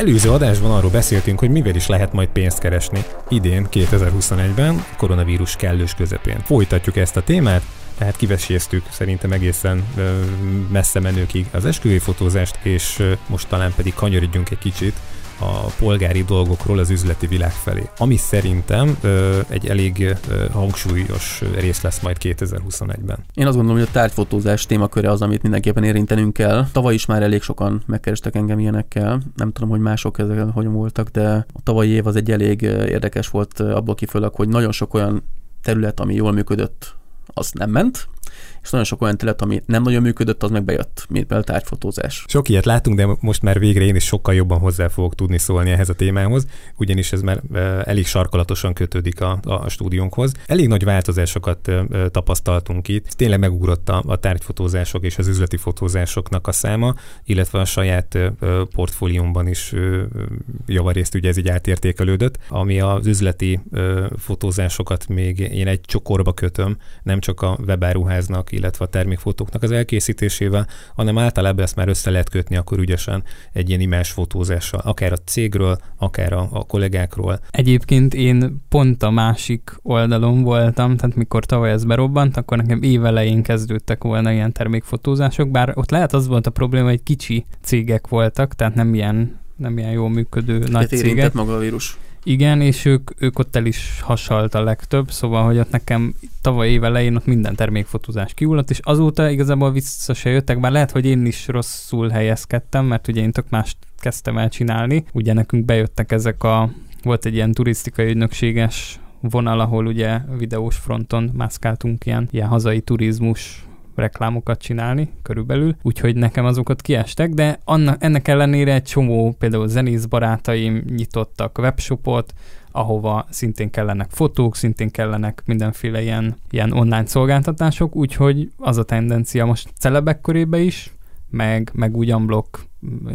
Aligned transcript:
előző 0.00 0.30
adásban 0.30 0.70
arról 0.70 0.90
beszéltünk, 0.90 1.38
hogy 1.38 1.50
mivel 1.50 1.74
is 1.74 1.86
lehet 1.86 2.12
majd 2.12 2.28
pénzt 2.28 2.58
keresni. 2.58 3.04
Idén, 3.28 3.66
2021-ben, 3.72 4.84
koronavírus 4.96 5.56
kellős 5.56 5.94
közepén. 5.94 6.38
Folytatjuk 6.44 6.96
ezt 6.96 7.16
a 7.16 7.22
témát, 7.22 7.62
tehát 7.98 8.16
kiveséztük 8.16 8.84
szerintem 8.90 9.32
egészen 9.32 9.84
ö, 9.96 10.20
messze 10.72 11.00
menőkig 11.00 11.46
az 11.50 11.64
esküvői 11.64 11.98
fotózást, 11.98 12.58
és 12.62 12.98
ö, 12.98 13.12
most 13.26 13.48
talán 13.48 13.72
pedig 13.76 13.94
kanyarodjunk 13.94 14.50
egy 14.50 14.58
kicsit 14.58 14.94
a 15.40 15.70
polgári 15.78 16.22
dolgokról 16.22 16.78
az 16.78 16.90
üzleti 16.90 17.26
világ 17.26 17.50
felé. 17.50 17.88
Ami 17.98 18.16
szerintem 18.16 18.96
ö, 19.00 19.40
egy 19.48 19.66
elég 19.66 20.16
ö, 20.28 20.44
hangsúlyos 20.52 21.42
rész 21.54 21.82
lesz 21.82 22.00
majd 22.00 22.16
2021-ben. 22.20 23.18
Én 23.34 23.46
azt 23.46 23.56
gondolom, 23.56 23.78
hogy 23.78 23.88
a 23.88 23.92
tárgyfotózás 23.92 24.66
témaköre 24.66 25.10
az, 25.10 25.22
amit 25.22 25.42
mindenképpen 25.42 25.84
érintenünk 25.84 26.32
kell. 26.32 26.66
Tavaly 26.72 26.94
is 26.94 27.06
már 27.06 27.22
elég 27.22 27.42
sokan 27.42 27.82
megkerestek 27.86 28.34
engem 28.34 28.58
ilyenekkel. 28.58 29.22
Nem 29.36 29.52
tudom, 29.52 29.68
hogy 29.68 29.80
mások 29.80 30.18
ezek 30.18 30.38
hogyan 30.52 30.72
voltak, 30.72 31.08
de 31.08 31.46
a 31.52 31.60
tavalyi 31.62 31.90
év 31.90 32.06
az 32.06 32.16
egy 32.16 32.30
elég 32.30 32.62
érdekes 32.62 33.28
volt 33.28 33.60
abból 33.60 33.94
kifolyólag, 33.94 34.34
hogy 34.34 34.48
nagyon 34.48 34.72
sok 34.72 34.94
olyan 34.94 35.22
terület, 35.62 36.00
ami 36.00 36.14
jól 36.14 36.32
működött, 36.32 36.94
az 37.26 37.50
nem 37.52 37.70
ment, 37.70 38.08
és 38.62 38.70
nagyon 38.70 38.86
sok 38.86 39.02
olyan 39.02 39.16
terület, 39.16 39.42
ami 39.42 39.62
nem 39.66 39.82
nagyon 39.82 40.02
működött, 40.02 40.42
az 40.42 40.50
meg 40.50 40.64
bejött, 40.64 41.06
mint 41.08 41.26
például 41.26 41.44
tárgyfotózás. 41.44 42.24
Sok 42.28 42.48
ilyet 42.48 42.64
látunk, 42.64 42.96
de 42.96 43.06
most 43.20 43.42
már 43.42 43.58
végre 43.58 43.84
én 43.84 43.94
is 43.94 44.04
sokkal 44.04 44.34
jobban 44.34 44.58
hozzá 44.58 44.88
fogok 44.88 45.14
tudni 45.14 45.38
szólni 45.38 45.70
ehhez 45.70 45.88
a 45.88 45.94
témához, 45.94 46.46
ugyanis 46.76 47.12
ez 47.12 47.20
már 47.20 47.40
elég 47.84 48.06
sarkalatosan 48.06 48.72
kötődik 48.72 49.20
a, 49.20 49.38
a 49.42 49.68
stúdiónkhoz. 49.68 50.32
Elég 50.46 50.68
nagy 50.68 50.84
változásokat 50.84 51.70
tapasztaltunk 52.10 52.88
itt. 52.88 53.06
Tényleg 53.06 53.38
megugrott 53.38 53.88
a, 53.88 54.02
a 54.06 54.16
tárgyfotózások 54.16 55.04
és 55.04 55.18
az 55.18 55.28
üzleti 55.28 55.56
fotózásoknak 55.56 56.46
a 56.46 56.52
száma, 56.52 56.94
illetve 57.24 57.60
a 57.60 57.64
saját 57.64 58.18
portfóliómban 58.74 59.46
is 59.46 59.74
javarészt 60.66 61.14
ugye 61.14 61.28
ez 61.28 61.36
így 61.36 61.48
átértékelődött, 61.48 62.38
ami 62.48 62.80
az 62.80 63.06
üzleti 63.06 63.60
fotózásokat 64.16 65.08
még 65.08 65.38
én 65.38 65.66
egy 65.66 65.80
csokorba 65.80 66.32
kötöm, 66.32 66.76
nem 67.02 67.20
csak 67.20 67.40
a 67.40 67.58
webáruháznak, 67.66 68.49
illetve 68.52 68.84
a 68.84 68.88
termékfotóknak 68.88 69.62
az 69.62 69.70
elkészítésével, 69.70 70.66
hanem 70.94 71.18
általában 71.18 71.64
ezt 71.64 71.76
már 71.76 71.88
össze 71.88 72.10
lehet 72.10 72.28
kötni 72.28 72.56
akkor 72.56 72.78
ügyesen 72.78 73.22
egy 73.52 73.68
ilyen 73.68 73.80
imás 73.80 74.10
fotózással, 74.10 74.80
akár 74.84 75.12
a 75.12 75.16
cégről, 75.16 75.78
akár 75.96 76.32
a, 76.32 76.48
a 76.52 76.64
kollégákról. 76.64 77.40
Egyébként 77.50 78.14
én 78.14 78.62
pont 78.68 79.02
a 79.02 79.10
másik 79.10 79.76
oldalon 79.82 80.42
voltam, 80.42 80.96
tehát 80.96 81.16
mikor 81.16 81.44
tavaly 81.44 81.70
ez 81.70 81.84
berobbant, 81.84 82.36
akkor 82.36 82.56
nekem 82.56 82.82
évelején 82.82 83.42
kezdődtek 83.42 84.02
volna 84.02 84.32
ilyen 84.32 84.52
termékfotózások, 84.52 85.50
bár 85.50 85.72
ott 85.74 85.90
lehet 85.90 86.12
az 86.12 86.26
volt 86.26 86.46
a 86.46 86.50
probléma, 86.50 86.88
hogy 86.88 87.02
kicsi 87.02 87.44
cégek 87.62 88.08
voltak, 88.08 88.54
tehát 88.54 88.74
nem 88.74 88.94
ilyen, 88.94 89.38
nem 89.56 89.78
ilyen 89.78 89.90
jól 89.90 90.10
működő 90.10 90.58
nagy 90.58 90.88
cégek. 90.88 91.32
maga 91.32 91.54
a 91.54 91.58
vírus. 91.58 91.98
Igen, 92.22 92.60
és 92.60 92.84
ők, 92.84 93.10
ők 93.18 93.38
ott 93.38 93.56
el 93.56 93.66
is 93.66 94.00
hasalt 94.00 94.54
a 94.54 94.62
legtöbb, 94.62 95.10
szóval, 95.10 95.44
hogy 95.44 95.58
ott 95.58 95.70
nekem 95.70 96.14
tavaly 96.40 96.68
év 96.68 96.84
elején 96.84 97.16
ott 97.16 97.26
minden 97.26 97.54
termékfotózás 97.54 98.34
kiullott, 98.34 98.70
és 98.70 98.78
azóta 98.82 99.30
igazából 99.30 99.72
vissza 99.72 100.14
se 100.14 100.30
jöttek, 100.30 100.60
bár 100.60 100.72
lehet, 100.72 100.90
hogy 100.90 101.06
én 101.06 101.26
is 101.26 101.48
rosszul 101.48 102.08
helyezkedtem, 102.08 102.84
mert 102.84 103.08
ugye 103.08 103.20
én 103.20 103.32
tök 103.32 103.48
mást 103.48 103.76
kezdtem 103.98 104.38
el 104.38 104.48
csinálni. 104.48 105.04
Ugye 105.12 105.32
nekünk 105.32 105.64
bejöttek 105.64 106.12
ezek 106.12 106.42
a, 106.42 106.70
volt 107.02 107.24
egy 107.24 107.34
ilyen 107.34 107.52
turisztikai 107.52 108.06
ügynökséges 108.06 109.00
vonal, 109.20 109.60
ahol 109.60 109.86
ugye 109.86 110.18
videós 110.38 110.76
fronton 110.76 111.30
mászkáltunk 111.34 112.06
ilyen, 112.06 112.28
ilyen 112.30 112.48
hazai 112.48 112.80
turizmus 112.80 113.64
reklámokat 113.94 114.60
csinálni 114.60 115.10
körülbelül, 115.22 115.76
úgyhogy 115.82 116.16
nekem 116.16 116.44
azokat 116.44 116.82
kiestek, 116.82 117.30
de 117.30 117.58
annak, 117.64 118.02
ennek 118.02 118.28
ellenére 118.28 118.74
egy 118.74 118.82
csomó 118.82 119.34
például 119.38 119.68
zenész 119.68 120.04
barátaim 120.04 120.82
nyitottak 120.96 121.58
webshopot, 121.58 122.32
ahova 122.72 123.26
szintén 123.30 123.70
kellenek 123.70 124.10
fotók, 124.10 124.56
szintén 124.56 124.90
kellenek 124.90 125.42
mindenféle 125.46 126.02
ilyen, 126.02 126.36
ilyen 126.50 126.72
online 126.72 127.06
szolgáltatások, 127.06 127.96
úgyhogy 127.96 128.50
az 128.56 128.76
a 128.76 128.82
tendencia 128.84 129.44
most 129.44 129.68
celebek 129.78 130.20
körébe 130.20 130.58
is, 130.58 130.92
meg, 131.30 131.70
meg 131.74 131.96
ugyanblokk 131.96 132.56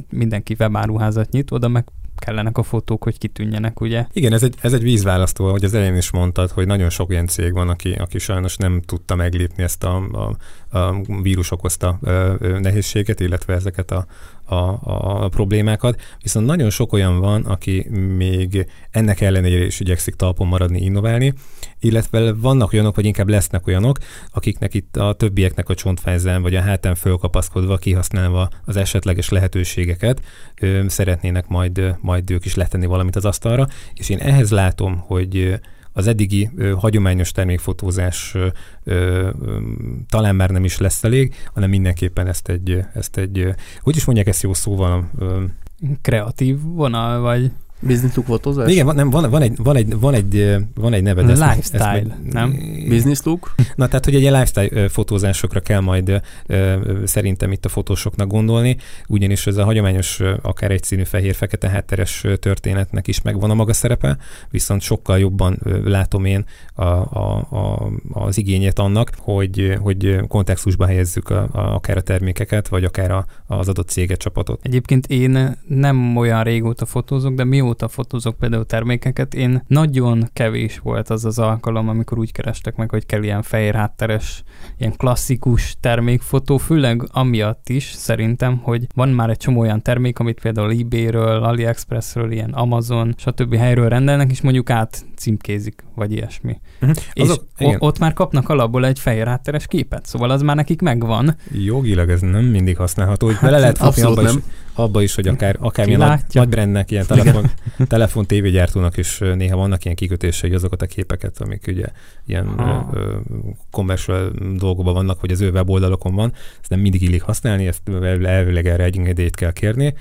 mindenki 0.10 0.56
webáruházat 0.60 1.32
nyit, 1.32 1.52
oda 1.52 1.68
meg 1.68 1.86
kellenek 2.20 2.58
a 2.58 2.64
fotók, 2.64 3.04
hogy 3.04 3.18
kitűnjenek, 3.18 3.82
ugye? 3.82 4.06
Igen, 4.14 4.34
ez 4.34 4.44
egy, 4.44 4.56
ez 4.62 4.74
egy 4.74 4.82
vízválasztó, 4.82 5.52
hogy 5.52 5.64
az 5.64 5.74
elején 5.74 5.96
is 5.96 6.12
mondtad, 6.12 6.52
hogy 6.52 6.68
nagyon 6.68 6.90
sok 6.90 7.12
ilyen 7.12 7.28
cég 7.28 7.54
van, 7.54 7.70
aki, 7.70 7.92
aki 7.92 8.20
sajnos 8.20 8.58
nem 8.58 8.82
tudta 8.82 9.16
meglépni 9.16 9.64
ezt 9.64 9.84
a, 9.84 9.96
a, 9.96 10.36
a 10.78 11.02
vírus 11.22 11.52
okozta 11.52 12.00
nehézséget, 12.40 13.20
illetve 13.20 13.54
ezeket 13.54 13.92
a, 13.92 14.06
a, 14.46 14.56
a, 14.56 15.28
problémákat, 15.28 16.02
viszont 16.22 16.46
nagyon 16.46 16.70
sok 16.70 16.94
olyan 16.94 17.20
van, 17.20 17.46
aki 17.46 17.90
még 18.18 18.68
ennek 18.92 19.22
ellenére 19.22 19.66
is 19.66 19.80
igyekszik 19.80 20.16
talpon 20.16 20.48
maradni, 20.48 20.82
innoválni, 20.82 21.34
illetve 21.80 22.34
vannak 22.34 22.74
olyanok, 22.74 22.96
vagy 22.96 23.06
inkább 23.06 23.30
lesznek 23.30 23.68
olyanok, 23.68 23.98
akiknek 24.32 24.74
itt 24.74 24.98
a 24.98 25.14
többieknek 25.14 25.70
a 25.70 25.76
csontfájzán 25.76 26.42
vagy 26.42 26.56
a 26.56 26.62
hátán 26.62 26.96
fölkapaszkodva, 26.96 27.78
kihasználva 27.78 28.50
az 28.66 28.76
esetleges 28.76 29.30
lehetőségeket, 29.30 30.22
ö, 30.62 30.84
szeretnének 30.88 31.48
majd, 31.48 31.96
majd 32.00 32.32
ők 32.32 32.46
is 32.46 32.56
letenni 32.56 32.86
valamit 32.86 33.16
az 33.16 33.26
asztalra, 33.26 33.68
és 33.94 34.10
én 34.10 34.20
ehhez 34.20 34.52
látom, 34.52 34.98
hogy 34.98 35.60
az 35.98 36.08
eddigi 36.08 36.50
ö, 36.56 36.72
hagyományos 36.72 37.32
termékfotózás 37.32 38.32
ö, 38.36 38.48
ö, 38.84 39.30
talán 40.10 40.36
már 40.36 40.50
nem 40.50 40.64
is 40.64 40.78
lesz 40.78 41.04
elég, 41.04 41.36
hanem 41.54 41.70
mindenképpen 41.70 42.28
ezt 42.28 42.50
egy, 42.50 42.80
ezt 42.94 43.18
egy 43.18 43.54
hogy 43.82 43.96
is 43.96 44.06
mondják 44.06 44.28
ezt 44.28 44.44
jó 44.44 44.54
szóval? 44.54 45.10
Ö, 45.18 45.44
Kreatív 46.02 46.62
vonal, 46.62 47.20
vagy 47.20 47.52
Business 47.86 48.16
look 48.16 48.26
fotózás? 48.26 48.72
Igen, 48.72 48.86
van, 48.86 48.96
nem, 48.96 49.10
van, 49.10 49.30
van, 49.30 49.42
egy, 49.42 49.58
van, 49.58 49.76
egy, 49.76 50.00
van, 50.00 50.14
egy, 50.14 50.56
van 50.76 50.94
egy 50.94 51.04
neve. 51.04 51.22
Lifestyle, 51.22 51.58
ezt, 51.58 51.74
ezt 51.74 52.32
nem? 52.32 52.56
Business 52.90 53.20
look? 53.24 53.56
Na, 53.76 53.88
tehát, 53.88 54.06
hogy 54.06 54.16
egy 54.16 54.22
lifestyle 54.22 54.90
fotózásokra 54.90 55.60
kell 55.60 55.80
majd 55.80 56.22
szerintem 57.04 57.52
itt 57.52 57.66
a 57.66 57.70
fotósoknak 57.70 58.28
gondolni, 58.28 58.78
ugyanis 59.08 59.48
ez 59.48 59.58
a 59.58 59.64
hagyományos, 59.64 60.22
akár 60.42 60.72
egyszínű 60.72 61.04
fehér-fekete 61.04 61.70
hátteres 61.70 62.26
történetnek 62.40 63.08
is 63.08 63.22
megvan 63.22 63.50
a 63.50 63.54
maga 63.54 63.74
szerepe, 63.74 64.18
viszont 64.50 64.82
sokkal 64.82 65.20
jobban 65.20 65.60
látom 65.84 66.26
én 66.26 66.46
a, 66.74 66.84
a, 66.84 67.48
a, 67.50 67.92
az 68.12 68.38
igényét 68.38 68.80
annak, 68.80 69.12
hogy, 69.18 69.78
hogy 69.80 70.20
kontextusba 70.28 70.86
helyezzük 70.86 71.30
a, 71.30 71.48
a, 71.52 71.74
akár 71.74 71.98
a 71.98 72.02
termékeket, 72.02 72.68
vagy 72.68 72.84
akár 72.84 73.12
a, 73.12 73.26
az 73.48 73.68
adott 73.68 73.90
céget, 73.90 74.20
csapatot. 74.20 74.60
Egyébként 74.64 75.08
én 75.08 75.58
nem 75.68 76.18
olyan 76.18 76.44
régóta 76.44 76.86
fotózok, 76.86 77.34
de 77.34 77.44
mióta 77.44 77.75
mióta 77.76 77.94
fotózok 77.94 78.38
például 78.38 78.66
termékeket, 78.66 79.34
én 79.34 79.64
nagyon 79.68 80.30
kevés 80.34 80.80
volt 80.80 81.10
az 81.10 81.26
az 81.26 81.40
alkalom, 81.40 81.90
amikor 81.90 82.18
úgy 82.20 82.32
kerestek 82.32 82.76
meg, 82.76 82.90
hogy 82.90 83.06
kell 83.06 83.24
ilyen 83.24 83.42
fehér 83.42 83.76
hátteres, 83.76 84.44
ilyen 84.78 84.94
klasszikus 84.98 85.78
termékfotó, 85.80 86.58
főleg 86.58 87.08
amiatt 87.12 87.70
is 87.70 87.84
szerintem, 87.84 88.58
hogy 88.58 88.88
van 88.94 89.10
már 89.10 89.30
egy 89.30 89.38
csomó 89.38 89.60
olyan 89.60 89.82
termék, 89.82 90.20
amit 90.20 90.40
például 90.42 90.72
eBay-ről, 90.72 91.44
AliExpress-ről, 91.44 92.32
ilyen 92.32 92.54
Amazon, 92.54 93.14
stb. 93.18 93.56
helyről 93.56 93.90
rendelnek, 93.90 94.32
és 94.32 94.42
mondjuk 94.42 94.70
át 94.70 95.06
címkézik, 95.18 95.84
vagy 95.96 96.12
ilyesmi. 96.12 96.60
Uh-huh. 96.82 96.98
És 97.14 97.22
Azok, 97.22 97.44
o- 97.58 97.76
ott 97.80 98.00
már 98.00 98.14
kapnak 98.14 98.50
alapból 98.50 98.86
egy 98.86 99.00
fehér 99.00 99.28
hátteres 99.28 99.68
képet, 99.68 100.06
szóval 100.06 100.30
az 100.30 100.42
már 100.42 100.56
nekik 100.56 100.82
megvan. 100.82 101.36
Jogilag 101.52 102.10
ez 102.10 102.22
nem 102.22 102.46
mindig 102.46 102.78
használható, 102.78 103.26
hogy 103.26 103.36
hát, 103.36 103.44
bele 103.44 103.60
lehet 103.60 103.78
futni 103.78 104.02
abba 104.02 104.22
is, 104.22 104.34
abba 104.74 105.02
is, 105.02 105.16
hogy 105.16 105.28
akár, 105.28 105.56
akár 105.60 105.88
ilyen 105.88 106.00
nagy, 106.00 106.20
nagy 106.32 106.50
brandnek, 106.50 106.92
ilyen 106.92 107.06
telefon, 107.06 107.50
telefon 107.88 108.26
tévégyártónak 108.26 108.98
is 108.98 109.18
néha 109.18 109.58
vannak 109.58 109.84
ilyen 109.84 109.96
kikötései 109.96 110.54
azokat 110.54 110.82
a 110.82 110.86
képeket, 110.86 111.42
amik 111.42 111.64
ugye 111.68 111.86
ilyen 112.26 112.56
commercial 113.72 114.32
dolgokban 114.58 114.94
vannak, 114.94 115.22
vagy 115.22 115.32
az 115.32 115.42
ő 115.42 115.50
weboldalokon 115.50 116.16
van, 116.16 116.34
ezt 116.62 116.70
nem 116.70 116.80
mindig 116.80 117.02
illik 117.02 117.22
használni, 117.22 117.68
ezt 117.68 117.82
elvileg 118.04 118.68
erre 118.68 118.84
egy 118.84 118.98
engedélyt 118.98 119.36
kell 119.36 119.52
kérni, 119.52 119.94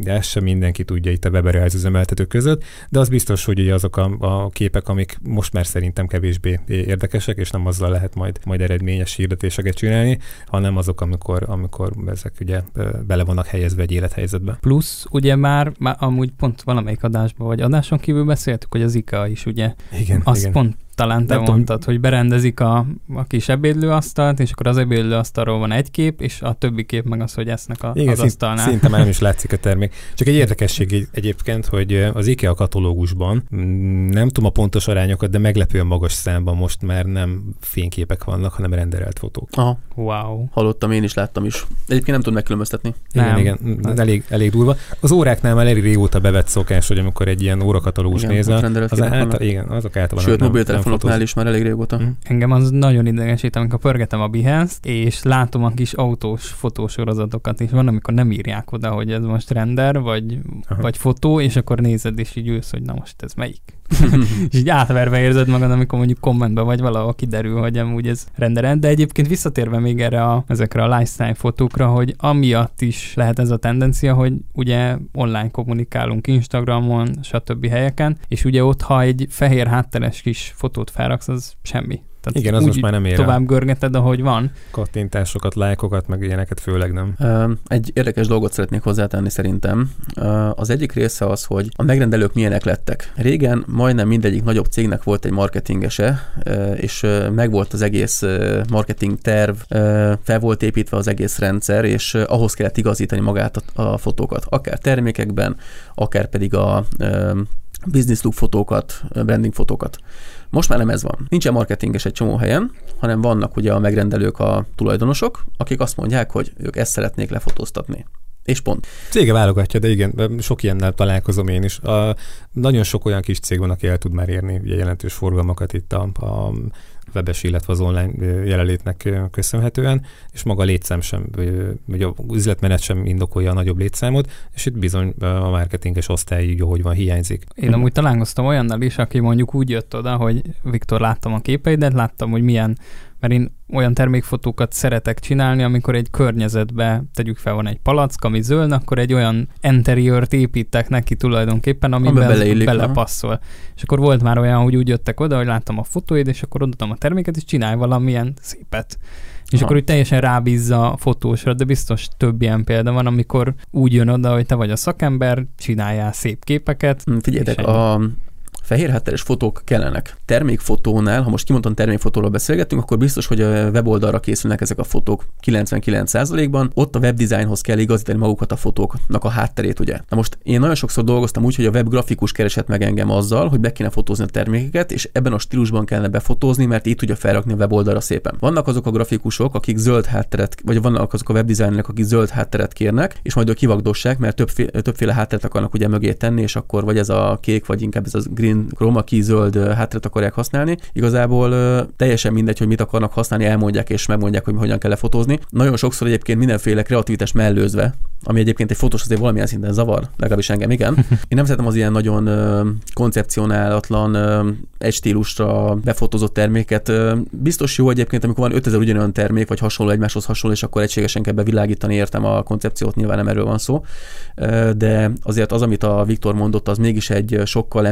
de 0.00 0.12
ezt 0.12 0.28
sem 0.28 0.42
mindenki 0.42 0.84
tudja 0.84 1.12
itt 1.12 1.24
a 1.24 1.30
Weber 1.30 1.70
üzemeltetők 1.74 2.28
között, 2.28 2.64
de 2.88 2.98
az 2.98 3.08
biztos, 3.08 3.44
hogy 3.44 3.60
ugye 3.60 3.74
azok 3.74 3.89
a, 3.96 4.16
a 4.18 4.48
képek, 4.48 4.88
amik 4.88 5.18
most 5.22 5.52
már 5.52 5.66
szerintem 5.66 6.06
kevésbé 6.06 6.60
érdekesek, 6.66 7.36
és 7.36 7.50
nem 7.50 7.66
azzal 7.66 7.90
lehet 7.90 8.14
majd, 8.14 8.38
majd 8.44 8.60
eredményes 8.60 9.14
hirdetéseket 9.14 9.74
csinálni, 9.74 10.18
hanem 10.46 10.76
azok, 10.76 11.00
amikor, 11.00 11.44
amikor 11.46 11.92
ezek 12.06 12.32
ugye 12.40 12.60
bele 13.06 13.24
vannak 13.24 13.46
helyezve 13.46 13.82
egy 13.82 13.92
élethelyzetbe. 13.92 14.56
Plusz 14.60 15.06
ugye 15.10 15.36
már, 15.36 15.72
már 15.78 15.96
amúgy 15.98 16.30
pont 16.30 16.62
valamelyik 16.62 17.02
adásban 17.02 17.46
vagy 17.46 17.60
adáson 17.60 17.98
kívül 17.98 18.24
beszéltük, 18.24 18.72
hogy 18.72 18.82
az 18.82 18.94
IKEA 18.94 19.26
is 19.26 19.46
ugye 19.46 19.74
igen, 19.98 20.20
azt 20.24 20.40
igen. 20.40 20.52
pont 20.52 20.76
talán 21.00 21.26
te 21.26 21.34
Nem 21.34 21.38
tudom. 21.38 21.54
mondtad, 21.54 21.84
hogy 21.84 22.00
berendezik 22.00 22.60
a, 22.60 22.86
a 23.14 23.24
kis 23.24 23.48
ebédlőasztalt, 23.48 24.40
és 24.40 24.50
akkor 24.52 24.66
az 24.66 24.76
ebédlőasztalról 24.76 25.58
van 25.58 25.72
egy 25.72 25.90
kép, 25.90 26.20
és 26.20 26.42
a 26.42 26.52
többi 26.52 26.84
kép 26.84 27.04
meg 27.04 27.20
az, 27.20 27.34
hogy 27.34 27.48
esznek 27.48 27.82
a, 27.82 27.90
Igen, 27.94 28.08
az 28.08 28.14
szint, 28.18 28.28
asztalnál. 28.30 28.68
szinte 28.68 28.88
már 28.88 29.00
nem 29.00 29.08
is 29.08 29.18
látszik 29.28 29.52
a 29.52 29.56
termék. 29.56 29.94
Csak 30.14 30.26
egy 30.28 30.34
érdekesség 30.34 30.92
egy- 30.92 31.08
egyébként, 31.12 31.66
hogy 31.66 31.94
az 32.14 32.26
IKEA 32.26 32.54
katalógusban 32.54 33.42
mm, 33.56 34.08
nem 34.08 34.28
tudom 34.28 34.44
a 34.44 34.52
pontos 34.52 34.88
arányokat, 34.88 35.30
de 35.30 35.38
meglepően 35.38 35.86
magas 35.86 36.12
számban 36.12 36.56
most 36.56 36.82
már 36.82 37.04
nem 37.04 37.42
fényképek 37.60 38.24
vannak, 38.24 38.52
hanem 38.52 38.72
renderelt 38.74 39.18
fotók. 39.18 39.48
Aha, 39.52 39.78
Wow. 39.94 40.44
hallottam, 40.50 40.90
én 40.90 41.02
is 41.02 41.14
láttam 41.14 41.44
is. 41.44 41.66
Egyébként 41.86 42.06
nem 42.10 42.18
tudom 42.18 42.34
megkülönböztetni. 42.34 42.94
Igen, 43.12 43.26
Nem. 43.28 43.38
igen, 43.38 43.58
mm, 43.66 43.98
elég, 43.98 44.24
elég 44.28 44.50
durva. 44.50 44.76
Az 45.00 45.10
óráknál 45.12 45.54
már 45.54 45.66
elég 45.66 45.82
régóta 45.82 46.18
bevett 46.20 46.48
szokás, 46.48 46.88
hogy 46.88 46.98
amikor 46.98 47.28
egy 47.28 47.42
ilyen 47.42 47.62
órakatalógus 47.62 48.22
nézel, 48.22 48.64
az 48.88 49.02
által, 49.02 49.40
igen, 49.40 49.68
azok 49.68 49.96
általában 49.96 50.30
Sőt, 50.30 50.38
nem- 50.38 50.48
mobiltelefonoknál 50.48 50.89
nem 51.02 51.20
is 51.20 51.34
már 51.34 51.46
elég 51.46 51.62
régóta. 51.62 51.96
Mhm. 51.96 52.08
Engem 52.22 52.50
az 52.50 52.70
nagyon 52.70 53.06
idegesít, 53.06 53.56
amikor 53.56 53.78
pörgetem 53.78 54.20
a 54.20 54.28
Behance-t, 54.28 54.86
és 54.86 55.22
látom 55.22 55.64
a 55.64 55.70
kis 55.70 55.92
autós 55.92 56.46
fotósorozatokat, 56.46 57.60
és 57.60 57.70
van, 57.70 57.88
amikor 57.88 58.14
nem 58.14 58.32
írják 58.32 58.72
oda, 58.72 58.90
hogy 58.90 59.12
ez 59.12 59.24
most 59.24 59.50
render, 59.50 60.00
vagy, 60.00 60.38
Aha. 60.68 60.82
vagy 60.82 60.96
fotó, 60.96 61.40
és 61.40 61.56
akkor 61.56 61.78
nézed, 61.78 62.18
és 62.18 62.36
így 62.36 62.48
ülsz, 62.48 62.70
hogy 62.70 62.82
na 62.82 62.94
most 62.94 63.22
ez 63.22 63.34
melyik. 63.34 63.79
és 64.50 64.58
így 64.58 64.68
átverve 64.68 65.20
érzed 65.20 65.48
magad, 65.48 65.70
amikor 65.70 65.98
mondjuk 65.98 66.20
kommentben 66.20 66.64
vagy 66.64 66.80
valahol 66.80 67.14
kiderül, 67.14 67.60
hogy 67.60 67.78
amúgy 67.78 68.08
ez 68.08 68.26
renderend, 68.34 68.80
de 68.80 68.88
egyébként 68.88 69.28
visszatérve 69.28 69.78
még 69.78 70.00
erre 70.00 70.24
a, 70.24 70.44
ezekre 70.46 70.82
a 70.82 70.88
lifestyle 70.88 71.34
fotókra, 71.34 71.86
hogy 71.86 72.14
amiatt 72.16 72.80
is 72.80 73.12
lehet 73.14 73.38
ez 73.38 73.50
a 73.50 73.56
tendencia, 73.56 74.14
hogy 74.14 74.32
ugye 74.52 74.96
online 75.12 75.50
kommunikálunk 75.50 76.26
Instagramon, 76.26 77.08
stb. 77.22 77.66
helyeken, 77.66 78.16
és 78.28 78.44
ugye 78.44 78.64
ott, 78.64 78.82
ha 78.82 79.00
egy 79.02 79.26
fehér 79.28 79.66
hátteres 79.66 80.20
kis 80.22 80.52
fotót 80.56 80.90
felraksz, 80.90 81.28
az 81.28 81.52
semmi. 81.62 82.00
Tehát 82.20 82.38
Igen, 82.38 82.54
az 82.54 82.60
úgy 82.60 82.66
most 82.66 82.80
már 82.80 82.92
nem 82.92 83.04
ér 83.04 83.16
tovább 83.16 83.46
görgeted, 83.46 83.94
ahogy 83.94 84.20
van. 84.20 84.50
Kattintásokat, 84.70 85.54
lájkokat, 85.54 86.08
meg 86.08 86.22
ilyeneket 86.22 86.60
főleg 86.60 86.92
nem. 86.92 87.14
Egy 87.66 87.90
érdekes 87.94 88.26
dolgot 88.26 88.52
szeretnék 88.52 88.82
hozzátenni 88.82 89.30
szerintem. 89.30 89.90
Az 90.54 90.70
egyik 90.70 90.92
része 90.92 91.26
az, 91.26 91.44
hogy 91.44 91.68
a 91.76 91.82
megrendelők 91.82 92.34
milyenek 92.34 92.64
lettek. 92.64 93.12
Régen 93.16 93.64
majdnem 93.66 94.08
mindegyik 94.08 94.44
nagyobb 94.44 94.66
cégnek 94.66 95.02
volt 95.02 95.24
egy 95.24 95.32
marketingese, 95.32 96.32
és 96.74 97.06
megvolt 97.34 97.72
az 97.72 97.82
egész 97.82 98.22
marketing 98.70 99.18
terv, 99.18 99.56
fel 100.22 100.38
volt 100.40 100.62
építve 100.62 100.96
az 100.96 101.08
egész 101.08 101.38
rendszer, 101.38 101.84
és 101.84 102.14
ahhoz 102.14 102.54
kellett 102.54 102.76
igazítani 102.76 103.20
magát 103.20 103.62
a, 103.74 103.98
fotókat. 103.98 104.46
Akár 104.48 104.78
termékekben, 104.78 105.56
akár 105.94 106.28
pedig 106.28 106.54
a 106.54 106.84
business 107.86 108.22
look 108.22 108.34
fotókat, 108.34 109.02
branding 109.24 109.54
fotókat. 109.54 109.98
Most 110.50 110.68
már 110.68 110.78
nem 110.78 110.90
ez 110.90 111.02
van. 111.02 111.26
Nincsen 111.28 111.52
marketinges 111.52 112.04
egy 112.04 112.12
csomó 112.12 112.36
helyen, 112.36 112.72
hanem 112.98 113.20
vannak 113.20 113.56
ugye 113.56 113.72
a 113.72 113.78
megrendelők, 113.78 114.38
a 114.38 114.66
tulajdonosok, 114.74 115.44
akik 115.56 115.80
azt 115.80 115.96
mondják, 115.96 116.30
hogy 116.30 116.52
ők 116.56 116.76
ezt 116.76 116.92
szeretnék 116.92 117.30
lefotóztatni. 117.30 118.06
És 118.44 118.60
pont. 118.60 118.86
Cége 119.10 119.32
válogatja, 119.32 119.80
de 119.80 119.88
igen, 119.88 120.38
sok 120.40 120.62
ilyennel 120.62 120.92
találkozom 120.92 121.48
én 121.48 121.62
is. 121.62 121.78
A, 121.78 122.16
nagyon 122.52 122.82
sok 122.82 123.04
olyan 123.04 123.22
kis 123.22 123.38
cég 123.38 123.58
van, 123.58 123.70
aki 123.70 123.86
el 123.86 123.98
tud 123.98 124.12
már 124.12 124.28
érni 124.28 124.58
ugye 124.58 124.74
jelentős 124.74 125.12
forgalmakat 125.12 125.72
itt 125.72 125.92
a, 125.92 126.02
a 126.02 126.52
webes, 127.14 127.42
illetve 127.42 127.72
az 127.72 127.80
online 127.80 128.10
jelenlétnek 128.44 129.08
köszönhetően, 129.30 130.02
és 130.32 130.42
maga 130.42 130.62
a 130.62 130.64
létszám 130.64 131.00
sem, 131.00 131.26
vagy 131.86 132.02
a 132.02 132.14
üzletmenet 132.32 132.80
sem 132.80 133.06
indokolja 133.06 133.50
a 133.50 133.54
nagyobb 133.54 133.78
létszámot, 133.78 134.30
és 134.54 134.66
itt 134.66 134.78
bizony 134.78 135.14
a 135.20 135.50
marketinges 135.50 136.08
osztály 136.08 136.44
így, 136.44 136.60
ahogy 136.60 136.82
van, 136.82 136.94
hiányzik. 136.94 137.44
Én 137.54 137.72
amúgy 137.72 137.92
találkoztam 137.92 138.46
olyannal 138.46 138.80
is, 138.80 138.98
aki 138.98 139.18
mondjuk 139.18 139.54
úgy 139.54 139.70
jött 139.70 139.96
oda, 139.96 140.16
hogy 140.16 140.42
Viktor, 140.62 141.00
láttam 141.00 141.34
a 141.34 141.40
képeidet, 141.40 141.92
láttam, 141.92 142.30
hogy 142.30 142.42
milyen, 142.42 142.78
mert 143.20 143.32
én 143.32 143.56
olyan 143.72 143.94
termékfotókat 143.94 144.72
szeretek 144.72 145.20
csinálni, 145.20 145.62
amikor 145.62 145.94
egy 145.94 146.10
környezetbe, 146.10 147.02
tegyük 147.14 147.36
fel, 147.36 147.54
van 147.54 147.66
egy 147.66 147.78
palack, 147.78 148.24
ami 148.24 148.42
zöld, 148.42 148.72
akkor 148.72 148.98
egy 148.98 149.12
olyan 149.12 149.48
interiört 149.60 150.32
építek 150.32 150.88
neki 150.88 151.16
tulajdonképpen, 151.16 151.92
amiben 151.92 152.26
beleillik, 152.26 152.66
belepasszol. 152.66 153.40
És 153.76 153.82
akkor 153.82 153.98
volt 153.98 154.22
már 154.22 154.38
olyan, 154.38 154.62
hogy 154.62 154.76
úgy 154.76 154.88
jöttek 154.88 155.20
oda, 155.20 155.36
hogy 155.36 155.46
láttam 155.46 155.78
a 155.78 155.82
fotóid, 155.82 156.26
és 156.26 156.42
akkor 156.42 156.62
odaadtam 156.62 156.90
a 156.90 156.96
terméket, 156.96 157.36
és 157.36 157.44
csinálj 157.44 157.76
valamilyen 157.76 158.34
szépet. 158.40 158.98
És 159.50 159.56
Aha. 159.56 159.64
akkor 159.64 159.76
úgy 159.76 159.84
teljesen 159.84 160.20
rábízza 160.20 160.92
a 160.92 160.96
fotósra, 160.96 161.54
de 161.54 161.64
biztos 161.64 162.08
több 162.16 162.42
ilyen 162.42 162.64
példa 162.64 162.92
van, 162.92 163.06
amikor 163.06 163.54
úgy 163.70 163.92
jön 163.92 164.08
oda, 164.08 164.32
hogy 164.32 164.46
te 164.46 164.54
vagy 164.54 164.70
a 164.70 164.76
szakember, 164.76 165.46
csináljál 165.58 166.12
szép 166.12 166.44
képeket. 166.44 167.02
Hm, 167.02 167.18
Figyeljetek, 167.18 167.66
a 167.66 168.00
fehér 168.70 168.90
hátteres 168.90 169.20
fotók 169.20 169.62
kellenek. 169.64 170.16
Termékfotónál, 170.24 171.22
ha 171.22 171.30
most 171.30 171.44
kimondottan 171.44 171.76
termékfotóról 171.76 172.30
beszélgetünk, 172.30 172.82
akkor 172.82 172.98
biztos, 172.98 173.26
hogy 173.26 173.40
a 173.40 173.70
weboldalra 173.70 174.20
készülnek 174.20 174.60
ezek 174.60 174.78
a 174.78 174.84
fotók 174.84 175.24
99%-ban. 175.46 176.70
Ott 176.74 176.96
a 176.96 176.98
webdesignhoz 176.98 177.60
kell 177.60 177.78
igazítani 177.78 178.18
magukat 178.18 178.52
a 178.52 178.56
fotóknak 178.56 179.24
a 179.24 179.28
hátterét, 179.28 179.80
ugye. 179.80 179.98
Na 180.08 180.16
most 180.16 180.38
én 180.42 180.60
nagyon 180.60 180.74
sokszor 180.74 181.04
dolgoztam 181.04 181.44
úgy, 181.44 181.54
hogy 181.54 181.64
a 181.66 181.70
web 181.70 181.88
grafikus 181.88 182.32
keresett 182.32 182.66
meg 182.68 182.82
engem 182.82 183.10
azzal, 183.10 183.48
hogy 183.48 183.60
be 183.60 183.72
kéne 183.72 183.90
fotózni 183.90 184.24
a 184.24 184.26
termékeket, 184.26 184.92
és 184.92 185.08
ebben 185.12 185.32
a 185.32 185.38
stílusban 185.38 185.84
kellene 185.84 186.08
befotózni, 186.08 186.66
mert 186.66 186.86
így 186.86 186.96
tudja 186.96 187.16
felrakni 187.16 187.52
a 187.52 187.56
weboldalra 187.56 188.00
szépen. 188.00 188.36
Vannak 188.38 188.66
azok 188.66 188.86
a 188.86 188.90
grafikusok, 188.90 189.54
akik 189.54 189.76
zöld 189.76 190.06
hátteret, 190.06 190.56
vagy 190.64 190.82
vannak 190.82 191.12
azok 191.12 191.28
a 191.28 191.32
webdesignerek, 191.32 191.88
akik 191.88 192.04
zöld 192.04 192.28
hátteret 192.28 192.72
kérnek, 192.72 193.18
és 193.22 193.34
majd 193.34 193.48
ők 193.48 193.56
kivagdossák, 193.56 194.18
mert 194.18 194.36
többféle, 194.36 194.80
többféle 194.80 195.14
hátteret 195.14 195.44
akarnak 195.44 195.74
ugye 195.74 195.88
mögé 195.88 196.12
tenni, 196.12 196.42
és 196.42 196.56
akkor 196.56 196.84
vagy 196.84 196.98
ez 196.98 197.08
a 197.08 197.38
kék, 197.42 197.66
vagy 197.66 197.82
inkább 197.82 198.06
ez 198.06 198.14
a 198.14 198.20
green 198.30 198.59
chroma 198.74 199.02
key 199.02 199.20
zöld 199.20 199.56
ö, 199.56 199.68
hátteret 199.68 200.06
akarják 200.06 200.32
használni. 200.32 200.76
Igazából 200.92 201.50
teljesen 201.96 202.32
mindegy, 202.32 202.58
hogy 202.58 202.66
mit 202.66 202.80
akarnak 202.80 203.12
használni, 203.12 203.44
elmondják 203.44 203.90
és 203.90 204.06
megmondják, 204.06 204.44
hogy 204.44 204.54
hogyan 204.56 204.78
kell 204.78 204.90
lefotózni. 204.90 205.38
Nagyon 205.48 205.76
sokszor 205.76 206.06
egyébként 206.06 206.38
mindenféle 206.38 206.82
kreativitás 206.82 207.32
mellőzve, 207.32 207.94
ami 208.22 208.40
egyébként 208.40 208.70
egy 208.70 208.76
fotós 208.76 209.02
azért 209.02 209.20
valamilyen 209.20 209.46
szinten 209.46 209.72
zavar, 209.72 210.08
legalábbis 210.16 210.50
engem 210.50 210.70
igen. 210.70 210.94
Én 211.10 211.36
nem 211.36 211.44
szeretem 211.44 211.66
az 211.66 211.74
ilyen 211.74 211.92
nagyon 211.92 212.28
koncepcionálatlan, 212.94 214.16
egy 214.78 214.92
stílusra 214.92 215.74
befotózott 215.74 216.34
terméket. 216.34 216.92
Biztos 217.30 217.78
jó 217.78 217.90
egyébként, 217.90 218.24
amikor 218.24 218.48
van 218.48 218.56
5000 218.56 218.80
ugyanolyan 218.80 219.12
termék, 219.12 219.48
vagy 219.48 219.58
hasonló 219.58 219.92
egymáshoz 219.92 220.24
hasonló, 220.24 220.56
és 220.56 220.62
akkor 220.62 220.82
egységesen 220.82 221.22
kell 221.22 221.34
bevilágítani, 221.34 221.94
értem 221.94 222.24
a 222.24 222.42
koncepciót, 222.42 222.94
nyilván 222.94 223.16
nem 223.16 223.28
erről 223.28 223.44
van 223.44 223.58
szó. 223.58 223.84
De 224.76 225.12
azért 225.22 225.52
az, 225.52 225.62
amit 225.62 225.82
a 225.82 226.04
Viktor 226.04 226.34
mondott, 226.34 226.68
az 226.68 226.78
mégis 226.78 227.10
egy 227.10 227.40
sokkal 227.44 227.86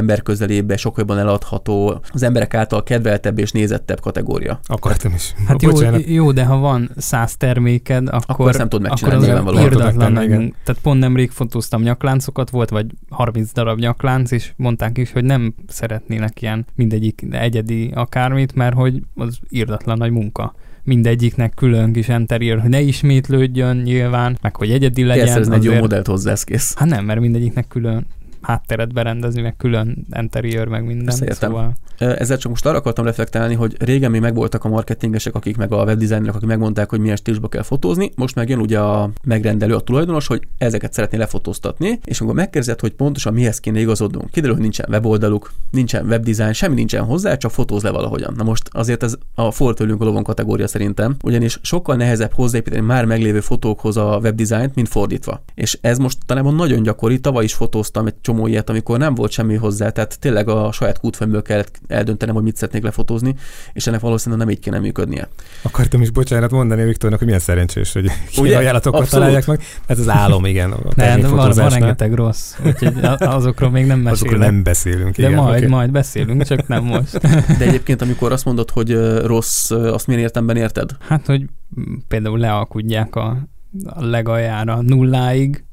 emberközelébb, 0.59 0.77
sokkal 0.77 1.05
jobban 1.07 1.17
eladható, 1.17 2.01
az 2.11 2.23
emberek 2.23 2.53
által 2.53 2.83
kedveltebb 2.83 3.39
és 3.39 3.51
nézettebb 3.51 3.99
kategória. 3.99 4.59
Akartam 4.65 5.13
is. 5.15 5.33
Hát 5.47 5.61
jó, 5.61 5.71
Bocsánat. 5.71 6.07
jó, 6.07 6.31
de 6.31 6.45
ha 6.45 6.57
van 6.57 6.91
száz 6.97 7.37
terméked, 7.37 8.07
akkor, 8.07 8.23
Akkor 8.27 8.49
ezt 8.49 8.57
nem 8.57 8.69
tudod 8.69 8.87
megcsinálni, 8.87 9.29
akkor 9.29 9.55
az 9.55 10.23
igen. 10.23 10.39
munk- 10.39 10.55
Tehát 10.63 10.81
pont 10.81 10.99
nemrég 10.99 11.29
fotóztam 11.31 11.81
nyakláncokat, 11.81 12.49
volt 12.49 12.69
vagy 12.69 12.85
30 13.09 13.51
darab 13.53 13.79
nyaklánc, 13.79 14.31
és 14.31 14.51
mondták 14.55 14.97
is, 14.97 15.11
hogy 15.11 15.23
nem 15.23 15.53
szeretnének 15.67 16.41
ilyen 16.41 16.65
mindegyik 16.75 17.23
egyedi 17.31 17.91
akármit, 17.95 18.55
mert 18.55 18.75
hogy 18.75 19.01
az 19.15 19.37
irdatlan 19.49 19.97
nagy 19.97 20.11
munka. 20.11 20.53
Mindegyiknek 20.83 21.53
külön 21.53 21.93
kis 21.93 22.07
interior, 22.07 22.59
hogy 22.59 22.69
ne 22.69 22.81
ismétlődjön 22.81 23.77
nyilván, 23.77 24.37
meg 24.41 24.55
hogy 24.55 24.71
egyedi 24.71 25.03
legyen. 25.03 25.27
szerezni 25.27 25.55
egy 25.55 25.63
jó 25.63 25.73
modellt 25.73 26.07
hozzá, 26.07 26.31
ez 26.31 26.43
kész. 26.43 26.73
Hát 26.77 26.89
nem, 26.89 27.05
mert 27.05 27.19
mindegyiknek 27.19 27.67
külön 27.67 28.05
hátteret 28.41 28.93
berendezni, 28.93 29.41
meg 29.41 29.55
külön 29.57 30.05
interior, 30.11 30.67
meg 30.67 30.85
minden. 30.85 31.07
Ezt 31.07 31.21
értem. 31.21 31.49
Szóval 31.49 31.75
Ezzel 31.99 32.37
csak 32.37 32.51
most 32.51 32.65
arra 32.65 32.77
akartam 32.77 33.05
reflektálni, 33.05 33.53
hogy 33.53 33.75
régen 33.79 34.11
még 34.11 34.21
megvoltak 34.21 34.63
a 34.63 34.69
marketingesek, 34.69 35.35
akik 35.35 35.57
meg 35.57 35.71
a 35.71 35.83
webdesignerek, 35.83 36.35
akik 36.35 36.47
megmondták, 36.47 36.89
hogy 36.89 36.99
milyen 36.99 37.15
stílusba 37.15 37.47
kell 37.47 37.61
fotózni. 37.61 38.11
Most 38.15 38.35
meg 38.35 38.49
jön 38.49 38.59
ugye 38.59 38.79
a 38.79 39.09
megrendelő, 39.23 39.75
a 39.75 39.79
tulajdonos, 39.79 40.27
hogy 40.27 40.41
ezeket 40.57 40.93
szeretné 40.93 41.17
lefotóztatni, 41.17 41.99
és 42.05 42.19
amikor 42.19 42.35
megkérdezed, 42.35 42.79
hogy 42.79 42.91
pontosan 42.91 43.33
mihez 43.33 43.59
kéne 43.59 43.79
igazodnunk, 43.79 44.29
kiderül, 44.31 44.53
hogy 44.53 44.63
nincsen 44.63 44.85
weboldaluk, 44.89 45.51
nincsen 45.71 46.05
webdesign, 46.05 46.51
semmi 46.51 46.75
nincsen 46.75 47.03
hozzá, 47.03 47.35
csak 47.35 47.51
fotóz 47.51 47.83
le 47.83 47.89
valahogyan. 47.89 48.33
Na 48.37 48.43
most 48.43 48.69
azért 48.71 49.03
ez 49.03 49.15
a 49.35 49.51
for 49.51 49.73
tőlünk 49.73 50.01
a 50.01 50.05
lovon 50.05 50.23
kategória 50.23 50.67
szerintem, 50.67 51.15
ugyanis 51.23 51.59
sokkal 51.61 51.95
nehezebb 51.95 52.33
hozzáépíteni 52.33 52.85
már 52.85 53.05
meglévő 53.05 53.39
fotókhoz 53.39 53.97
a 53.97 54.19
webdesignt, 54.21 54.75
mint 54.75 54.87
fordítva. 54.87 55.43
És 55.55 55.77
ez 55.81 55.97
most 55.97 56.17
talán 56.25 56.55
nagyon 56.55 56.83
gyakori, 56.83 57.19
tavaly 57.19 57.43
is 57.43 57.53
fotóztam 57.53 58.07
egy 58.07 58.15
csomó 58.29 58.47
ilyet, 58.47 58.69
amikor 58.69 58.97
nem 58.97 59.15
volt 59.15 59.31
semmi 59.31 59.55
hozzá, 59.55 59.89
tehát 59.89 60.19
tényleg 60.19 60.49
a 60.49 60.71
saját 60.71 60.99
kútfőmből 60.99 61.41
kellett 61.41 61.81
eldöntenem, 61.87 62.35
hogy 62.35 62.43
mit 62.43 62.55
szeretnék 62.55 62.83
lefotózni, 62.83 63.35
és 63.73 63.87
ennek 63.87 63.99
valószínűleg 63.99 64.45
nem 64.45 64.55
így 64.55 64.61
kéne 64.61 64.79
működnie. 64.79 65.29
Akartam 65.61 66.01
is 66.01 66.09
bocsánat 66.09 66.51
mondani 66.51 66.83
Viktornak, 66.83 67.17
hogy 67.19 67.27
milyen 67.27 67.43
szerencsés, 67.43 67.93
hogy 67.93 68.11
Ugye? 68.37 68.57
ajánlatokat 68.61 68.99
Abszolút. 69.01 69.25
találják 69.25 69.47
meg. 69.47 69.61
Ez 69.85 69.99
az 69.99 70.09
álom, 70.09 70.45
igen. 70.45 70.71
A 70.71 70.75
nem, 70.75 70.81
van, 70.81 70.83
van 70.83 70.93
termékfotózásnál. 70.95 71.79
rengeteg 71.79 72.13
rossz, 72.13 72.55
úgyhogy 72.65 72.93
azokról 73.19 73.69
még 73.69 73.85
nem 73.85 73.97
mesélek. 73.97 74.13
Azokról 74.13 74.39
nem 74.39 74.63
beszélünk. 74.63 75.15
De 75.15 75.27
igen, 75.27 75.43
majd, 75.43 75.57
oké. 75.57 75.67
majd 75.67 75.91
beszélünk, 75.91 76.43
csak 76.43 76.67
nem 76.67 76.83
most. 76.93 77.17
De 77.57 77.65
egyébként, 77.65 78.01
amikor 78.01 78.31
azt 78.31 78.45
mondod, 78.45 78.69
hogy 78.69 79.17
rossz, 79.25 79.71
azt 79.71 80.07
milyen 80.07 80.21
értemben 80.21 80.57
érted? 80.57 80.89
Hát, 80.99 81.25
hogy 81.25 81.45
például 82.07 82.39
lealkudják 82.39 83.15
a, 83.15 83.37
a 83.85 84.03
legaljára 84.03 84.81
nulláig. 84.81 85.63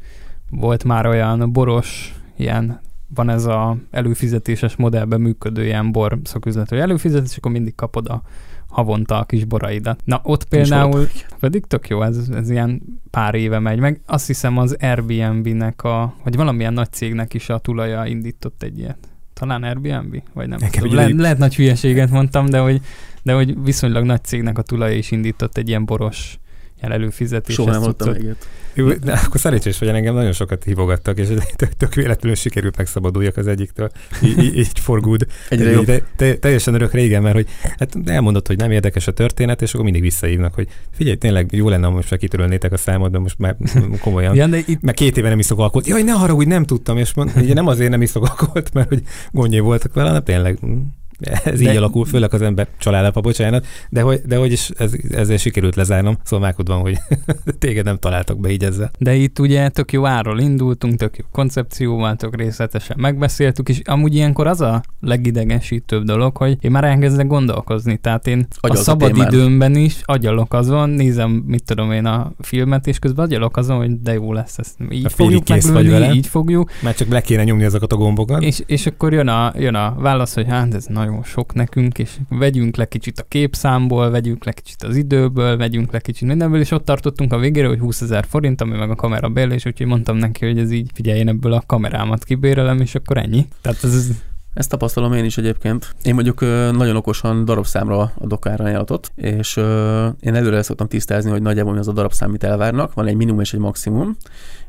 Volt 0.51 0.85
már 0.85 1.07
olyan 1.07 1.53
boros, 1.53 2.15
ilyen 2.37 2.81
van 3.14 3.31
ez 3.31 3.45
a 3.45 3.76
előfizetéses 3.90 4.76
modellben 4.76 5.21
működő 5.21 5.64
ilyen 5.64 5.93
bor 5.93 6.19
szaküzlető 6.25 6.81
előfizetés, 6.81 7.31
és 7.31 7.37
akkor 7.37 7.50
mindig 7.50 7.75
kapod 7.75 8.09
a 8.09 8.23
havonta 8.69 9.19
a 9.19 9.25
kis 9.25 9.45
boraidat. 9.45 10.00
Na 10.05 10.21
ott 10.23 10.45
például, 10.45 11.09
pedig 11.40 11.64
tök 11.66 11.88
jó, 11.88 12.02
ez, 12.02 12.28
ez 12.35 12.50
ilyen 12.50 12.83
pár 13.11 13.35
éve 13.35 13.59
megy, 13.59 13.78
meg 13.78 14.00
azt 14.07 14.26
hiszem 14.26 14.59
az 14.59 14.76
Airbnb-nek 14.81 15.83
a, 15.83 16.14
vagy 16.25 16.37
valamilyen 16.37 16.73
nagy 16.73 16.93
cégnek 16.93 17.35
is 17.35 17.49
a 17.49 17.59
tulaja 17.59 18.05
indított 18.05 18.62
egy 18.62 18.78
ilyet. 18.78 18.99
Talán 19.33 19.62
Airbnb? 19.62 20.23
Vagy 20.33 20.49
nem 20.49 20.59
tudom. 20.71 20.95
Le, 20.95 21.09
lehet 21.09 21.38
nagy 21.38 21.57
hülyeséget 21.57 22.11
mondtam, 22.11 22.47
de 22.47 22.59
hogy, 22.59 22.81
de 23.23 23.35
hogy 23.35 23.62
viszonylag 23.62 24.05
nagy 24.05 24.25
cégnek 24.25 24.59
a 24.59 24.62
tulaja 24.62 24.97
is 24.97 25.11
indított 25.11 25.57
egy 25.57 25.69
ilyen 25.69 25.85
boros 25.85 26.38
ilyen 26.80 26.92
előfizetés. 26.92 27.54
Soha 27.54 27.71
nem 27.71 28.12
még 28.12 28.37
jó, 28.76 28.92
de 28.92 29.12
akkor 29.12 29.40
szerencsés, 29.40 29.78
hogy 29.78 29.88
engem 29.88 30.14
nagyon 30.14 30.33
sokat 30.33 30.64
hívogattak, 30.64 31.18
és 31.18 31.28
tök, 31.56 31.73
tök 31.73 31.95
véletlenül 31.95 32.37
sikerült 32.37 32.76
megszabaduljak 32.76 33.37
az 33.37 33.47
egyiktől. 33.47 33.90
Így, 34.23 34.56
így 34.56 34.78
for 34.78 35.00
good. 35.00 35.26
Egyre. 35.49 35.80
De, 35.80 36.02
te, 36.16 36.35
teljesen 36.35 36.75
örök 36.75 36.92
régen, 36.92 37.23
mert 37.23 37.35
hogy 37.35 37.47
hát 37.78 37.97
elmondott, 38.04 38.47
hogy 38.47 38.56
nem 38.56 38.71
érdekes 38.71 39.06
a 39.06 39.12
történet, 39.12 39.62
és 39.62 39.73
akkor 39.73 39.85
mindig 39.85 40.02
visszahívnak, 40.02 40.54
hogy 40.54 40.68
figyelj, 40.92 41.16
tényleg 41.16 41.52
jó 41.52 41.68
lenne, 41.68 41.88
most 41.88 42.11
már 42.11 42.18
kitörölnétek 42.18 42.73
a 42.73 42.76
számot, 42.76 43.11
de 43.11 43.18
most 43.18 43.38
már 43.38 43.56
komolyan. 44.00 44.35
ja, 44.35 44.47
de 44.47 44.59
itt... 44.66 44.80
Mert 44.80 44.97
két 44.97 45.16
éve 45.16 45.28
nem 45.28 45.38
iszok 45.38 45.59
alkoholt. 45.59 45.87
Jaj, 45.87 46.02
ne 46.02 46.12
haragudj, 46.12 46.49
nem 46.49 46.64
tudtam, 46.64 46.99
és 46.99 47.14
mond, 47.14 47.33
ugye 47.37 47.54
nem 47.54 47.66
azért 47.66 47.90
nem 47.90 48.02
iszok 48.02 48.23
alkoholt, 48.28 48.73
mert 48.73 48.88
hogy 48.88 49.02
gondjai 49.33 49.61
voltak 49.61 49.95
vele, 49.95 50.09
hanem 50.09 50.25
tényleg 50.25 50.59
ez 51.44 51.61
de, 51.61 51.70
így 51.70 51.76
alakul, 51.76 52.04
főleg 52.04 52.35
az 52.35 52.42
ember 52.42 52.68
családapa, 52.78 53.20
bocsánat, 53.20 53.66
de 53.90 54.00
hogy, 54.00 54.20
de 54.26 54.37
hogy 54.37 54.52
is 54.52 54.70
ez, 54.76 54.92
ezzel 55.11 55.37
sikerült 55.37 55.75
lezárnom, 55.76 56.18
szóval 56.25 56.54
van, 56.64 56.80
hogy 56.80 56.99
téged 57.58 57.85
nem 57.85 57.99
találtak 57.99 58.40
be 58.40 58.50
így 58.50 58.64
ezzel. 58.64 58.90
De 58.99 59.14
itt 59.14 59.38
ugye 59.38 59.68
tök 59.68 59.92
jó 59.92 60.06
áról 60.06 60.40
indultunk, 60.40 60.99
tök 60.99 61.16
jó 61.16 61.25
koncepcióval, 61.32 62.16
tök 62.16 62.37
részletesen 62.37 62.96
megbeszéltük, 63.00 63.68
és 63.68 63.80
amúgy 63.85 64.14
ilyenkor 64.14 64.46
az 64.46 64.61
a 64.61 64.82
legidegesítőbb 65.00 66.04
dolog, 66.04 66.37
hogy 66.37 66.56
én 66.61 66.70
már 66.70 66.85
elkezdek 66.85 67.26
gondolkozni, 67.26 67.96
tehát 67.96 68.26
én 68.26 68.46
Agyalsz 68.61 68.80
a 68.80 68.82
szabad 68.82 69.18
a 69.18 69.26
időmben 69.26 69.75
is 69.75 70.00
agyalok 70.04 70.54
azon, 70.54 70.90
nézem, 70.90 71.30
mit 71.30 71.64
tudom 71.64 71.92
én 71.92 72.04
a 72.04 72.32
filmet, 72.38 72.87
és 72.87 72.99
közben 72.99 73.25
agyalok 73.25 73.56
azon, 73.56 73.76
hogy 73.76 74.00
de 74.00 74.12
jó 74.12 74.32
lesz, 74.32 74.58
ezt 74.58 74.76
így 74.90 75.04
a 75.04 75.08
fogjuk 75.08 75.49
meglőni, 75.49 76.14
így 76.14 76.26
fogjuk. 76.26 76.70
Már 76.82 76.94
csak 76.94 77.08
le 77.08 77.20
kéne 77.20 77.44
nyomni 77.44 77.64
azokat 77.64 77.92
a 77.92 77.96
gombokat. 77.96 78.42
És, 78.42 78.62
és 78.66 78.87
akkor 78.87 79.12
jön 79.12 79.28
a, 79.28 79.52
jön 79.56 79.75
a 79.75 79.94
válasz, 79.99 80.35
hogy 80.35 80.46
hát 80.49 80.75
ez 80.75 80.85
nagy 80.85 81.06
nagyon 81.07 81.23
sok 81.23 81.55
nekünk, 81.55 81.99
és 81.99 82.17
vegyünk 82.29 82.77
le 82.77 82.85
kicsit 82.85 83.19
a 83.19 83.25
képszámból, 83.29 84.11
vegyünk 84.11 84.45
le 84.45 84.53
kicsit 84.53 84.83
az 84.83 84.97
időből, 84.97 85.57
vegyünk 85.57 85.93
le 85.93 86.01
kicsit 86.01 86.29
mindenből, 86.29 86.61
és 86.61 86.71
ott 86.71 86.85
tartottunk 86.85 87.33
a 87.33 87.39
végére, 87.39 87.69
hogy 87.69 87.79
20 87.79 88.01
ezer 88.01 88.25
forint, 88.29 88.61
ami 88.61 88.77
meg 88.77 88.91
a 88.91 88.95
kamera 88.95 89.29
bérlés, 89.29 89.67
úgyhogy 89.67 89.87
mondtam 89.87 90.17
neki, 90.17 90.47
hogy 90.47 90.59
ez 90.59 90.71
így, 90.71 90.91
figyelj, 90.95 91.19
én 91.19 91.29
ebből 91.29 91.53
a 91.53 91.63
kamerámat 91.67 92.25
kibérelem, 92.25 92.81
és 92.81 92.95
akkor 92.95 93.17
ennyi. 93.17 93.47
Tehát 93.61 93.85
ez, 93.85 94.11
ezt 94.55 94.71
tapasztalom 94.71 95.13
én 95.13 95.25
is 95.25 95.39
egyébként. 95.39 95.95
Én 96.03 96.15
mondjuk 96.15 96.41
nagyon 96.73 96.97
okosan 96.97 97.45
darabszámra 97.45 98.13
adok 98.19 98.47
árajánlatot, 98.47 99.11
és 99.15 99.57
én 100.21 100.35
előre 100.35 100.63
szoktam 100.63 100.89
tisztázni, 100.89 101.31
hogy 101.31 101.43
nagyjából 101.43 101.73
mi 101.73 101.79
az 101.79 101.89
a 101.89 101.93
darabszám, 101.93 102.29
amit 102.29 102.45
elvárnak. 102.45 102.95
Van 102.95 103.07
egy 103.07 103.17
minimum 103.17 103.41
és 103.41 103.53
egy 103.53 103.61
maximum, 103.61 104.17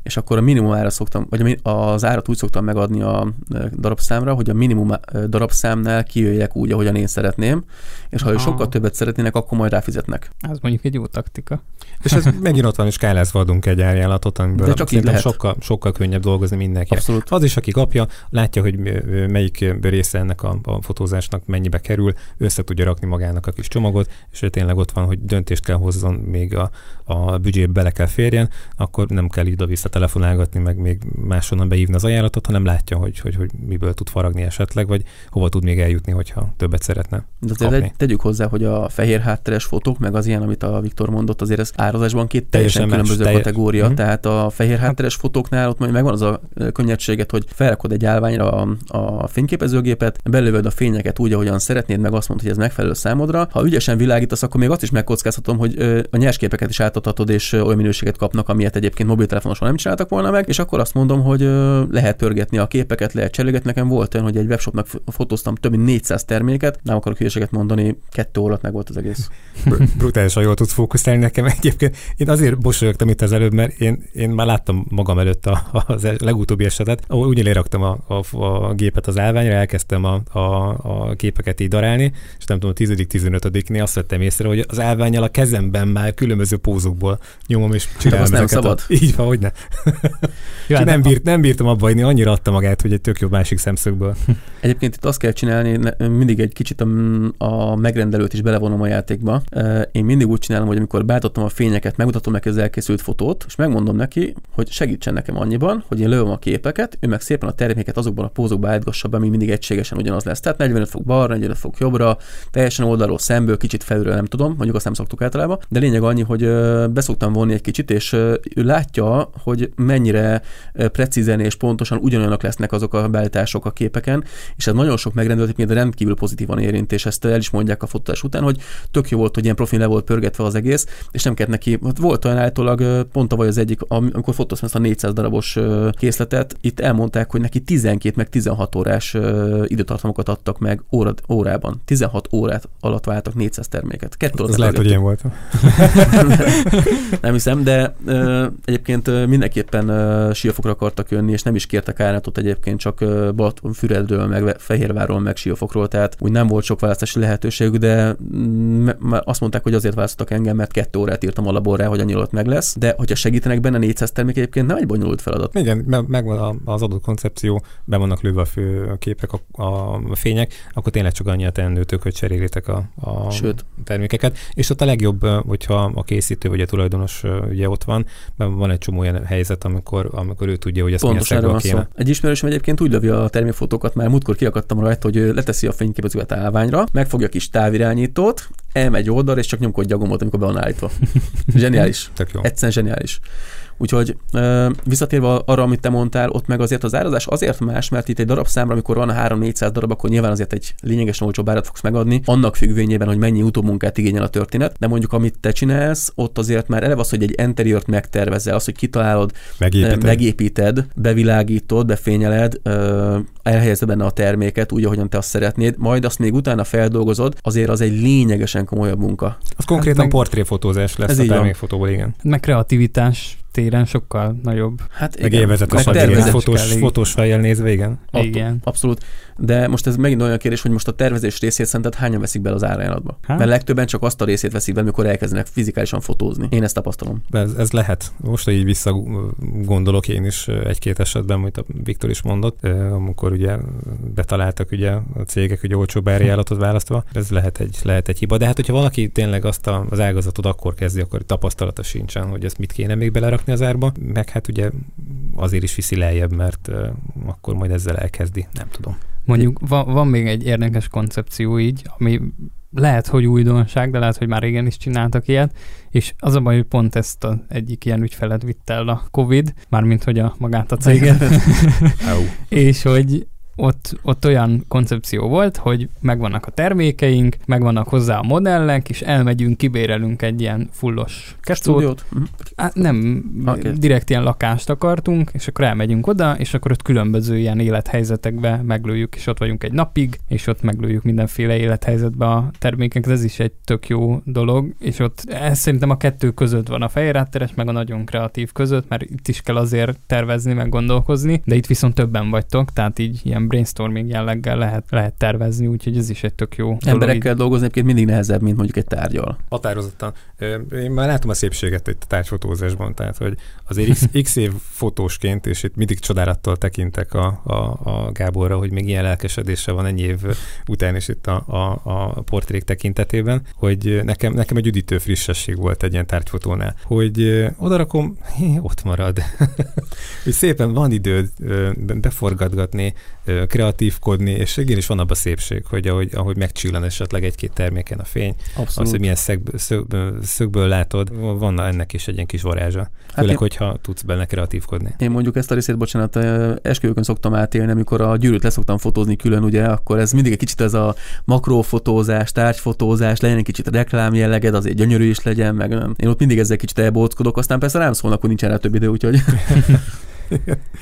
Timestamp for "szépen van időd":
330.32-331.28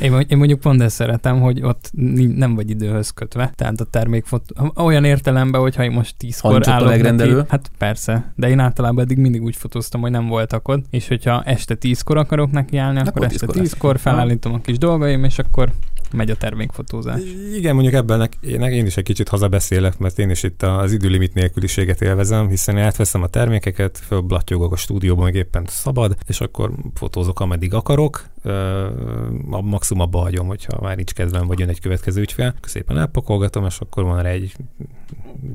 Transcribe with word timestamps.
én, 0.00 0.24
én 0.28 0.38
mondjuk 0.38 0.60
pont 0.60 0.82
ezt 0.82 0.94
szeretem, 0.94 1.40
hogy 1.40 1.62
ott 1.62 1.90
nem 2.34 2.54
vagy 2.54 2.70
időhöz 2.70 3.10
kötve, 3.10 3.52
tehát 3.54 3.80
a 3.80 3.84
termékfotó, 3.84 4.72
olyan 4.76 5.04
értelemben, 5.04 5.60
hogyha 5.60 5.84
én 5.84 5.90
most 5.90 6.16
tízkor 6.16 6.68
állok 6.68 6.88
a 6.88 7.12
neki, 7.12 7.32
hát 7.48 7.70
persze, 7.78 8.32
de 8.36 8.48
én 8.48 8.58
általában 8.58 9.04
eddig 9.04 9.18
mindig 9.18 9.42
úgy 9.42 9.56
fotóztam, 9.56 10.00
hogy 10.00 10.10
nem 10.10 10.26
voltak 10.26 10.68
ott, 10.68 10.84
és 10.90 11.08
hogyha 11.08 11.42
este 11.42 11.74
tízkor 11.74 12.16
akarok 12.16 12.50
neki 12.50 12.76
állni, 12.76 12.98
akkor, 12.98 13.10
akkor 13.10 13.24
este 13.24 13.46
tízkor 13.46 13.98
felállítom 13.98 14.54
a 14.54 14.60
kis 14.60 14.78
dolgaim, 14.78 15.24
és 15.24 15.38
akkor 15.38 15.72
megy 16.12 16.30
a 16.30 16.36
termékfotózás. 16.36 17.20
Igen, 17.54 17.74
mondjuk 17.74 17.94
ebben 17.94 18.28
én, 18.40 18.60
én 18.60 18.86
is 18.86 18.96
egy 18.96 19.04
kicsit 19.04 19.28
hazabeszélek, 19.28 19.98
mert 19.98 20.18
én 20.18 20.30
is 20.30 20.42
itt 20.42 20.62
az 20.62 20.92
időlimit 20.92 21.34
nélküliséget 21.34 22.02
élvezem, 22.02 22.48
hiszen 22.48 22.78
átveszem 22.78 23.22
a 23.22 23.26
termékeket, 23.26 23.98
fölblattyogok 23.98 24.72
a 24.72 24.76
stúdióban, 24.76 25.24
meg 25.24 25.34
éppen 25.34 25.64
szabad, 25.68 26.16
és 26.26 26.40
akkor 26.40 26.72
fotózok, 26.94 27.40
ameddig 27.40 27.74
akarok, 27.74 28.28
a 29.50 29.60
maximum 29.60 30.02
abba 30.02 30.18
hagyom, 30.18 30.46
hogyha 30.46 30.80
már 30.80 30.96
nincs 30.96 31.12
kedvem, 31.12 31.46
vagy 31.46 31.58
jön 31.58 31.68
egy 31.68 31.80
következő 31.80 32.20
ügyfél, 32.20 32.54
szépen 32.62 32.98
elpakolgatom, 32.98 33.64
és 33.64 33.78
akkor 33.78 34.04
van 34.04 34.22
rá 34.22 34.28
egy 34.28 34.56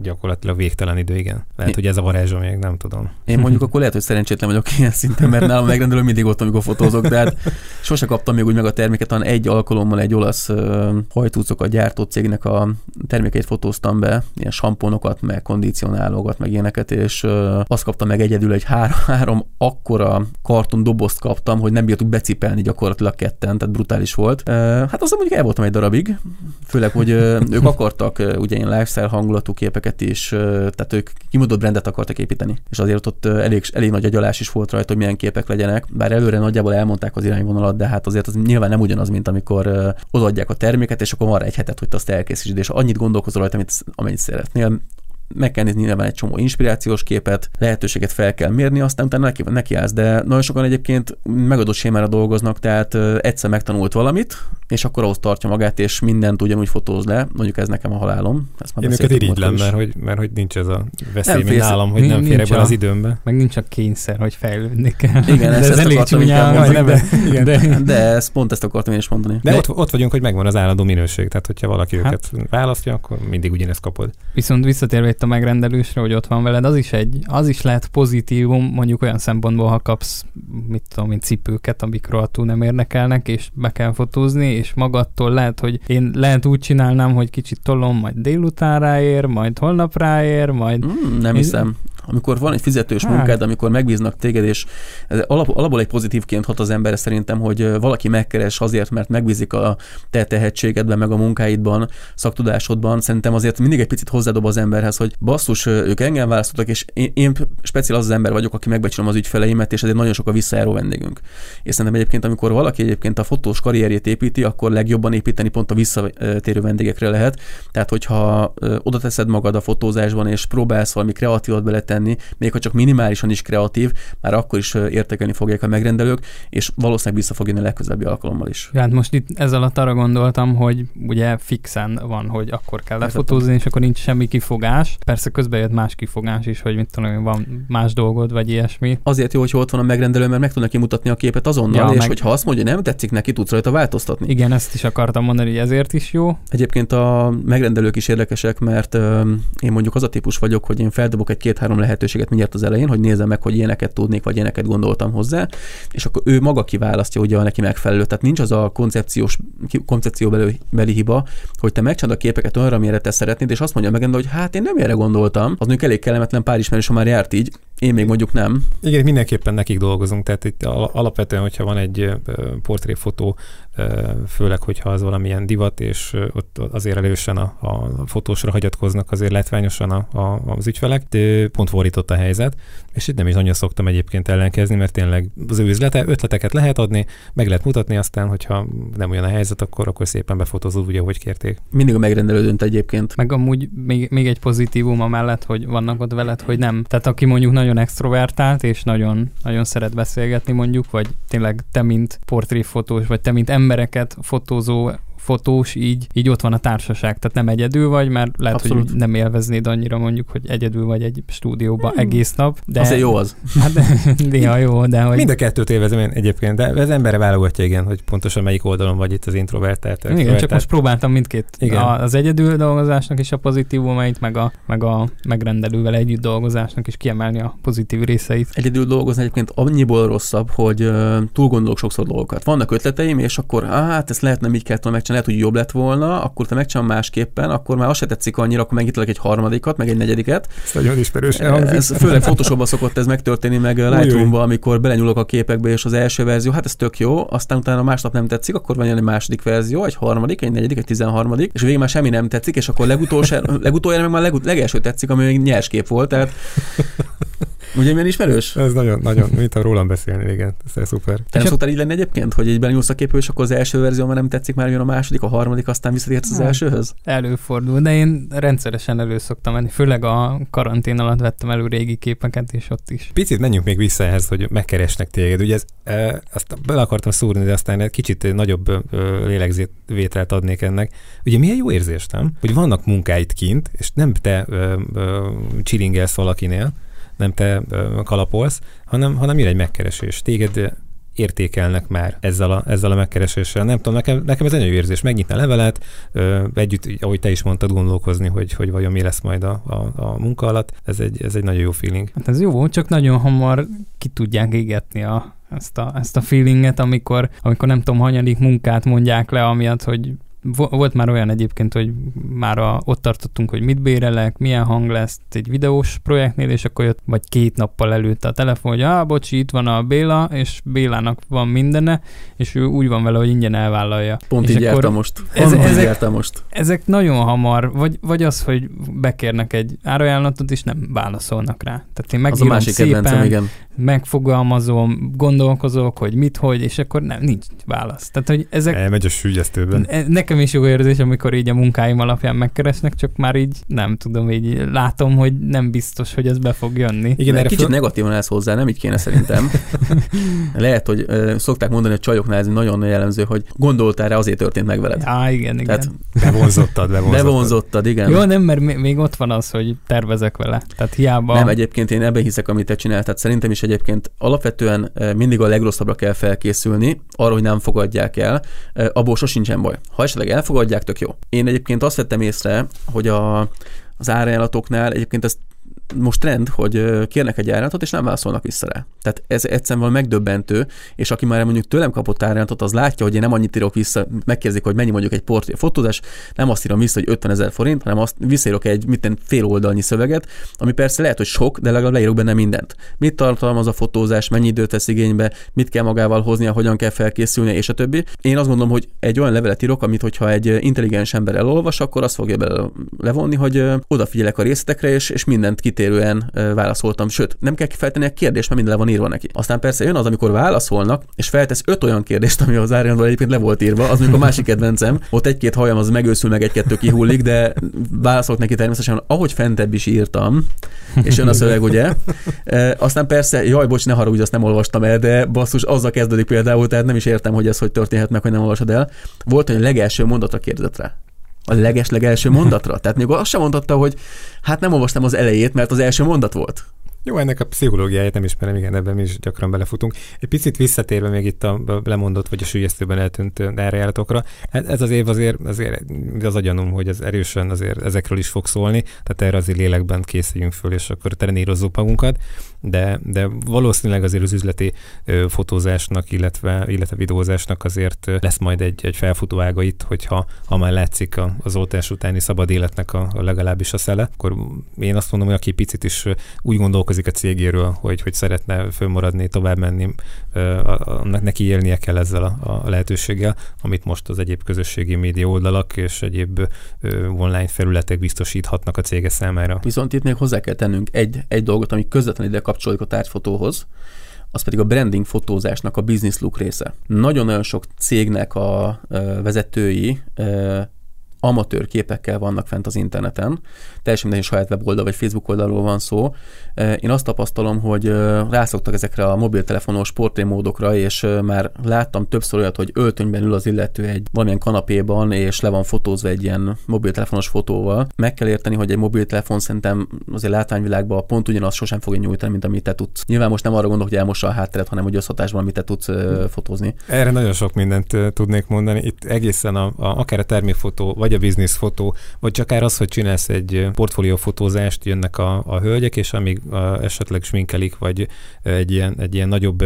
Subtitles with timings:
[0.01, 1.45] gyakorlatilag végtelen idő, igen.
[1.55, 3.09] Lehet, hogy ez a varázsa még, nem tudom.
[3.25, 6.63] Én mondjuk akkor lehet, hogy szerencsétlen vagyok ilyen szinten, mert nálam megrendelő mindig ott, amikor
[6.63, 7.37] fotózok, de hát
[7.81, 12.03] sose kaptam még úgy meg a terméket, hanem egy alkalommal egy olasz uh, hajtúcokat gyártó
[12.03, 12.69] cégnek a
[13.07, 17.27] termékeit fotóztam be, ilyen samponokat, meg kondicionálókat, meg ilyeneket, és
[17.67, 22.61] azt kaptam meg egyedül egy három, három akkora karton dobozt kaptam, hogy nem bírtuk becipelni
[22.61, 24.49] gyakorlatilag ketten, tehát brutális volt.
[24.49, 26.17] Hát azon mondjuk el voltam egy darabig,
[26.65, 27.09] főleg, hogy
[27.57, 32.55] ők akartak ugye ilyen lifestyle hangulatú képeket is, tehát ők kimondott brandet akartak építeni.
[32.69, 35.85] És azért ott elég, elég nagy agyalás is volt rajta, hogy milyen képek legyenek.
[35.89, 39.93] Bár előre nagyjából elmondták az irányvonalat, de hát azért az nyilván nem ugyanaz, mint amikor
[40.31, 43.41] odaadják a terméket, és akkor van egy hetet, hogy te azt elkészítsd, és annyit gondolkozol
[43.41, 44.81] rajta, amit, amennyit szeretnél
[45.33, 49.43] meg kell nézni nyilván egy csomó inspirációs képet, lehetőséget fel kell mérni, aztán utána neki,
[49.49, 55.03] neki állsz, de nagyon sokan egyébként megadott sémára dolgoznak, tehát egyszer megtanult valamit, és akkor
[55.03, 57.27] ahhoz tartja magát, és mindent ugyanúgy fotóz le.
[57.33, 58.49] Mondjuk ez nekem a halálom.
[58.59, 61.91] Ezt már Én őket irigylem, mert hogy, mert hogy nincs ez a veszély, mint nálam,
[61.91, 63.19] hogy nem férek az időmbe.
[63.23, 65.23] Meg nincs a kényszer, hogy fejlődni kell.
[65.27, 67.43] Igen, ez ezt elég csúnyán, de, de, igen.
[67.43, 69.39] de, de ezt, pont ezt akartam én is mondani.
[69.41, 72.49] De, de ott, ott vagyunk, hogy megvan az állandó minőség, tehát hogyha valaki hát, őket
[72.49, 74.09] választja, akkor mindig ugyanezt kapod.
[74.33, 77.87] Viszont visszatérve itt a megrendelősre, hogy ott van veled, az is egy, az is lehet
[77.87, 80.25] pozitívum, mondjuk olyan szempontból, ha kapsz,
[80.67, 85.59] mit tudom, mint cipőket, amik rohadtul nem érdekelnek, és be kell fotózni, és magadtól lehet,
[85.59, 90.85] hogy én lehet úgy csinálnám, hogy kicsit tolom, majd délután ráér, majd holnap ráér, majd...
[90.85, 91.75] Mm, nem hiszem.
[92.05, 93.15] Amikor van egy fizetős Hát.
[93.15, 94.65] munkád, amikor megbíznak téged, és
[95.07, 99.53] ez alap, alapból egy pozitívként hat az emberre szerintem, hogy valaki megkeres azért, mert megbízik
[99.53, 99.77] a
[100.09, 105.13] te tehetségedben, meg a munkáidban, szaktudásodban, szerintem azért mindig egy picit hozzádob az emberhez, hogy
[105.19, 109.15] basszus, ők engem választottak, és én, én speciál az az ember vagyok, aki megbecsülöm az
[109.15, 111.19] ügyfeleimet, és ezért nagyon sok a visszajáró vendégünk.
[111.63, 115.75] És szerintem egyébként, amikor valaki egyébként a fotós karrierjét építi, akkor legjobban építeni pont a
[115.75, 117.39] visszatérő vendégekre lehet.
[117.71, 122.00] Tehát, hogyha oda teszed magad a fotózásban, és próbálsz valami kreatívat beletenni,
[122.37, 127.19] még ha csak minimálisan is kreatív, már akkor is értékelni fogják a megrendelők, és valószínűleg
[127.21, 128.69] vissza fog jönni a legközelebbi alkalommal is.
[128.73, 132.99] Ja, hát most itt ez alatt arra gondoltam, hogy ugye fixen van, hogy akkor kell
[132.99, 134.97] lefotózni, és akkor nincs semmi kifogás.
[135.05, 138.99] Persze közben jött más kifogás is, hogy mit tudom, van más dolgod, vagy ilyesmi.
[139.03, 141.85] Azért jó, hogy ott van a megrendelő, mert meg tud neki mutatni a képet azonnal,
[141.85, 144.29] ja, és meg- hogyha azt mondja, nem tetszik neki, tudsz rajta változtatni.
[144.29, 146.37] Igen, ezt is akartam mondani, hogy ezért is jó.
[146.49, 150.91] Egyébként a megrendelők is érdekesek, mert ö, én mondjuk az a típus vagyok, hogy én
[150.91, 154.67] feldobok egy két-három lehetőséget mindjárt az elején, hogy nézem meg, hogy ilyeneket tudnék, vagy ilyeneket
[154.67, 155.47] gondoltam hozzá,
[155.91, 158.05] és akkor ő maga kiválasztja ugye a neki megfelelő.
[158.05, 159.37] Tehát nincs az a koncepciós,
[159.85, 161.27] koncepcióbeli hiba,
[161.59, 164.55] hogy te megcsinálod a képeket olyanra, amire te szeretnéd, és azt mondja meg, hogy hát
[164.55, 165.51] én nem erre gondoltam.
[165.51, 168.63] Az mondjuk elég kellemetlen pár ismerősöm már járt így, én még mondjuk nem.
[168.81, 172.09] Igen, mindenképpen nekik dolgozunk, tehát itt al- alapvetően, hogyha van egy
[172.61, 173.37] portréfotó,
[174.27, 179.91] főleg, hogyha az valamilyen divat, és ott azért elősen a, a fotósra hagyatkoznak azért látványosan
[179.91, 182.55] a, a, az ügyfelek, de pont fordított a helyzet,
[182.93, 186.77] és itt nem is nagyon szoktam egyébként ellenkezni, mert tényleg az ő üzlete, ötleteket lehet
[186.77, 190.95] adni, meg lehet mutatni, aztán, hogyha nem olyan a helyzet, akkor, akkor szépen befotózod úgy,
[190.95, 191.57] ahogy kérték.
[191.71, 193.15] Mindig a megrendelő dönt egyébként.
[193.15, 196.83] Meg amúgy még, még egy pozitívum amellett, hogy vannak ott veled, hogy nem.
[196.87, 202.19] Tehát aki mondjuk nagyon extrovertált, és nagyon, nagyon szeret beszélgetni mondjuk, vagy tényleg te, mint
[202.25, 204.91] portréfotós, vagy te, mint embereket fotózó
[205.21, 207.19] fotós, így, így ott van a társaság.
[207.19, 208.89] Tehát nem egyedül vagy, mert lehet, Abszolút.
[208.89, 212.59] hogy nem élveznéd annyira mondjuk, hogy egyedül vagy egy stúdióban egész nap.
[212.65, 212.79] De.
[212.79, 213.35] Azért jó az.
[213.59, 213.71] Hát
[214.29, 215.17] néha jó, de hogy...
[215.17, 218.97] Mind a kettőt élvezem én egyébként, de az embere válogatja, igen, hogy pontosan melyik oldalon
[218.97, 220.09] vagy itt az introvertált.
[220.17, 221.45] Igen, csak most próbáltam mindkét.
[221.59, 221.83] Igen.
[221.83, 227.41] Az egyedül dolgozásnak is a pozitívumait, meg a, meg a megrendelővel együtt dolgozásnak is kiemelni
[227.41, 228.49] a pozitív részeit.
[228.53, 232.43] Egyedül dolgozni egyébként annyiból rosszabb, hogy uh, túl gondolok sokszor dolgokat.
[232.43, 235.71] Vannak ötleteim, és akkor hát ezt lehetne így kellett volna megcsinálni, lehet, hogy jobb lett
[235.71, 239.77] volna, akkor te megcsinálom másképpen, akkor már azt se tetszik annyira, akkor megítelek egy harmadikat,
[239.77, 240.47] meg egy negyediket.
[240.63, 240.97] Ez nagyon
[241.51, 241.75] hangzik.
[241.75, 246.23] Ez főleg Photoshopban szokott ez megtörténni, meg Lightroomban, amikor belenyúlok a képekbe, és az első
[246.23, 249.85] verzió, hát ez tök jó, aztán utána másnap nem tetszik, akkor van egy második verzió,
[249.85, 253.37] egy harmadik, egy negyedik, egy tizenharmadik, és végig már semmi nem tetszik, és akkor legutolsó,
[253.61, 256.31] legutoljára meg már legut- legelső tetszik, ami még nyers kép volt, tehát
[257.75, 258.55] ugye milyen ismerős?
[258.55, 261.19] Ez nagyon, nagyon, mint a rólam beszélni, igen, ez szuper.
[261.29, 263.79] Te nem szoktál így lenni egyébként, hogy egy belenyúlsz a képbe, és akkor az első
[263.79, 266.45] verzió már nem tetszik, már jön a második, a harmadik, aztán visszatérsz az Hát.
[266.45, 266.93] elsőhöz?
[267.03, 269.69] Előfordul, de én rendszeresen elő szoktam menni.
[269.69, 273.09] Főleg a karantén alatt vettem elő régi képeket, és ott is.
[273.13, 275.41] Picit menjünk még vissza ehhez, hogy megkeresnek téged.
[275.41, 280.61] Ugye ez, e, azt bele akartam szúrni, de aztán egy kicsit nagyobb ö, lélegzetvételt adnék
[280.61, 280.91] ennek.
[281.25, 282.31] Ugye milyen jó érzés, nem?
[282.39, 285.29] Hogy vannak munkáit kint, és nem te ö, ö,
[285.63, 286.71] csiringelsz valakinél,
[287.21, 287.61] nem te
[288.03, 290.21] kalapolsz, hanem, hanem jön egy megkeresés.
[290.21, 290.73] Téged
[291.15, 293.63] értékelnek már ezzel a, ezzel a megkereséssel.
[293.63, 295.01] Nem tudom, nekem, nekem ez egy jó érzés.
[295.01, 299.21] Megnyitni a levelet, ö, együtt, ahogy te is mondtad, gondolkozni, hogy, hogy vajon mi lesz
[299.21, 300.73] majd a, a, a munka alatt.
[300.83, 302.09] Ez egy, ez egy nagyon jó feeling.
[302.15, 306.79] Hát ez jó, csak nagyon hamar ki tudják égetni a, ezt, a, ezt a feelinget,
[306.79, 310.11] amikor, amikor nem tudom, hanyadik munkát mondják le, amiatt, hogy
[310.53, 311.91] volt már olyan egyébként, hogy
[312.29, 316.85] már a, ott tartottunk, hogy mit bérelek, milyen hang lesz egy videós projektnél, és akkor
[316.85, 320.61] jött vagy két nappal előtte a telefon, hogy ah, bocsi, itt van a Béla, és
[320.65, 322.01] Bélának van mindene,
[322.35, 324.17] és ő úgy van vele, hogy ingyen elvállalja.
[324.27, 325.23] Pont És így akkor jártam most.
[325.33, 326.43] ez- ezek- jártam most.
[326.49, 331.71] Ezek nagyon hamar, vagy, vagy az, hogy bekérnek egy árajánlatot, és nem válaszolnak rá.
[331.93, 333.49] Tehát én Az a megírom másik kedvencem, szépen, igen.
[333.75, 338.09] Megfogalmazom, gondolkozok, hogy mit, hogy, és akkor nem, nincs válasz.
[338.09, 339.85] Tehát, hogy ezek Elmegy a sügyesztőben.
[339.89, 343.97] E- Nekem is jó érzés, amikor így a munkáim alapján megkeresnek, csak már így nem
[343.97, 347.13] tudom, így látom, hogy nem biztos, hogy ez be fog jönni.
[347.17, 347.73] Igen, erre Kicsit föl...
[347.73, 349.51] negatívan állsz hozzá, nem így kéne szerintem.
[350.53, 351.05] Lehet, hogy
[351.37, 355.01] szokták mondani, hogy csajoknál ez nagyon jellemző, hogy gondoltál rá, azért történt meg veled.
[355.05, 355.65] Á, igen, igen.
[355.65, 357.25] Tehát Bevonzottad, bevonzottad.
[357.25, 358.09] bevonzottad, igen.
[358.09, 360.61] Jó, nem, mert még ott van az, hogy tervezek vele.
[360.77, 361.33] Tehát hiába...
[361.33, 363.05] Nem, egyébként én ebben hiszek, amit te csináltad.
[363.05, 368.17] Tehát szerintem is egyébként alapvetően eh, mindig a legrosszabbra kell felkészülni, arra, hogy nem fogadják
[368.17, 368.41] el,
[368.73, 369.75] Eh, abból sosincsen baj.
[369.89, 371.15] Ha esetleg elfogadják, tök jó.
[371.29, 373.39] Én egyébként azt vettem észre, hogy a,
[373.97, 375.37] az árajánlatoknál egyébként ezt
[375.95, 378.85] most trend, hogy kérnek egy ajánlatot, és nem válaszolnak vissza rá.
[379.01, 383.21] Tehát ez egyszerűen megdöbbentő, és aki már mondjuk tőlem kapott ajánlatot, az látja, hogy én
[383.21, 386.01] nem annyit írok vissza, megkérdezik, hogy mennyi mondjuk egy portré fotózás,
[386.35, 389.81] nem azt írom vissza, hogy 50 ezer forint, hanem azt visszaírok egy mitten fél oldalnyi
[389.81, 390.27] szöveget,
[390.57, 392.75] ami persze lehet, hogy sok, de legalább leírok benne mindent.
[392.97, 397.51] Mit tartalmaz a fotózás, mennyi időt tesz igénybe, mit kell magával hoznia, hogyan kell felkészülni,
[397.51, 398.03] és a többi.
[398.21, 402.03] Én azt gondolom, hogy egy olyan levelet írok, amit hogyha egy intelligens ember elolvas, akkor
[402.03, 407.09] azt fogja bele levonni, hogy odafigyelek a részletekre, és, és mindent kitérően válaszoltam.
[407.09, 409.29] Sőt, nem kell feltenni a kérdést, mert minden le van írva neki.
[409.33, 413.29] Aztán persze jön az, amikor válaszolnak, és feltesz öt olyan kérdést, ami az árnyalban egyébként
[413.29, 414.99] le volt írva, az mondjuk a másik kedvencem.
[415.09, 417.53] Ott egy-két hajam az megőszül, meg egy-kettő kihullik, de
[417.89, 420.47] válaszolt neki természetesen, ahogy fentebb is írtam,
[421.03, 421.93] és jön a szöveg, ugye?
[422.77, 426.67] Aztán persze, jaj, bocs, ne haragudj, azt nem olvastam el, de basszus, azzal kezdődik például,
[426.67, 428.89] tehát nem is értem, hogy ez hogy történhet meg, hogy nem olvasod el.
[429.25, 430.95] Volt, hogy a legelső mondatra kérdezett rá
[431.45, 432.77] a leges legelső mondatra.
[432.77, 433.95] Tehát még azt sem mondhatta, hogy
[434.41, 436.65] hát nem olvastam az elejét, mert az első mondat volt.
[437.03, 439.93] Jó, ennek a pszichológiáját nem ismerem, igen, ebben mi is gyakran belefutunk.
[440.19, 444.89] Egy picit visszatérve még itt a lemondott vagy a sülyeztőben eltűnt errejáratokra, hát ez az
[444.89, 445.83] év azért, azért
[446.21, 450.53] az agyanom, hogy ez erősen azért ezekről is fog szólni, tehát erre azért lélekben készüljünk
[450.53, 452.17] föl, és akkor trenírozzuk magunkat.
[452.59, 454.73] De, de valószínűleg azért az üzleti
[455.27, 460.71] fotózásnak, illetve, illetve videózásnak azért lesz majd egy, egy felfutó ága itt, hogyha ha már
[460.71, 464.35] látszik az oltás utáni szabad életnek a, a legalábbis a szele, akkor
[464.79, 466.05] én azt mondom, hogy aki picit is
[466.41, 466.57] úgy
[466.91, 469.95] gondolkozik a cégéről, hogy, hogy szeretne fölmaradni, tovább menni,
[470.83, 475.77] annak neki élnie kell ezzel a, a lehetőséggel, amit most az egyéb közösségi média oldalak
[475.77, 476.47] és egyéb
[477.17, 479.59] online felületek biztosíthatnak a cége számára.
[479.63, 483.67] Viszont itt még hozzá kell tennünk egy, egy dolgot, ami közvetlenül ide kapcsolódik a tárgyfotóhoz,
[484.31, 486.73] az pedig a branding fotózásnak a business look része.
[486.87, 488.81] Nagyon-nagyon sok cégnek a
[489.23, 490.01] vezetői
[491.23, 493.39] amatőr képekkel vannak fent az interneten,
[493.83, 496.15] teljesen minden saját weboldal vagy Facebook oldalról van szó.
[496.79, 497.87] Én azt tapasztalom, hogy
[498.29, 503.87] rászoktak ezekre a mobiltelefonos portrémódokra, és már láttam többször olyat, hogy öltönyben ül az illető
[503.87, 507.87] egy valamilyen kanapéban, és le van fotózva egy ilyen mobiltelefonos fotóval.
[507.95, 512.45] Meg kell érteni, hogy egy mobiltelefon szerintem azért látványvilágban pont ugyanaz sosem fogja nyújtani, mint
[512.45, 513.05] amit te tudsz.
[513.05, 515.89] Nyilván most nem arra gondolok, hogy elmossa a hátteret, hanem hogy összhatásban, amit te tudsz
[516.29, 516.75] fotózni.
[516.87, 518.81] Erre nagyon sok mindent tudnék mondani.
[518.83, 522.63] Itt egészen a, a, akár a termékfotó, vagy vagy a business fotó, vagy csak akár
[522.63, 528.07] az, hogy csinálsz egy portfóliófotózást, jönnek a, a hölgyek, és amíg a, esetleg sminkelik, vagy
[528.43, 529.63] egy ilyen, egy ilyen nagyobb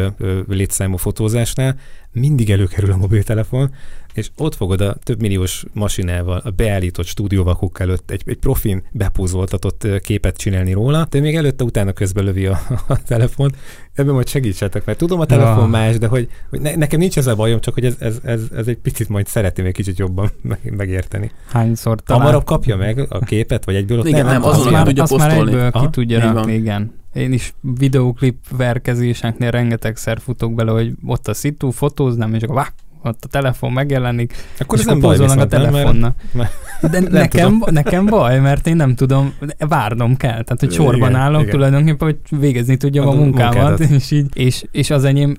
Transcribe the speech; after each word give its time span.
létszámú 0.47 0.97
fotózásnál, 0.97 1.79
mindig 2.11 2.51
előkerül 2.51 2.91
a 2.91 2.97
mobiltelefon, 2.97 3.73
és 4.15 4.29
ott 4.37 4.55
fogod 4.55 4.81
a 4.81 4.95
több 5.03 5.21
milliós 5.21 5.65
masinával, 5.73 6.41
a 6.43 6.49
beállított 6.49 7.05
stúdióvakuk 7.05 7.79
előtt 7.79 8.11
egy, 8.11 8.21
egy 8.25 8.37
profin 8.37 8.83
bepúzoltatott 8.91 9.87
képet 10.01 10.37
csinálni 10.37 10.71
róla, 10.71 11.07
de 11.09 11.19
még 11.19 11.35
előtte 11.35 11.63
utána 11.63 11.91
közben 11.91 12.23
lövi 12.23 12.45
a, 12.45 12.59
a 12.87 13.03
telefon. 13.03 13.51
Ebben 13.93 14.13
majd 14.13 14.27
segítsetek, 14.27 14.85
mert 14.85 14.97
tudom 14.97 15.19
a 15.19 15.25
telefon 15.25 15.63
ja. 15.63 15.69
más, 15.69 15.97
de 15.97 16.07
hogy, 16.07 16.29
hogy 16.49 16.61
ne, 16.61 16.75
nekem 16.75 16.99
nincs 16.99 17.17
ez 17.17 17.27
a 17.27 17.35
bajom, 17.35 17.59
csak 17.59 17.73
hogy 17.73 17.85
ez, 17.85 17.95
ez, 17.99 18.19
ez, 18.23 18.41
ez 18.55 18.67
egy 18.67 18.77
picit 18.77 19.09
majd 19.09 19.27
szeretném 19.27 19.65
egy 19.65 19.73
kicsit 19.73 19.97
jobban 19.97 20.31
meg, 20.41 20.73
megérteni. 20.77 21.31
Hányszor 21.47 22.01
talán? 22.01 22.21
Hamarabb 22.21 22.45
kapja 22.45 22.75
meg 22.75 23.05
a 23.09 23.19
képet, 23.19 23.65
vagy 23.65 23.75
egyből 23.75 23.99
ott 23.99 24.07
igen, 24.07 24.25
nem, 24.25 24.41
nem, 24.41 24.43
azon 24.43 24.71
már, 24.71 24.85
tudja 24.85 25.03
azt 25.03 25.17
már 25.17 25.37
egyből 25.37 25.71
ki 25.71 25.89
tudja 25.91 26.19
rakni, 26.19 26.53
igen. 26.53 26.93
Én 27.13 27.33
is 27.33 27.53
videóklip 27.61 28.35
verkezéseknél 28.57 29.51
rengetegszer 29.51 30.19
futok 30.19 30.53
bele, 30.53 30.71
hogy 30.71 30.93
ott 31.05 31.27
a 31.27 31.33
szitu, 31.33 31.69
fotóznám, 31.69 32.33
és 32.33 32.41
akkor 32.41 32.55
ott 33.05 33.23
a 33.23 33.27
telefon 33.27 33.71
megjelenik, 33.71 34.33
akkor 34.59 34.77
és 34.77 34.85
ez 34.85 34.91
nem 34.91 34.99
baj, 34.99 35.17
a 35.17 35.47
telefonnal. 35.47 36.15
Mert, 36.31 36.51
mert 36.81 36.91
De 36.91 37.09
nekem, 37.19 37.63
nekem 37.65 38.05
baj, 38.05 38.39
mert 38.39 38.67
én 38.67 38.75
nem 38.75 38.95
tudom, 38.95 39.33
várnom 39.57 40.17
kell. 40.17 40.43
Tehát, 40.43 40.59
hogy 40.59 40.71
sorban 40.71 41.09
igen, 41.09 41.15
állok 41.21 41.41
igen. 41.41 41.53
tulajdonképpen, 41.53 42.07
hogy 42.07 42.39
végezni 42.39 42.77
tudjam 42.77 43.07
a, 43.07 43.11
a 43.11 43.15
munkámat, 43.15 43.79
és, 43.79 44.11
így, 44.11 44.29
és, 44.33 44.65
és 44.71 44.89
az 44.89 45.03
enyém 45.03 45.37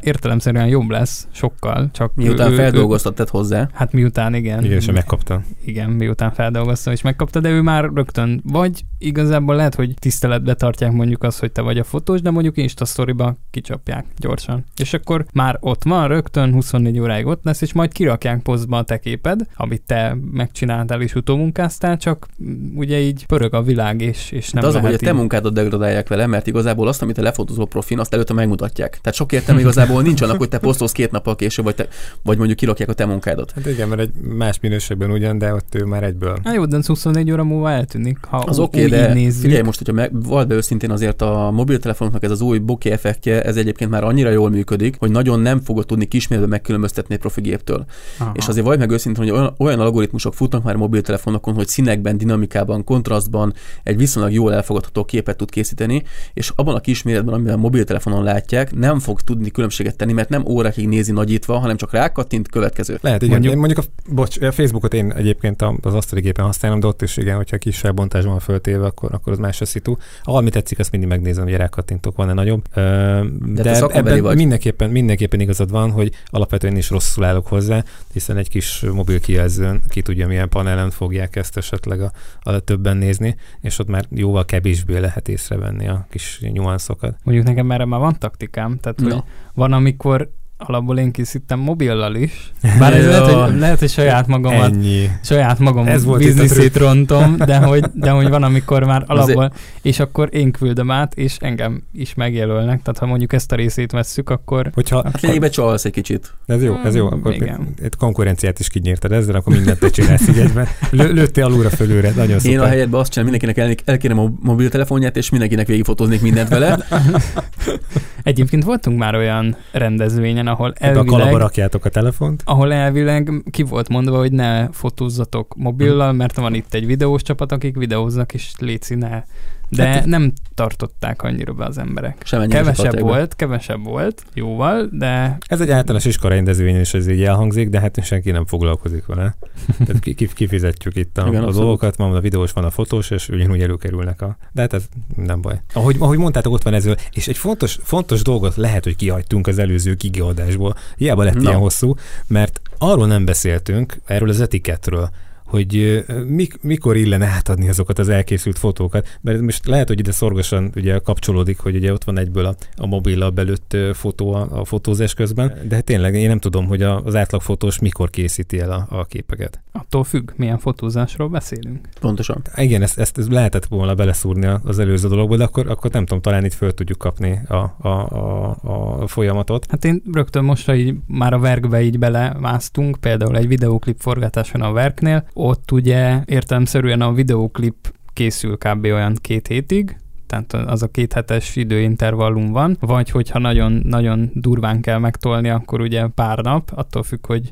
értelemszerűen 0.00 0.66
jobb 0.66 0.90
lesz, 0.90 1.28
sokkal. 1.32 1.88
Csak 1.92 2.14
miután 2.14 2.52
ő, 2.52 2.54
feldolgoztattad 2.54 3.28
hozzá. 3.28 3.68
Hát 3.72 3.92
miután, 3.92 4.34
igen. 4.34 4.64
Igen, 4.64 4.76
és 4.76 4.86
megkapta. 4.86 5.42
Igen, 5.64 5.90
miután 5.90 6.32
feldolgozta, 6.32 6.92
és 6.92 7.02
megkapta, 7.02 7.40
de 7.40 7.48
ő 7.48 7.60
már 7.60 7.90
rögtön, 7.94 8.40
vagy 8.44 8.84
igazából 8.98 9.54
lehet, 9.54 9.74
hogy 9.74 9.94
tiszteletbe 9.98 10.54
tartják 10.54 10.92
mondjuk 10.92 11.22
azt, 11.22 11.40
hogy 11.40 11.52
te 11.52 11.60
vagy 11.60 11.78
a 11.78 11.84
fotós, 11.84 12.20
de 12.20 12.30
mondjuk 12.30 12.56
Insta 12.56 12.84
sztoriba 12.84 13.36
kicsapják 13.50 14.06
gyorsan. 14.16 14.64
És 14.76 14.92
akkor 14.92 15.26
már 15.32 15.56
ott 15.60 15.84
van 15.84 16.08
rögtön 16.08 16.52
24 16.52 16.98
óráig 17.04 17.26
ott 17.26 17.44
lesz, 17.44 17.60
és 17.60 17.72
majd 17.72 17.92
kirakják 17.92 18.42
posztba 18.42 18.78
a 18.78 18.82
te 18.82 18.98
képed, 18.98 19.40
amit 19.56 19.82
te 19.82 20.16
megcsináltál 20.32 21.00
és 21.00 21.14
utómunkáztál, 21.14 21.96
csak 21.96 22.26
ugye 22.74 22.98
így 22.98 23.26
pörög 23.26 23.54
a 23.54 23.62
világ, 23.62 24.00
és, 24.00 24.30
és 24.30 24.50
nem 24.50 24.62
De 24.62 24.68
az, 24.68 24.76
hogy 24.76 24.94
a 24.94 24.98
te 24.98 25.12
munkádat 25.12 25.52
degradálják 25.52 26.08
vele, 26.08 26.26
mert 26.26 26.46
igazából 26.46 26.88
azt, 26.88 27.02
amit 27.02 27.18
a 27.18 27.22
lefotózó 27.22 27.64
profin, 27.64 27.98
azt 27.98 28.14
előtte 28.14 28.32
megmutatják. 28.32 28.98
Tehát 29.00 29.18
sok 29.18 29.32
értelme 29.32 29.60
igazából 29.60 30.02
nincs 30.02 30.22
annak, 30.22 30.38
hogy 30.38 30.48
te 30.48 30.58
posztolsz 30.58 30.92
két 30.92 31.10
nappal 31.10 31.36
később, 31.36 31.64
vagy, 31.64 31.74
te, 31.74 31.88
vagy 32.22 32.36
mondjuk 32.36 32.58
kirakják 32.58 32.88
a 32.88 32.92
te 32.92 33.06
munkádat. 33.06 33.52
Hát 33.54 33.66
igen, 33.66 33.88
mert 33.88 34.00
egy 34.00 34.12
más 34.14 34.60
minőségben 34.60 35.10
ugyan, 35.10 35.38
de 35.38 35.54
ott 35.54 35.74
ő 35.74 35.84
már 35.84 36.02
egyből. 36.02 36.38
Hát 36.44 36.54
jó, 36.54 36.66
de 36.66 36.78
24 36.86 37.30
óra 37.30 37.44
múlva 37.44 37.70
eltűnik, 37.70 38.18
ha 38.28 38.36
az 38.36 38.58
oké, 38.58 38.84
okay, 38.84 38.98
de 38.98 39.12
nézzük. 39.12 39.42
figyelj 39.42 39.62
most, 39.62 39.78
hogyha 39.78 39.92
meg, 39.92 40.22
vagy 40.22 40.46
be 40.46 40.54
őszintén 40.54 40.90
azért 40.90 41.22
a 41.22 41.50
mobiltelefonoknak 41.50 42.22
ez 42.22 42.30
az 42.30 42.40
új 42.40 42.58
bokeh 42.58 42.92
effektje, 42.92 43.42
ez 43.42 43.56
egyébként 43.56 43.90
már 43.90 44.04
annyira 44.04 44.30
jól 44.30 44.50
működik, 44.50 44.96
hogy 44.98 45.10
nagyon 45.10 45.40
nem 45.40 45.60
fogod 45.60 45.86
tudni 45.86 46.04
kismérve 46.04 46.46
megkülönböztetni 46.46 46.93
egy 46.98 47.18
profi 47.18 47.40
géptől. 47.40 47.84
Aha. 48.18 48.32
És 48.34 48.48
azért 48.48 48.66
vagy 48.66 48.78
meg 48.78 48.90
őszintén, 48.90 49.22
hogy 49.22 49.32
olyan, 49.32 49.54
olyan 49.58 49.80
algoritmusok 49.80 50.34
futnak 50.34 50.62
már 50.62 50.76
mobiltelefonokon, 50.76 51.54
hogy 51.54 51.68
színekben, 51.68 52.18
dinamikában, 52.18 52.84
kontrasztban 52.84 53.54
egy 53.82 53.96
viszonylag 53.96 54.32
jól 54.32 54.54
elfogadható 54.54 55.04
képet 55.04 55.36
tud 55.36 55.50
készíteni, 55.50 56.02
és 56.34 56.52
abban 56.54 56.74
a 56.74 56.80
kisméretben, 56.80 57.34
amiben 57.34 57.54
a 57.54 57.56
mobiltelefonon 57.56 58.22
látják, 58.22 58.74
nem 58.74 58.98
fog 58.98 59.20
tudni 59.20 59.50
különbséget 59.50 59.96
tenni, 59.96 60.12
mert 60.12 60.28
nem 60.28 60.44
órákig 60.46 60.88
nézi 60.88 61.12
nagyítva, 61.12 61.58
hanem 61.58 61.76
csak 61.76 61.92
rákattint 61.92 62.48
következő. 62.48 62.98
Lehet, 63.00 63.22
igen. 63.22 63.32
Mondjuk, 63.32 63.52
én 63.52 63.58
mondjuk 63.58 63.78
a, 63.78 64.12
bocs, 64.12 64.40
a 64.40 64.52
Facebookot 64.52 64.94
én 64.94 65.12
egyébként 65.12 65.62
az 65.80 65.94
asztali 65.94 66.20
gépen 66.20 66.44
használom, 66.44 66.80
de 66.80 66.86
ott 66.86 67.02
is 67.02 67.16
igen, 67.16 67.36
hogyha 67.36 67.56
kis 67.56 67.78
felbontásban 67.78 68.30
van 68.30 68.40
föltéve, 68.40 68.86
akkor, 68.86 69.14
akkor 69.14 69.32
az 69.32 69.38
más 69.38 69.60
a 69.60 69.64
szitu. 69.64 69.96
Ahol 70.22 70.40
mi 70.40 70.50
tetszik, 70.50 70.78
azt 70.78 70.90
mindig 70.90 71.08
megnézem, 71.08 71.44
hogy 71.44 71.54
rákattintok, 71.54 72.16
van-e 72.16 72.32
nagyobb. 72.32 72.62
De, 72.74 73.62
de 73.62 73.86
ebben 73.86 74.22
vagy. 74.22 74.36
mindenképpen, 74.36 74.90
mindenképpen 74.90 75.40
igazad 75.40 75.70
van, 75.70 75.90
hogy 75.90 76.10
alapvetően 76.26 76.72
én 76.72 76.78
is 76.84 76.90
rosszul 76.90 77.24
állok 77.24 77.46
hozzá, 77.46 77.84
hiszen 78.12 78.36
egy 78.36 78.48
kis 78.48 78.80
mobil 78.80 79.20
kijelzőn 79.20 79.82
ki 79.88 80.02
tudja, 80.02 80.26
milyen 80.26 80.48
panelen 80.48 80.90
fogják 80.90 81.36
ezt 81.36 81.56
esetleg 81.56 82.00
a, 82.00 82.12
a 82.42 82.58
többen 82.58 82.96
nézni, 82.96 83.36
és 83.60 83.78
ott 83.78 83.88
már 83.88 84.06
jóval 84.10 84.44
kevésbé 84.44 84.98
lehet 84.98 85.28
észrevenni 85.28 85.88
a 85.88 86.06
kis 86.10 86.40
nyuanszokat. 86.40 87.16
Mondjuk 87.22 87.46
nekem 87.46 87.70
erre 87.70 87.84
már 87.84 88.00
van 88.00 88.18
taktikám, 88.18 88.78
tehát 88.80 89.00
no. 89.00 89.08
hogy 89.08 89.22
van, 89.54 89.72
amikor 89.72 90.30
alapból 90.68 90.98
én 90.98 91.10
készítem 91.10 91.58
mobillal 91.58 92.14
is. 92.14 92.52
Bár 92.78 92.92
ez 92.94 93.06
lehet, 93.06 93.26
hogy, 93.26 93.58
lehet, 93.58 93.78
hogy 93.78 93.90
saját 93.90 94.26
magamat, 94.26 94.72
Ennyi. 94.72 95.10
saját 95.22 95.58
magam 95.58 95.86
Ez 95.86 96.04
volt 96.04 96.22
bizniszét 96.22 96.76
rontom, 96.76 97.36
de 97.46 97.56
hogy, 97.56 97.84
de 97.94 98.10
hogy 98.10 98.28
van, 98.28 98.42
amikor 98.42 98.84
már 98.84 99.04
alapból, 99.06 99.52
és 99.82 100.00
akkor 100.00 100.28
én 100.32 100.52
küldöm 100.52 100.90
át, 100.90 101.14
és 101.14 101.36
engem 101.40 101.82
is 101.92 102.14
megjelölnek. 102.14 102.82
Tehát 102.82 102.98
ha 102.98 103.06
mondjuk 103.06 103.32
ezt 103.32 103.52
a 103.52 103.56
részét 103.56 103.92
vesszük, 103.92 104.30
akkor 104.30 104.70
Hogyha, 104.74 105.02
Hát 105.04 105.20
lényegben 105.20 105.50
csalsz 105.50 105.84
egy 105.84 105.92
kicsit. 105.92 106.34
ez 106.46 106.62
jó, 106.62 106.76
ez 106.84 106.94
jó, 106.94 107.04
Mm, 107.04 107.18
akkor 107.18 107.34
igen. 107.34 107.68
itt 107.84 107.96
konkurenciát 107.96 108.58
is 108.58 108.68
kinyírtad 108.68 109.12
ezzel, 109.12 109.34
akkor 109.34 109.54
mindent 109.54 109.78
te 109.78 109.90
csinálsz 109.90 110.28
így 110.28 110.38
egyben. 110.38 110.66
Lő, 110.90 111.12
lőttél 111.12 111.44
alulra 111.44 111.70
fölőre, 111.70 112.08
nagyon 112.10 112.28
Én 112.28 112.36
a 112.36 112.40
szuper. 112.40 112.68
helyetben 112.68 113.00
azt 113.00 113.12
csinálom, 113.12 113.32
mindenkinek 113.32 113.68
el, 113.68 113.92
elkérem 113.94 114.18
a 114.18 114.32
mobiltelefonját, 114.40 115.16
és 115.16 115.30
mindenkinek 115.30 115.66
végigfotóznék 115.66 116.20
mindent 116.20 116.48
vele. 116.48 116.78
egyébként 118.22 118.64
voltunk 118.64 118.98
már 118.98 119.14
olyan 119.14 119.56
rendezvényen, 119.72 120.46
ahol 120.54 120.72
Ebbe 120.78 120.98
a 120.98 121.04
kalapba 121.04 121.18
elvileg, 121.18 121.40
rakjátok 121.40 121.84
a 121.84 121.88
telefont. 121.88 122.42
ahol 122.44 122.72
elvileg 122.72 123.30
ki 123.50 123.62
volt 123.62 123.88
mondva, 123.88 124.18
hogy 124.18 124.32
ne 124.32 124.68
fotózzatok 124.72 125.54
mobillal, 125.56 126.12
mert 126.12 126.36
van 126.36 126.54
itt 126.54 126.74
egy 126.74 126.86
videós 126.86 127.22
csapat, 127.22 127.52
akik 127.52 127.76
videóznak, 127.76 128.34
és 128.34 128.52
léci 128.58 128.94
ne. 128.94 129.22
De 129.68 129.86
Hát- 129.86 130.04
nem 130.06 130.32
tartották 130.54 131.22
annyira 131.22 131.52
be 131.52 131.64
az 131.64 131.78
emberek. 131.78 132.22
Semennyire 132.24 132.58
Kevesebb 132.58 132.84
tartják 132.84 133.04
be. 133.04 133.10
volt, 133.10 133.36
kevesebb 133.36 133.84
volt, 133.84 134.24
jóval, 134.34 134.88
de 134.92 135.38
Ez 135.46 135.60
egy 135.60 135.70
általános 135.70 136.04
iskola 136.04 136.34
rendezvényen 136.34 136.80
is 136.80 136.94
ez 136.94 137.08
így 137.08 137.22
elhangzik, 137.22 137.68
de 137.68 137.80
hát 137.80 138.04
senki 138.04 138.30
nem 138.30 138.46
foglalkozik 138.46 139.06
vele. 139.06 139.36
Tehát 139.86 139.98
ki- 140.00 140.14
ki- 140.14 140.32
kifizetjük 140.34 140.96
itt 140.96 141.18
a, 141.18 141.26
Igen, 141.26 141.42
a 141.44 141.50
dolgokat, 141.52 141.96
van 141.96 142.14
a 142.14 142.20
videós, 142.20 142.52
van 142.52 142.64
a 142.64 142.70
fotós, 142.70 143.10
és 143.10 143.28
ugyanúgy 143.28 143.62
előkerülnek 143.62 144.22
a... 144.22 144.36
De 144.52 144.60
hát 144.60 144.72
ez 144.72 144.84
nem 145.16 145.40
baj. 145.40 145.60
Ahogy, 145.72 145.96
ahogy 145.98 146.18
mondtátok, 146.18 146.52
ott 146.52 146.62
van 146.62 146.74
ez, 146.74 146.88
és 147.12 147.28
egy 147.28 147.36
fontos, 147.36 147.78
fontos 147.82 148.22
dolgot 148.22 148.56
lehet, 148.56 148.84
hogy 148.84 148.96
kihagytunk 148.96 149.46
az 149.46 149.58
előző 149.58 149.94
gigaadásból. 149.94 150.74
Hiába 150.96 151.22
lett 151.22 151.34
Na. 151.34 151.40
ilyen 151.40 151.58
hosszú, 151.58 151.94
mert 152.26 152.60
arról 152.78 153.06
nem 153.06 153.24
beszéltünk, 153.24 154.00
erről 154.04 154.28
az 154.28 154.40
etikettről, 154.40 155.10
hogy 155.54 156.04
mik, 156.26 156.62
mikor 156.62 156.96
illene 156.96 157.26
átadni 157.26 157.68
azokat 157.68 157.98
az 157.98 158.08
elkészült 158.08 158.58
fotókat, 158.58 159.18
mert 159.20 159.40
most 159.40 159.66
lehet, 159.66 159.88
hogy 159.88 159.98
ide 159.98 160.12
szorgosan 160.12 160.72
ugye 160.76 160.98
kapcsolódik, 160.98 161.58
hogy 161.58 161.76
ugye 161.76 161.92
ott 161.92 162.04
van 162.04 162.18
egyből 162.18 162.44
a, 162.44 162.54
a 162.76 162.86
mobillal 162.86 163.30
belőtt 163.30 163.76
fotó 163.92 164.32
a, 164.34 164.60
a 164.60 164.64
fotózás 164.64 165.14
közben, 165.14 165.58
de 165.68 165.74
hát 165.74 165.84
tényleg 165.84 166.14
én 166.14 166.28
nem 166.28 166.38
tudom, 166.38 166.66
hogy 166.66 166.82
a, 166.82 167.02
az 167.04 167.14
átlagfotós 167.14 167.78
mikor 167.78 168.10
készíti 168.10 168.60
el 168.60 168.70
a, 168.70 168.86
a 168.88 169.04
képeket. 169.04 169.62
attól 169.72 170.04
függ, 170.04 170.30
milyen 170.36 170.58
fotózásról 170.58 171.28
beszélünk. 171.28 171.88
Pontosan. 172.00 172.42
Igen, 172.56 172.82
ezt, 172.82 172.98
ezt, 172.98 173.18
ezt 173.18 173.30
lehetett 173.30 173.64
volna 173.64 173.94
beleszúrni 173.94 174.46
az 174.64 174.78
előző 174.78 175.08
dologba, 175.08 175.36
de 175.36 175.44
akkor, 175.44 175.70
akkor 175.70 175.90
nem 175.90 176.04
tudom, 176.04 176.22
talán 176.22 176.44
itt 176.44 176.52
föl 176.52 176.74
tudjuk 176.74 176.98
kapni 176.98 177.40
a, 177.48 177.54
a, 177.54 177.88
a, 177.88 178.56
a 179.02 179.06
folyamatot. 179.06 179.66
Hát 179.70 179.84
én 179.84 180.02
rögtön 180.12 180.44
most, 180.44 180.66
hogy 180.66 180.94
már 181.06 181.32
a 181.32 181.38
verkbe 181.38 181.82
így 181.82 181.98
belemásztunk, 181.98 182.96
például 183.00 183.36
egy 183.36 183.48
videóklip 183.48 184.00
forgatáson 184.00 184.60
a 184.60 184.72
verknél, 184.72 185.28
ott 185.44 185.72
ugye 185.72 186.22
értelemszerűen 186.24 187.00
a 187.00 187.12
videóklip 187.12 187.94
készül 188.12 188.56
kb. 188.56 188.84
olyan 188.84 189.16
két 189.20 189.46
hétig, 189.46 189.96
tehát 190.26 190.52
az 190.52 190.82
a 190.82 190.88
két 190.88 191.12
hetes 191.12 191.56
időintervallum 191.56 192.52
van, 192.52 192.76
vagy 192.80 193.10
hogyha 193.10 193.38
nagyon, 193.38 193.80
nagyon 193.84 194.30
durván 194.34 194.80
kell 194.80 194.98
megtolni, 194.98 195.48
akkor 195.48 195.80
ugye 195.80 196.06
pár 196.06 196.38
nap, 196.38 196.70
attól 196.74 197.02
függ, 197.02 197.26
hogy 197.26 197.50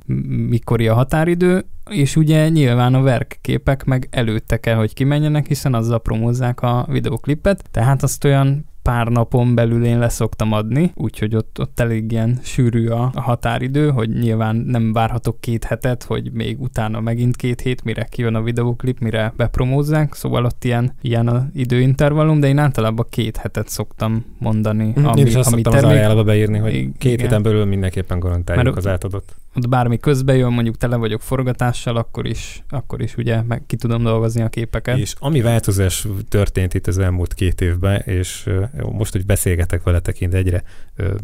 mikori 0.48 0.88
a 0.88 0.94
határidő, 0.94 1.64
és 1.90 2.16
ugye 2.16 2.48
nyilván 2.48 2.94
a 2.94 3.02
verk 3.02 3.38
képek 3.40 3.85
meg 3.85 4.09
előtte 4.11 4.57
kell, 4.57 4.76
hogy 4.76 4.94
kimenjenek, 4.94 5.46
hiszen 5.46 5.74
azzal 5.74 6.00
promózzák 6.00 6.62
a 6.62 6.87
videóklipet, 6.88 7.70
tehát 7.70 8.02
azt 8.02 8.24
olyan 8.24 8.64
pár 8.82 9.06
napon 9.08 9.54
belül 9.54 9.84
én 9.84 9.98
leszoktam 9.98 10.52
adni, 10.52 10.92
úgyhogy 10.94 11.34
ott, 11.34 11.56
ott 11.60 11.80
elég 11.80 12.12
ilyen 12.12 12.38
sűrű 12.42 12.88
a, 12.88 13.10
a 13.14 13.20
határidő, 13.20 13.90
hogy 13.90 14.08
nyilván 14.10 14.56
nem 14.56 14.92
várhatok 14.92 15.40
két 15.40 15.64
hetet, 15.64 16.02
hogy 16.02 16.32
még 16.32 16.60
utána 16.60 17.00
megint 17.00 17.36
két 17.36 17.60
hét, 17.60 17.84
mire 17.84 18.04
kijön 18.04 18.34
a 18.34 18.42
videóklip, 18.42 18.98
mire 19.00 19.32
bepromózzák, 19.36 20.14
szóval 20.14 20.44
ott 20.44 20.64
ilyen, 20.64 20.92
ilyen 21.00 21.28
az 21.28 21.42
időintervallum, 21.54 22.40
de 22.40 22.48
én 22.48 22.58
általában 22.58 23.06
két 23.10 23.36
hetet 23.36 23.68
szoktam 23.68 24.24
mondani, 24.38 24.92
Mhm. 24.96 25.06
ami, 25.06 25.20
Én 25.20 25.26
is 25.26 25.34
azt 25.34 25.52
ami 25.52 25.62
szoktam 25.62 25.72
az 25.74 25.80
termék, 25.80 25.98
ajánlóba 25.98 26.24
beírni, 26.24 26.58
hogy 26.58 26.74
Igen. 26.74 26.94
két 26.98 27.20
héten 27.20 27.42
belül 27.42 27.64
mindenképpen 27.64 28.18
garantáljuk 28.18 28.64
Mert- 28.64 28.76
az 28.76 28.86
átadott. 28.86 29.36
Ott 29.56 29.68
bármi 29.68 29.98
közbe 29.98 30.36
jön, 30.36 30.52
mondjuk 30.52 30.76
tele 30.76 30.96
vagyok 30.96 31.20
forgatással, 31.20 31.96
akkor 31.96 32.26
is, 32.26 32.62
akkor 32.68 33.02
is 33.02 33.16
ugye 33.16 33.42
meg 33.42 33.62
ki 33.66 33.76
tudom 33.76 34.02
dolgozni 34.02 34.42
a 34.42 34.48
képeket. 34.48 34.98
És 34.98 35.14
ami 35.18 35.40
változás 35.40 36.06
történt 36.28 36.74
itt 36.74 36.86
az 36.86 36.98
elmúlt 36.98 37.34
két 37.34 37.60
évben, 37.60 38.00
és 38.00 38.50
most, 38.92 39.12
hogy 39.12 39.26
beszélgetek 39.26 39.82
veletek, 39.82 40.20
én 40.20 40.34
egyre 40.34 40.62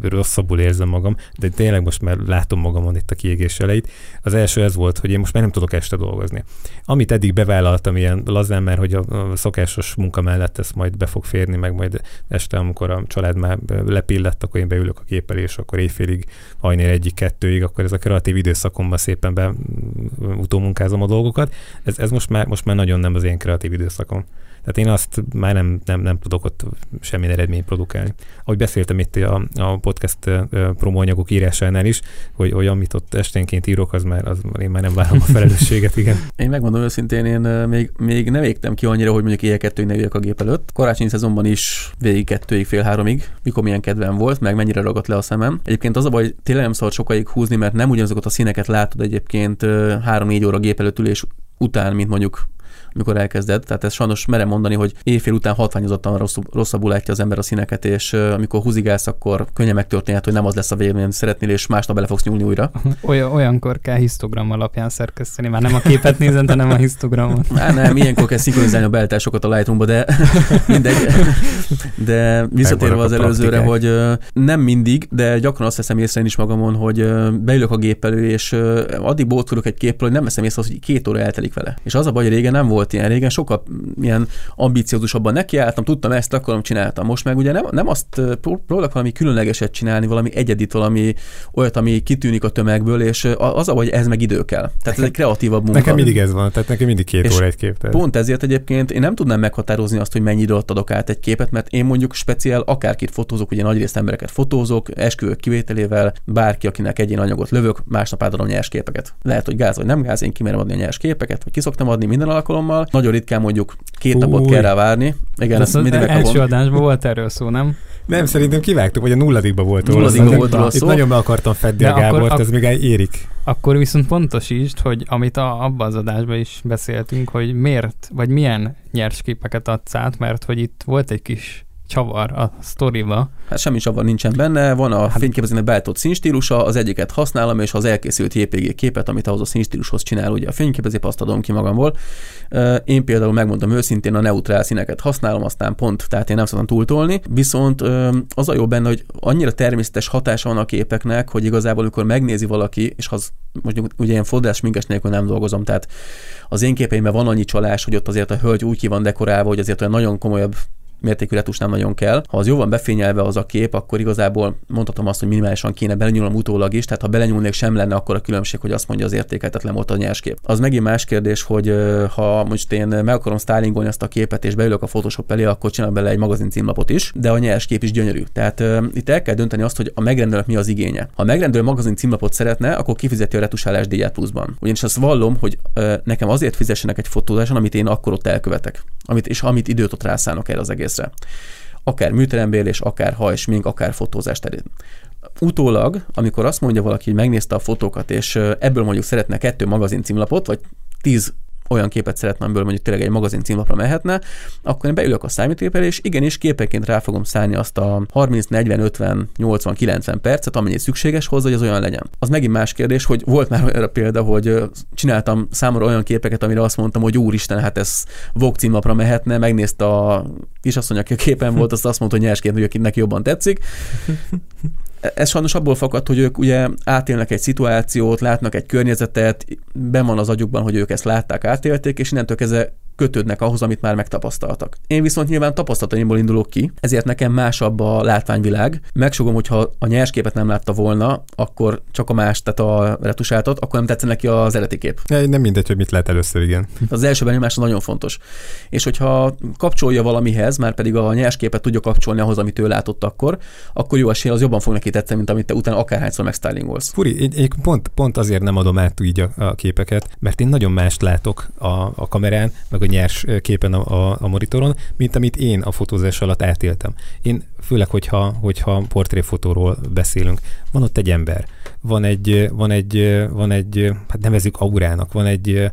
rosszabbul 0.03 0.61
érzem 0.61 0.89
magam, 0.89 1.17
de 1.39 1.49
tényleg 1.49 1.83
most 1.83 2.03
már 2.03 2.17
látom 2.17 2.61
magamon 2.61 2.97
itt 2.97 3.11
a 3.11 3.15
kiégés 3.15 3.61
elejét. 3.61 3.91
Az 4.23 4.35
első 4.35 4.63
ez 4.63 4.75
volt, 4.75 4.99
hogy 4.99 5.11
én 5.11 5.19
most 5.19 5.33
már 5.33 5.43
nem 5.43 5.53
tudok 5.53 5.73
este 5.73 5.97
dolgozni. 5.97 6.45
Amit 6.85 7.13
eddig 7.13 7.33
bevállaltam 7.33 7.97
ilyen 7.97 8.23
lazán, 8.27 8.63
mert 8.63 8.79
hogy 8.79 8.95
a, 8.95 9.05
szokásos 9.35 9.95
munka 9.95 10.21
mellett 10.21 10.59
ez 10.59 10.71
majd 10.71 10.97
be 10.97 11.07
fog 11.07 11.25
férni, 11.25 11.57
meg 11.57 11.75
majd 11.75 12.01
este, 12.29 12.57
amikor 12.57 12.91
a 12.91 13.03
család 13.07 13.37
már 13.37 13.59
lepillett, 13.87 14.43
akkor 14.43 14.61
én 14.61 14.69
beülök 14.69 14.99
a 14.99 15.05
géppel, 15.07 15.39
és 15.39 15.59
akkor 15.59 15.79
éjfélig, 15.79 16.25
hajnél 16.59 16.89
egyik, 16.89 17.15
kettőig, 17.15 17.63
akkor 17.63 17.85
ez 17.85 17.93
kreatív 18.19 18.37
időszakomban 18.37 18.99
szépen 18.99 19.35
be 19.35 19.49
mm, 19.49 20.39
utómunkázom 20.39 21.03
a 21.03 21.07
dolgokat. 21.07 21.55
Ez, 21.83 21.99
ez 21.99 22.11
most, 22.11 22.31
már, 22.31 22.47
most 22.47 22.65
már 22.65 22.77
nagyon 22.77 23.01
nem 23.01 23.15
az 23.15 23.25
én 23.25 23.39
kreatív 23.39 23.73
időszakom. 23.73 24.25
Tehát 24.69 24.89
én 24.89 24.93
azt 24.93 25.23
már 25.35 25.55
nem, 25.55 25.81
nem, 25.85 26.01
nem 26.01 26.19
tudok 26.19 26.45
ott 26.45 26.65
semmilyen 27.01 27.33
eredményt 27.33 27.65
produkálni. 27.65 28.15
Ahogy 28.45 28.59
beszéltem 28.59 28.99
itt 28.99 29.17
a, 29.17 29.43
a 29.55 29.79
podcast 29.79 30.19
promóanyagok 30.79 31.31
írásánál 31.31 31.87
is, 31.87 32.01
hogy, 32.33 32.53
hogy 32.53 32.67
amit 32.67 32.95
ott 32.95 33.15
esténként 33.15 33.67
írok, 33.67 33.93
az 33.93 34.03
már, 34.03 34.29
az, 34.29 34.39
én 34.61 34.71
már 34.71 34.83
nem 34.83 34.95
várom 34.95 35.19
a 35.21 35.25
felelősséget, 35.33 35.97
igen. 35.97 36.17
Én 36.37 36.49
megmondom 36.49 36.81
őszintén, 36.81 37.25
én 37.25 37.41
még, 37.69 37.91
még 37.99 38.31
nem 38.31 38.43
égtem 38.43 38.75
ki 38.75 38.87
annyira, 38.87 39.11
hogy 39.13 39.21
mondjuk 39.21 39.43
éjjel 39.43 39.59
kettőig 39.59 39.89
ne 39.89 39.95
üljek 39.95 40.15
a 40.15 40.19
gép 40.19 40.41
előtt. 40.41 40.71
Karácsonyi 40.73 41.11
szezonban 41.11 41.45
is 41.45 41.91
végig 41.99 42.27
kettőig, 42.27 42.67
fél 42.67 42.83
háromig, 42.83 43.29
mikor 43.43 43.63
milyen 43.63 43.81
kedvem 43.81 44.17
volt, 44.17 44.41
meg 44.41 44.55
mennyire 44.55 44.81
ragadt 44.81 45.07
le 45.07 45.17
a 45.17 45.23
szemem. 45.23 45.61
Egyébként 45.65 45.97
az 45.97 46.05
a 46.05 46.11
baj, 46.11 46.23
hogy 46.23 46.35
tényleg 46.43 46.65
nem 46.65 46.73
szabad 46.73 46.93
sokáig 46.93 47.29
húzni, 47.29 47.57
mert 47.57 47.73
nem 47.73 47.91
ugyanazokat 47.91 48.27
a 48.27 48.31
színeket 48.31 48.67
látod 48.67 49.01
egyébként 49.01 49.63
ö, 49.63 49.95
három-négy 50.03 50.45
óra 50.45 50.59
gép 50.59 50.81
előtt 50.81 50.99
ülés 50.99 51.25
után, 51.59 51.95
mint 51.95 52.09
mondjuk 52.09 52.49
amikor 52.99 53.17
elkezded. 53.17 53.63
Tehát 53.67 53.85
ez 53.85 53.93
sajnos 53.93 54.27
merem 54.27 54.49
mondani, 54.49 54.75
hogy 54.75 54.93
éjfél 55.03 55.33
után 55.33 55.55
hatványozottan 55.55 56.19
rosszabb, 56.19 56.55
rosszabbul 56.55 56.91
látja 56.91 57.13
az 57.13 57.21
ember 57.21 57.39
a 57.39 57.43
színeket, 57.43 57.85
és 57.85 58.13
amikor 58.13 58.63
húzigálsz, 58.63 59.07
akkor 59.07 59.47
könnyen 59.55 59.75
megtörténhet, 59.75 60.25
hogy 60.25 60.33
nem 60.33 60.47
az 60.47 60.55
lesz 60.55 60.71
a 60.71 60.77
vége, 60.77 60.93
amit 60.93 61.13
szeretnél, 61.13 61.51
és 61.51 61.67
másnap 61.67 61.97
bele 61.97 62.09
fogsz 62.09 62.23
nyúlni 62.23 62.43
újra. 62.43 62.71
Olyan, 63.01 63.33
olyankor 63.33 63.79
kell 63.81 63.97
histogram 63.97 64.51
alapján 64.51 64.89
szerkeszteni, 64.89 65.49
már 65.49 65.63
nem 65.63 65.75
a 65.75 65.79
képet 65.79 66.19
nézem, 66.19 66.47
hanem 66.47 66.71
a 66.71 66.77
histogramot. 66.77 67.51
Már 67.51 67.75
nem, 67.85 67.97
ilyenkor 67.97 68.27
kell 68.27 68.39
szinkronizálni 68.39 68.87
a 68.87 68.89
beállításokat 68.89 69.45
a 69.45 69.49
Lightroomba, 69.49 69.85
de 69.85 70.07
mindegy. 70.67 70.97
De 72.05 72.47
visszatérve 72.51 73.03
az 73.03 73.13
előzőre, 73.13 73.59
hogy 73.59 73.93
nem 74.33 74.61
mindig, 74.61 75.09
de 75.11 75.39
gyakran 75.39 75.67
azt 75.67 75.77
veszem 75.77 75.99
észre 75.99 76.21
én 76.21 76.27
is 76.27 76.37
magamon, 76.37 76.75
hogy 76.75 77.13
beülök 77.33 77.71
a 77.71 77.77
gép 77.77 78.05
elő, 78.05 78.27
és 78.27 78.53
addig 78.99 79.27
bócolok 79.27 79.67
egy 79.67 79.75
képről, 79.75 80.09
hogy 80.09 80.17
nem 80.17 80.25
veszem 80.25 80.45
észre, 80.45 80.63
hogy 80.67 80.81
két 80.81 81.09
óra 81.09 81.19
eltelik 81.19 81.55
vele. 81.55 81.77
És 81.83 81.95
az 81.95 82.07
a 82.07 82.13
baj, 82.13 82.25
hogy 82.25 82.33
régen 82.33 82.53
nem 82.53 82.69
volt 82.69 82.88
ilyen, 82.93 83.09
régen 83.09 83.31
sokkal 83.31 83.63
ilyen 84.01 84.29
ambiciózusabban 84.57 85.33
nekiálltam, 85.33 85.85
tudtam 85.85 86.13
ezt, 86.13 86.33
akarom, 86.33 86.63
csináltam. 86.63 87.07
Most 87.07 87.25
meg 87.25 87.37
ugye 87.37 87.53
nem, 87.53 87.65
nem 87.71 87.89
azt 87.89 88.21
próbálok 88.41 88.93
valami 88.93 89.13
különlegeset 89.13 89.73
csinálni, 89.73 90.07
valami 90.07 90.35
egyedit, 90.35 90.73
valami 90.73 91.15
olyat, 91.53 91.77
ami 91.77 92.01
kitűnik 92.01 92.45
a 92.45 92.49
tömegből, 92.49 93.03
és 93.03 93.25
az 93.37 93.69
a 93.69 93.75
baj, 93.75 93.85
hogy 93.85 93.95
ez 93.95 94.07
meg 94.07 94.23
idő 94.23 94.45
kell. 94.45 94.71
Tehát 94.83 94.99
ez 94.99 95.05
egy 95.05 95.11
kreatívabb 95.11 95.63
munka. 95.63 95.79
Nekem 95.79 95.95
mindig 95.95 96.19
ez 96.19 96.33
van, 96.33 96.51
tehát 96.53 96.69
nekem 96.69 96.87
mindig 96.87 97.05
két 97.05 97.25
És 97.25 97.35
óra 97.35 97.45
egy 97.45 97.57
kép. 97.57 97.79
Tehát. 97.79 97.97
Pont 97.97 98.17
ezért 98.17 98.43
egyébként 98.43 98.91
én 98.91 99.01
nem 99.01 99.15
tudnám 99.15 99.41
meghatározni 99.41 99.99
azt, 99.99 100.13
hogy 100.13 100.23
mennyi 100.23 100.43
idő 100.43 100.55
adok 100.55 100.91
át 100.91 101.11
egy 101.11 101.21
képet, 101.21 101.51
mert 101.51 101.69
én 101.69 101.85
mondjuk 101.85 102.15
speciál 102.15 102.61
akárkit 102.61 103.11
fotózok, 103.11 103.51
ugye 103.51 103.63
nagyrészt 103.63 103.97
embereket 103.97 104.31
fotózok, 104.31 104.99
esküvők 104.99 105.41
kivételével, 105.41 106.13
bárki, 106.25 106.67
akinek 106.67 106.99
egyén 106.99 107.19
anyagot 107.19 107.51
lövök, 107.51 107.83
másnap 107.85 108.23
átadom 108.23 108.47
nyers 108.47 108.69
képeket. 108.69 109.15
Lehet, 109.23 109.47
hogy 109.47 109.57
gáz 109.57 109.77
vagy 109.77 109.87
nem 109.87 110.03
gáz, 110.03 110.23
én 110.23 110.33
kimerem 110.33 110.59
adni 110.59 110.73
a 110.73 110.77
nyers 110.77 110.99
képeket, 110.99 111.45
vagy 111.45 111.53
kiszoktam 111.53 111.89
adni 111.89 112.07
minden 112.07 112.29
alkalommal. 112.29 112.68
Nagyon 112.91 113.13
ritkán 113.13 113.41
mondjuk 113.41 113.77
két 113.99 114.13
Fúj. 114.13 114.21
napot 114.21 114.51
kell 114.51 114.63
rá 114.63 114.75
várni. 114.75 115.15
Igen, 115.37 115.61
ezt 115.61 115.75
az 115.75 115.83
mindig 115.83 116.01
első 116.01 116.15
megkapom. 116.15 116.41
adásban 116.41 116.81
volt 116.81 117.05
erről 117.05 117.29
szó, 117.29 117.49
nem? 117.49 117.77
Nem, 118.07 118.27
szerintem 118.27 118.61
kivágtuk, 118.61 119.03
hogy 119.03 119.13
a 119.13 119.17
nulladikba 119.17 119.63
volt 119.63 119.89
róla. 119.89 120.09
Szerintem 120.09 120.37
volt 120.37 120.53
róla 120.53 120.67
Itt 120.67 120.73
szó. 120.73 120.87
nagyon 120.87 121.09
be 121.09 121.17
akartam 121.17 121.53
fedni 121.53 121.83
De 121.85 121.91
a 121.91 121.95
Gábort, 121.95 122.25
akkor- 122.25 122.41
ez 122.41 122.51
még 122.51 122.63
érik. 122.83 123.29
Akkor 123.45 123.77
viszont 123.77 124.07
pontosítsd, 124.07 124.79
hogy 124.79 125.05
amit 125.07 125.37
a, 125.37 125.65
abban 125.65 125.87
az 125.87 125.95
adásban 125.95 126.37
is 126.39 126.61
beszéltünk, 126.65 127.29
hogy 127.29 127.55
miért, 127.55 128.11
vagy 128.15 128.29
milyen 128.29 128.77
nyers 128.93 129.23
képeket 129.23 129.69
adsz 129.69 129.95
át, 129.95 130.19
mert 130.19 130.45
hogy 130.45 130.59
itt 130.59 130.83
volt 130.87 131.11
egy 131.11 131.23
kis 131.23 131.67
csavar 131.89 132.33
a 132.33 132.53
sztoriba. 132.61 133.31
Hát 133.49 133.59
semmi 133.59 133.79
csavar 133.79 134.05
nincsen 134.05 134.33
benne, 134.37 134.75
van 134.75 134.93
a 134.93 135.09
hát, 135.09 135.19
fényképezőnek 135.19 135.65
beállított 135.65 135.97
színstílusa, 135.97 136.65
az 136.65 136.77
egyiket 136.77 137.11
használom, 137.11 137.61
és 137.61 137.75
az 137.75 137.85
elkészült 137.85 138.35
JPG 138.35 138.75
képet, 138.75 139.09
amit 139.09 139.27
ahhoz 139.27 139.41
a 139.41 139.45
színstílushoz 139.45 140.03
csinál, 140.03 140.33
ugye 140.33 140.49
a 140.49 140.53
fényképező, 140.53 140.99
azt 141.01 141.21
adom 141.21 141.41
ki 141.41 141.53
magamból. 141.53 141.97
Én 142.85 143.05
például 143.05 143.33
megmondom 143.33 143.71
őszintén, 143.71 144.15
a 144.15 144.21
neutrál 144.21 144.63
színeket 144.63 145.01
használom, 145.01 145.45
aztán 145.45 145.75
pont, 145.75 146.07
tehát 146.09 146.31
én 146.31 146.37
nem 146.37 146.45
szoktam 146.45 146.67
túltolni, 146.67 147.21
viszont 147.31 147.83
az 148.35 148.49
a 148.49 148.55
jó 148.55 148.67
benne, 148.67 148.89
hogy 148.89 149.05
annyira 149.21 149.53
természetes 149.53 150.09
hatása 150.09 150.49
van 150.49 150.59
a 150.59 150.65
képeknek, 150.65 151.31
hogy 151.31 151.45
igazából, 151.45 151.83
amikor 151.83 152.05
megnézi 152.05 152.47
valaki, 152.47 152.95
és 152.97 153.09
az 153.09 153.31
mondjuk 153.63 153.87
ugye 153.97 154.13
ilyen 154.13 154.25
fordulás 154.25 154.61
minges 154.61 154.85
nélkül 154.85 155.11
nem 155.11 155.27
dolgozom, 155.27 155.65
tehát 155.65 155.89
az 156.49 156.63
én 156.63 156.75
képeimben 156.75 157.13
van 157.13 157.29
annyi 157.29 157.45
csalás, 157.45 157.85
hogy 157.85 157.97
ott 157.97 158.09
azért 158.09 158.31
a 158.31 158.37
hölgy 158.37 158.65
úgy 158.65 158.79
ki 158.79 158.87
van 158.87 159.03
dekorálva, 159.03 159.49
hogy 159.49 159.59
azért 159.59 159.81
olyan 159.81 159.93
nagyon 159.93 160.19
komolyabb 160.19 160.55
mértékű 161.01 161.37
retus 161.37 161.59
nem 161.59 161.71
nagyon 161.71 161.95
kell. 161.95 162.23
Ha 162.29 162.39
az 162.39 162.47
jó 162.47 162.57
van 162.57 162.71
befényelve 162.71 163.23
az 163.23 163.37
a 163.37 163.47
kép, 163.47 163.75
akkor 163.75 164.01
igazából 164.01 164.57
mondhatom 164.67 165.07
azt, 165.07 165.21
hogy 165.21 165.29
minimálisan 165.29 165.73
kéne 165.73 165.95
belenyúlnom 165.95 166.35
utólag 166.35 166.75
is, 166.75 166.85
tehát 166.85 167.03
ha 167.03 167.09
belenyúlnék 167.09 167.53
sem 167.53 167.75
lenne 167.75 167.95
akkor 167.95 168.15
a 168.15 168.21
különbség, 168.21 168.61
hogy 168.61 168.73
azt 168.73 168.89
mondja 168.89 169.07
az 169.07 169.13
értékeltetlen 169.13 169.75
volt 169.75 169.91
a 169.91 169.97
nyerskép. 169.97 170.39
Az 170.43 170.61
megint 170.61 170.83
más 170.83 171.05
kérdés, 171.05 171.43
hogy 171.43 171.75
ha 172.15 172.45
most 172.45 172.73
én 172.73 172.87
meg 172.87 173.09
akarom 173.09 173.39
stylingolni 173.39 173.89
azt 173.89 174.03
a 174.03 174.09
képet 174.09 174.45
és 174.45 174.55
beülök 174.55 174.83
a 174.83 174.87
Photoshop 174.87 175.31
elé, 175.31 175.45
akkor 175.45 175.71
csinál 175.71 175.91
bele 175.91 176.11
egy 176.11 176.19
magazin 176.19 176.51
címlapot 176.51 176.91
is, 176.91 177.13
de 177.15 177.31
a 177.31 177.39
nyerskép 177.39 177.83
is 177.83 177.93
gyönyörű. 177.93 178.23
Tehát 178.33 178.63
itt 178.93 179.09
el 179.09 179.23
kell 179.23 179.35
dönteni 179.35 179.63
azt, 179.63 179.77
hogy 179.77 179.93
a 179.95 180.01
megrendelők 180.01 180.47
mi 180.47 180.57
az 180.57 180.69
igénye. 180.69 181.09
Ha 181.15 181.23
a 181.23 181.25
megrendelő 181.25 181.65
magazin 181.65 181.97
címlapot 181.97 182.33
szeretne, 182.33 182.73
akkor 182.75 182.95
kifizeti 182.95 183.37
a 183.37 183.41
retusálás 183.41 183.87
díját 183.87 184.13
pluszban. 184.13 184.57
Ugyanis 184.61 184.83
azt 184.83 184.97
vallom, 184.97 185.37
hogy 185.41 185.59
nekem 186.05 186.29
azért 186.29 186.57
fizessenek 186.57 186.99
egy 186.99 187.09
fotózáson, 187.09 187.57
amit 187.57 187.75
én 187.75 187.87
akkor 187.87 188.13
ott 188.13 188.27
elkövetek, 188.27 188.83
amit, 189.05 189.27
és 189.27 189.43
amit 189.43 189.69
időt 189.69 189.93
ott 189.93 190.03
rászánok 190.03 190.49
erre 190.49 190.61
az 190.61 190.71
egészre 190.89 191.11
akár 191.85 192.11
műterembérlés, 192.11 192.81
akár 192.81 193.13
hajsmink, 193.13 193.67
akár 193.67 193.95
fotózás 193.95 194.39
terén. 194.39 194.63
Utólag, 195.41 196.05
amikor 196.15 196.45
azt 196.45 196.61
mondja 196.61 196.83
valaki, 196.83 197.05
hogy 197.05 197.15
megnézte 197.15 197.55
a 197.55 197.59
fotókat, 197.59 198.11
és 198.11 198.37
ebből 198.37 198.85
mondjuk 198.85 199.05
szeretne 199.05 199.39
kettő 199.39 199.67
magazin 199.67 200.03
címlapot, 200.03 200.47
vagy 200.47 200.61
tíz 201.01 201.35
olyan 201.69 201.89
képet 201.89 202.17
szeretne, 202.17 202.45
amiből 202.45 202.63
mondjuk 202.63 202.85
tényleg 202.85 203.03
egy 203.03 203.11
magazin 203.11 203.43
címlapra 203.43 203.75
mehetne, 203.75 204.21
akkor 204.63 204.89
én 204.89 204.95
beülök 204.95 205.25
a 205.25 205.29
számítógépre, 205.29 205.83
és 205.83 206.01
igenis 206.03 206.39
képeként 206.39 206.87
rá 206.87 206.99
fogom 206.99 207.25
szállni 207.25 207.55
azt 207.55 207.79
a 207.79 208.03
30, 208.11 208.47
40, 208.47 208.81
50, 208.81 209.31
80, 209.37 209.75
90 209.75 210.21
percet, 210.21 210.57
amennyi 210.57 210.79
szükséges 210.79 211.27
hozzá, 211.27 211.45
hogy 211.45 211.55
az 211.55 211.63
olyan 211.63 211.81
legyen. 211.81 212.11
Az 212.19 212.29
megint 212.29 212.53
más 212.53 212.73
kérdés, 212.73 213.05
hogy 213.05 213.23
volt 213.25 213.49
már 213.49 213.65
olyan 213.65 213.91
példa, 213.93 214.23
hogy 214.23 214.63
csináltam 214.95 215.49
számomra 215.51 215.87
olyan 215.87 216.03
képeket, 216.03 216.43
amire 216.43 216.63
azt 216.63 216.77
mondtam, 216.77 217.03
hogy 217.03 217.19
úristen, 217.19 217.61
hát 217.61 217.79
ez 217.79 218.05
Vogue 218.33 218.59
címlapra 218.59 218.95
mehetne, 218.95 219.39
megnézte 219.39 219.85
a 219.85 220.27
kisasszony, 220.61 220.99
aki 220.99 221.13
a 221.13 221.17
képen 221.17 221.55
volt, 221.55 221.73
azt 221.73 221.85
azt 221.85 221.99
mondta, 221.99 222.17
hogy 222.17 222.27
nyersként, 222.27 222.59
hogy 222.59 222.81
neki 222.81 222.99
jobban 222.99 223.23
tetszik 223.23 223.61
ez 225.01 225.29
sajnos 225.29 225.55
abból 225.55 225.75
fakad, 225.75 226.07
hogy 226.07 226.19
ők 226.19 226.39
ugye 226.39 226.69
átélnek 226.85 227.31
egy 227.31 227.41
szituációt, 227.41 228.21
látnak 228.21 228.55
egy 228.55 228.67
környezetet, 228.67 229.45
ben 229.75 230.07
van 230.07 230.19
az 230.19 230.29
agyukban, 230.29 230.63
hogy 230.63 230.75
ők 230.75 230.91
ezt 230.91 231.05
látták, 231.05 231.45
átélték, 231.45 231.99
és 231.99 232.13
innentől 232.13 232.37
kezdve 232.37 232.73
kötődnek 232.99 233.43
ahhoz, 233.43 233.63
amit 233.63 233.81
már 233.81 233.95
megtapasztaltak. 233.95 234.77
Én 234.87 235.03
viszont 235.03 235.29
nyilván 235.29 235.55
tapasztalataimból 235.55 236.19
indulok 236.19 236.51
ki, 236.51 236.73
ezért 236.81 237.05
nekem 237.05 237.33
másabb 237.33 237.81
a 237.81 238.03
látványvilág. 238.03 238.81
Megsugom, 238.95 239.35
hogyha 239.35 239.71
a 239.79 239.87
nyersképet 239.87 240.35
nem 240.35 240.49
látta 240.49 240.73
volna, 240.73 241.25
akkor 241.35 241.83
csak 241.93 242.11
a 242.11 242.13
más, 242.13 242.43
tehát 242.43 242.61
a 242.61 242.99
retusáltat, 243.03 243.59
akkor 243.59 243.79
nem 243.79 243.87
tetszene 243.87 244.13
neki 244.13 244.27
az 244.27 244.55
eredeti 244.55 244.79
kép. 244.79 245.01
Nem 245.07 245.41
mindegy, 245.41 245.67
hogy 245.67 245.77
mit 245.77 245.91
lát 245.91 246.09
először, 246.09 246.43
igen. 246.43 246.67
Az 246.91 247.03
első 247.03 247.25
benyomás 247.25 247.55
nagyon 247.55 247.81
fontos. 247.81 248.19
És 248.71 248.85
hogyha 248.85 249.35
kapcsolja 249.57 250.03
valamihez, 250.03 250.57
már 250.57 250.75
pedig 250.75 250.97
a 250.97 251.15
nyersképet 251.15 251.63
tudja 251.63 251.81
kapcsolni 251.81 252.21
ahhoz, 252.21 252.39
amit 252.39 252.59
ő 252.59 252.67
látott 252.67 253.05
akkor, 253.05 253.39
akkor 253.73 253.99
jó 253.99 254.11
esélye 254.11 254.35
az 254.35 254.41
jobban 254.41 254.61
fog 254.61 254.73
neki 254.73 254.91
tetszeni, 254.91 255.17
mint 255.17 255.31
amit 255.31 255.47
te 255.47 255.55
utána 255.55 255.79
akárhányszor 255.79 256.25
megstylingolsz. 256.25 256.93
Furi, 256.93 257.29
én 257.37 257.49
pont, 257.63 257.89
pont 257.89 258.17
azért 258.17 258.43
nem 258.43 258.57
adom 258.57 258.79
át 258.79 259.01
így 259.01 259.21
a, 259.21 259.31
a 259.37 259.55
képeket, 259.55 260.09
mert 260.19 260.41
én 260.41 260.49
nagyon 260.49 260.73
mást 260.73 261.03
látok 261.03 261.49
a, 261.59 261.69
a 261.95 262.09
kamerán, 262.09 262.53
meg 262.69 262.83
a 262.83 262.87
nyers 262.89 263.25
képen 263.41 263.73
a, 263.73 264.11
a, 264.11 264.17
a 264.21 264.29
monitoron, 264.29 264.77
mint 264.97 265.17
amit 265.17 265.37
én 265.37 265.61
a 265.61 265.73
fotózás 265.73 266.21
alatt 266.21 266.43
átéltem. 266.43 266.95
Én 267.23 267.43
főleg, 267.61 267.89
hogyha, 267.89 268.37
hogyha 268.41 268.85
portréfotóról 268.89 269.79
beszélünk, 269.93 270.41
van 270.73 270.83
ott 270.83 270.99
egy 270.99 271.11
ember, 271.11 271.47
van 271.81 272.05
egy, 272.05 272.49
van 272.53 272.71
egy, 272.71 273.25
van 273.31 273.51
egy 273.51 273.93
hát 274.09 274.21
nevezük 274.21 274.61
aurának, 274.61 275.13
van 275.13 275.27
egy 275.27 275.71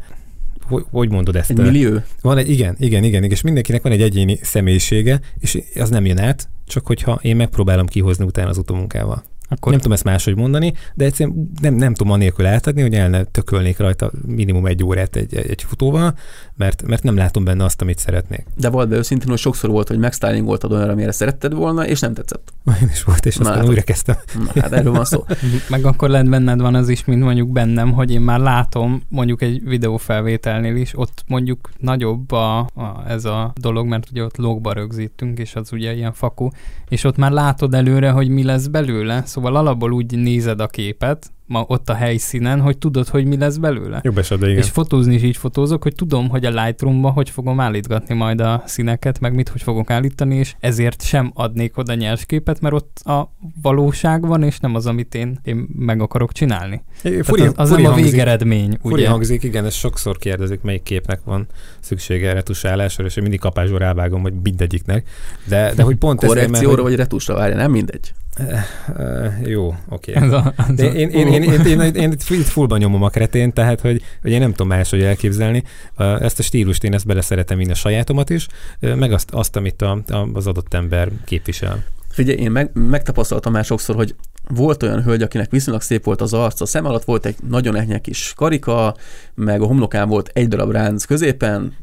hogy, 0.68 0.86
hogy 0.92 1.10
mondod 1.10 1.36
ezt? 1.36 1.50
Egy 1.50 1.58
millió? 1.58 1.98
Van 2.22 2.38
egy, 2.38 2.50
igen, 2.50 2.76
igen, 2.80 3.04
igen, 3.04 3.24
és 3.24 3.42
mindenkinek 3.42 3.82
van 3.82 3.92
egy 3.92 4.02
egyéni 4.02 4.40
személyisége, 4.42 5.20
és 5.40 5.64
az 5.76 5.90
nem 5.90 6.06
jön 6.06 6.20
át, 6.20 6.50
csak 6.66 6.86
hogyha 6.86 7.20
én 7.22 7.36
megpróbálom 7.36 7.86
kihozni 7.86 8.26
utána 8.26 8.50
az 8.50 8.58
utómunkával. 8.58 9.24
Akkor 9.50 9.72
nem 9.72 9.82
tudom 9.82 9.94
ezt 9.94 10.04
máshogy 10.04 10.36
mondani, 10.36 10.74
de 10.94 11.06
egyszerűen 11.06 11.52
nem, 11.62 11.74
nem 11.74 11.94
tudom 11.94 12.14
anélkül 12.14 12.46
átadni, 12.46 12.82
hogy 12.82 12.94
el 12.94 13.10
ne 13.10 13.24
tökölnék 13.24 13.78
rajta 13.78 14.12
minimum 14.26 14.66
egy 14.66 14.84
órát 14.84 15.16
egy, 15.16 15.36
egy 15.36 15.64
futóval, 15.64 16.14
mert, 16.56 16.84
mert 16.88 17.04
nem 17.04 17.16
látom 17.16 17.44
benne 17.44 17.64
azt, 17.64 17.82
amit 17.82 18.00
szeretnék. 18.00 18.46
De 18.56 18.70
volt 18.70 18.90
be 18.90 18.96
őszintén, 18.96 19.30
hogy 19.30 19.38
sokszor 19.38 19.70
volt, 19.70 19.88
hogy 19.88 19.98
megstylingoltad 19.98 20.72
olyanra, 20.72 20.92
amire 20.92 21.12
szeretted 21.12 21.54
volna, 21.54 21.88
és 21.88 22.00
nem 22.00 22.14
tetszett. 22.14 22.54
Én 22.82 22.90
is 22.92 23.04
volt, 23.04 23.26
és 23.26 23.38
aztán 23.38 23.56
hát, 23.56 23.68
újra 23.68 23.82
kezdtem. 23.82 24.16
Na, 24.46 24.62
hát 24.62 24.72
erről 24.72 24.92
van 24.92 25.06
szó. 25.06 25.26
Meg 25.70 25.86
akkor 25.86 26.10
lehet 26.10 26.30
benned 26.30 26.62
van 26.62 26.76
az 26.76 26.90
is, 26.90 27.06
mint 27.06 27.22
mondjuk 27.22 27.52
bennem, 27.52 27.92
hogy 27.92 28.12
én 28.12 28.22
már 28.22 28.40
látom 28.40 29.02
mondjuk 29.10 29.42
egy 29.42 29.64
videófelvételnél 29.64 30.76
is, 30.76 30.98
ott 30.98 31.24
mondjuk 31.28 31.70
nagyobb 31.78 32.32
a, 32.32 32.58
a, 32.60 33.04
ez 33.08 33.26
a 33.26 33.54
dolog, 33.56 33.88
mert 33.88 34.08
ugye 34.12 34.24
ott 34.24 34.38
logba 34.38 34.74
rögzítünk, 34.74 35.40
és 35.40 35.56
az 35.56 35.72
ugye 35.72 35.94
ilyen 35.94 36.14
fakú, 36.14 36.50
és 36.90 37.04
ott 37.04 37.18
már 37.18 37.32
látod 37.32 37.74
előre, 37.74 38.10
hogy 38.10 38.30
mi 38.30 38.44
lesz 38.44 38.68
belőle, 38.68 39.24
Szóval 39.36 39.56
alapból 39.56 39.92
úgy 39.92 40.18
nézed 40.18 40.60
a 40.60 40.68
képet, 40.68 41.32
ma 41.48 41.66
ott 41.68 41.90
a 41.90 41.94
helyszínen, 41.94 42.62
hogy 42.62 42.78
tudod, 42.78 43.08
hogy 43.08 43.26
mi 43.26 43.38
lesz 43.38 43.58
belőle. 43.58 44.00
Jobb 44.04 44.18
esetben, 44.18 44.50
igen. 44.50 44.62
És 44.62 44.70
fotózni 44.70 45.14
is 45.14 45.24
így 45.24 45.38
fotózok, 45.38 45.84
hogy 45.84 45.96
tudom, 45.96 46.30
hogy 46.30 46.46
a 46.46 46.50
Lightroom-ba 46.50 47.10
hogy 47.10 47.30
fogom 47.30 47.60
állítgatni 47.60 48.16
majd 48.16 48.42
a 48.42 48.64
színeket, 48.66 49.20
meg 49.20 49.36
mit 49.36 49.50
hogy 49.50 49.62
fogok 49.62 49.90
állítani, 49.90 50.36
és 50.36 50.56
ezért 50.60 51.06
sem 51.06 51.32
adnék 51.34 51.78
oda 51.78 51.94
nyersképet, 51.94 52.62
mert 52.62 52.76
ott 52.76 53.00
a 53.04 53.32
valóság 53.62 54.28
van, 54.28 54.44
és 54.44 54.60
nem 54.60 54.76
az, 54.76 54.86
amit 54.86 55.16
én, 55.16 55.40
én 55.44 55.68
meg 55.78 56.02
akarok 56.02 56.32
csinálni. 56.32 56.84
Furi, 57.22 57.42
az, 57.42 57.54
az 57.56 57.70
furi 57.70 57.82
nem 57.82 57.92
hangzik, 57.92 58.08
a 58.08 58.16
végeredmény, 58.16 58.78
furi 58.82 58.94
ugye? 58.94 59.10
hangzik, 59.10 59.44
igen, 59.44 59.66
ezt 59.66 59.78
sokszor 59.78 60.18
kérdezik, 60.18 60.62
melyik 60.62 60.84
képnek 60.84 61.20
van 61.24 61.48
szüksége 61.80 62.34
retusálásra, 62.34 63.06
és 63.06 63.16
én 63.16 63.24
mindig 63.24 63.40
kapásból 63.40 63.80
rávágom, 63.80 64.22
hogy 64.22 64.34
mindegyiknek. 64.44 65.08
De, 65.48 65.74
de 65.74 65.84
hogy 65.84 65.96
pont 65.96 66.20
Korrekcióra 66.20 66.40
ezért, 66.40 66.66
mert, 66.66 66.76
hogy... 66.76 66.84
vagy 66.84 66.96
retusra 66.96 67.36
várja, 67.36 67.56
nem 67.56 67.72
mindegy. 67.72 68.14
Uh, 68.40 69.48
jó, 69.48 69.76
oké. 69.90 70.18
Okay. 70.18 70.40
én, 70.78 71.10
én, 71.10 71.28
én, 71.28 71.44
én, 71.44 71.66
én, 71.66 71.80
én, 71.80 71.96
én 71.96 72.12
itt 72.12 72.48
fullban 72.48 72.78
nyomom 72.78 73.04
a 73.04 73.10
kretén, 73.10 73.54
tehát 73.54 73.82
hogy, 73.82 74.02
hogy 74.22 74.32
én 74.32 74.40
nem 74.40 74.52
tudom 74.52 74.68
máshogy 74.68 75.02
elképzelni. 75.02 75.64
Ezt 75.98 76.40
a 76.40 76.44
stílust 76.44 76.84
én 76.84 76.94
ezt 76.94 77.06
beleszeretem 77.06 77.60
én 77.60 77.72
a 77.72 77.76
sajátomat 77.76 78.30
is, 78.30 78.48
uh, 78.82 78.96
meg 78.96 79.12
azt, 79.12 79.32
azt 79.32 79.56
amit 79.56 79.82
a, 79.82 80.02
a, 80.08 80.28
az 80.34 80.48
adott 80.48 80.74
ember 80.74 81.10
képvisel. 81.26 81.84
Figyelj, 82.10 82.38
én 82.38 82.52
meg, 82.52 82.70
megtapasztaltam 82.74 83.52
már 83.52 83.66
sokszor, 83.66 83.96
hogy 83.96 84.16
volt 84.48 84.84
olyan 84.84 85.04
hölgy, 85.04 85.22
akinek 85.22 85.52
viszonylag 85.52 85.82
szép 85.82 86.04
volt 86.04 86.22
az 86.22 86.34
arc, 86.34 86.62
a 86.62 86.66
szem 86.66 86.86
alatt 86.86 87.04
volt 87.04 87.26
egy 87.26 87.36
nagyon 87.50 87.76
enyhe 87.76 88.00
kis 88.00 88.34
karika, 88.36 88.96
meg 89.34 89.62
a 89.62 89.66
homlokán 89.66 90.10
volt 90.10 90.30
egy 90.34 90.48
darab 90.48 90.72
ránc 90.72 91.04
középen, 91.04 91.74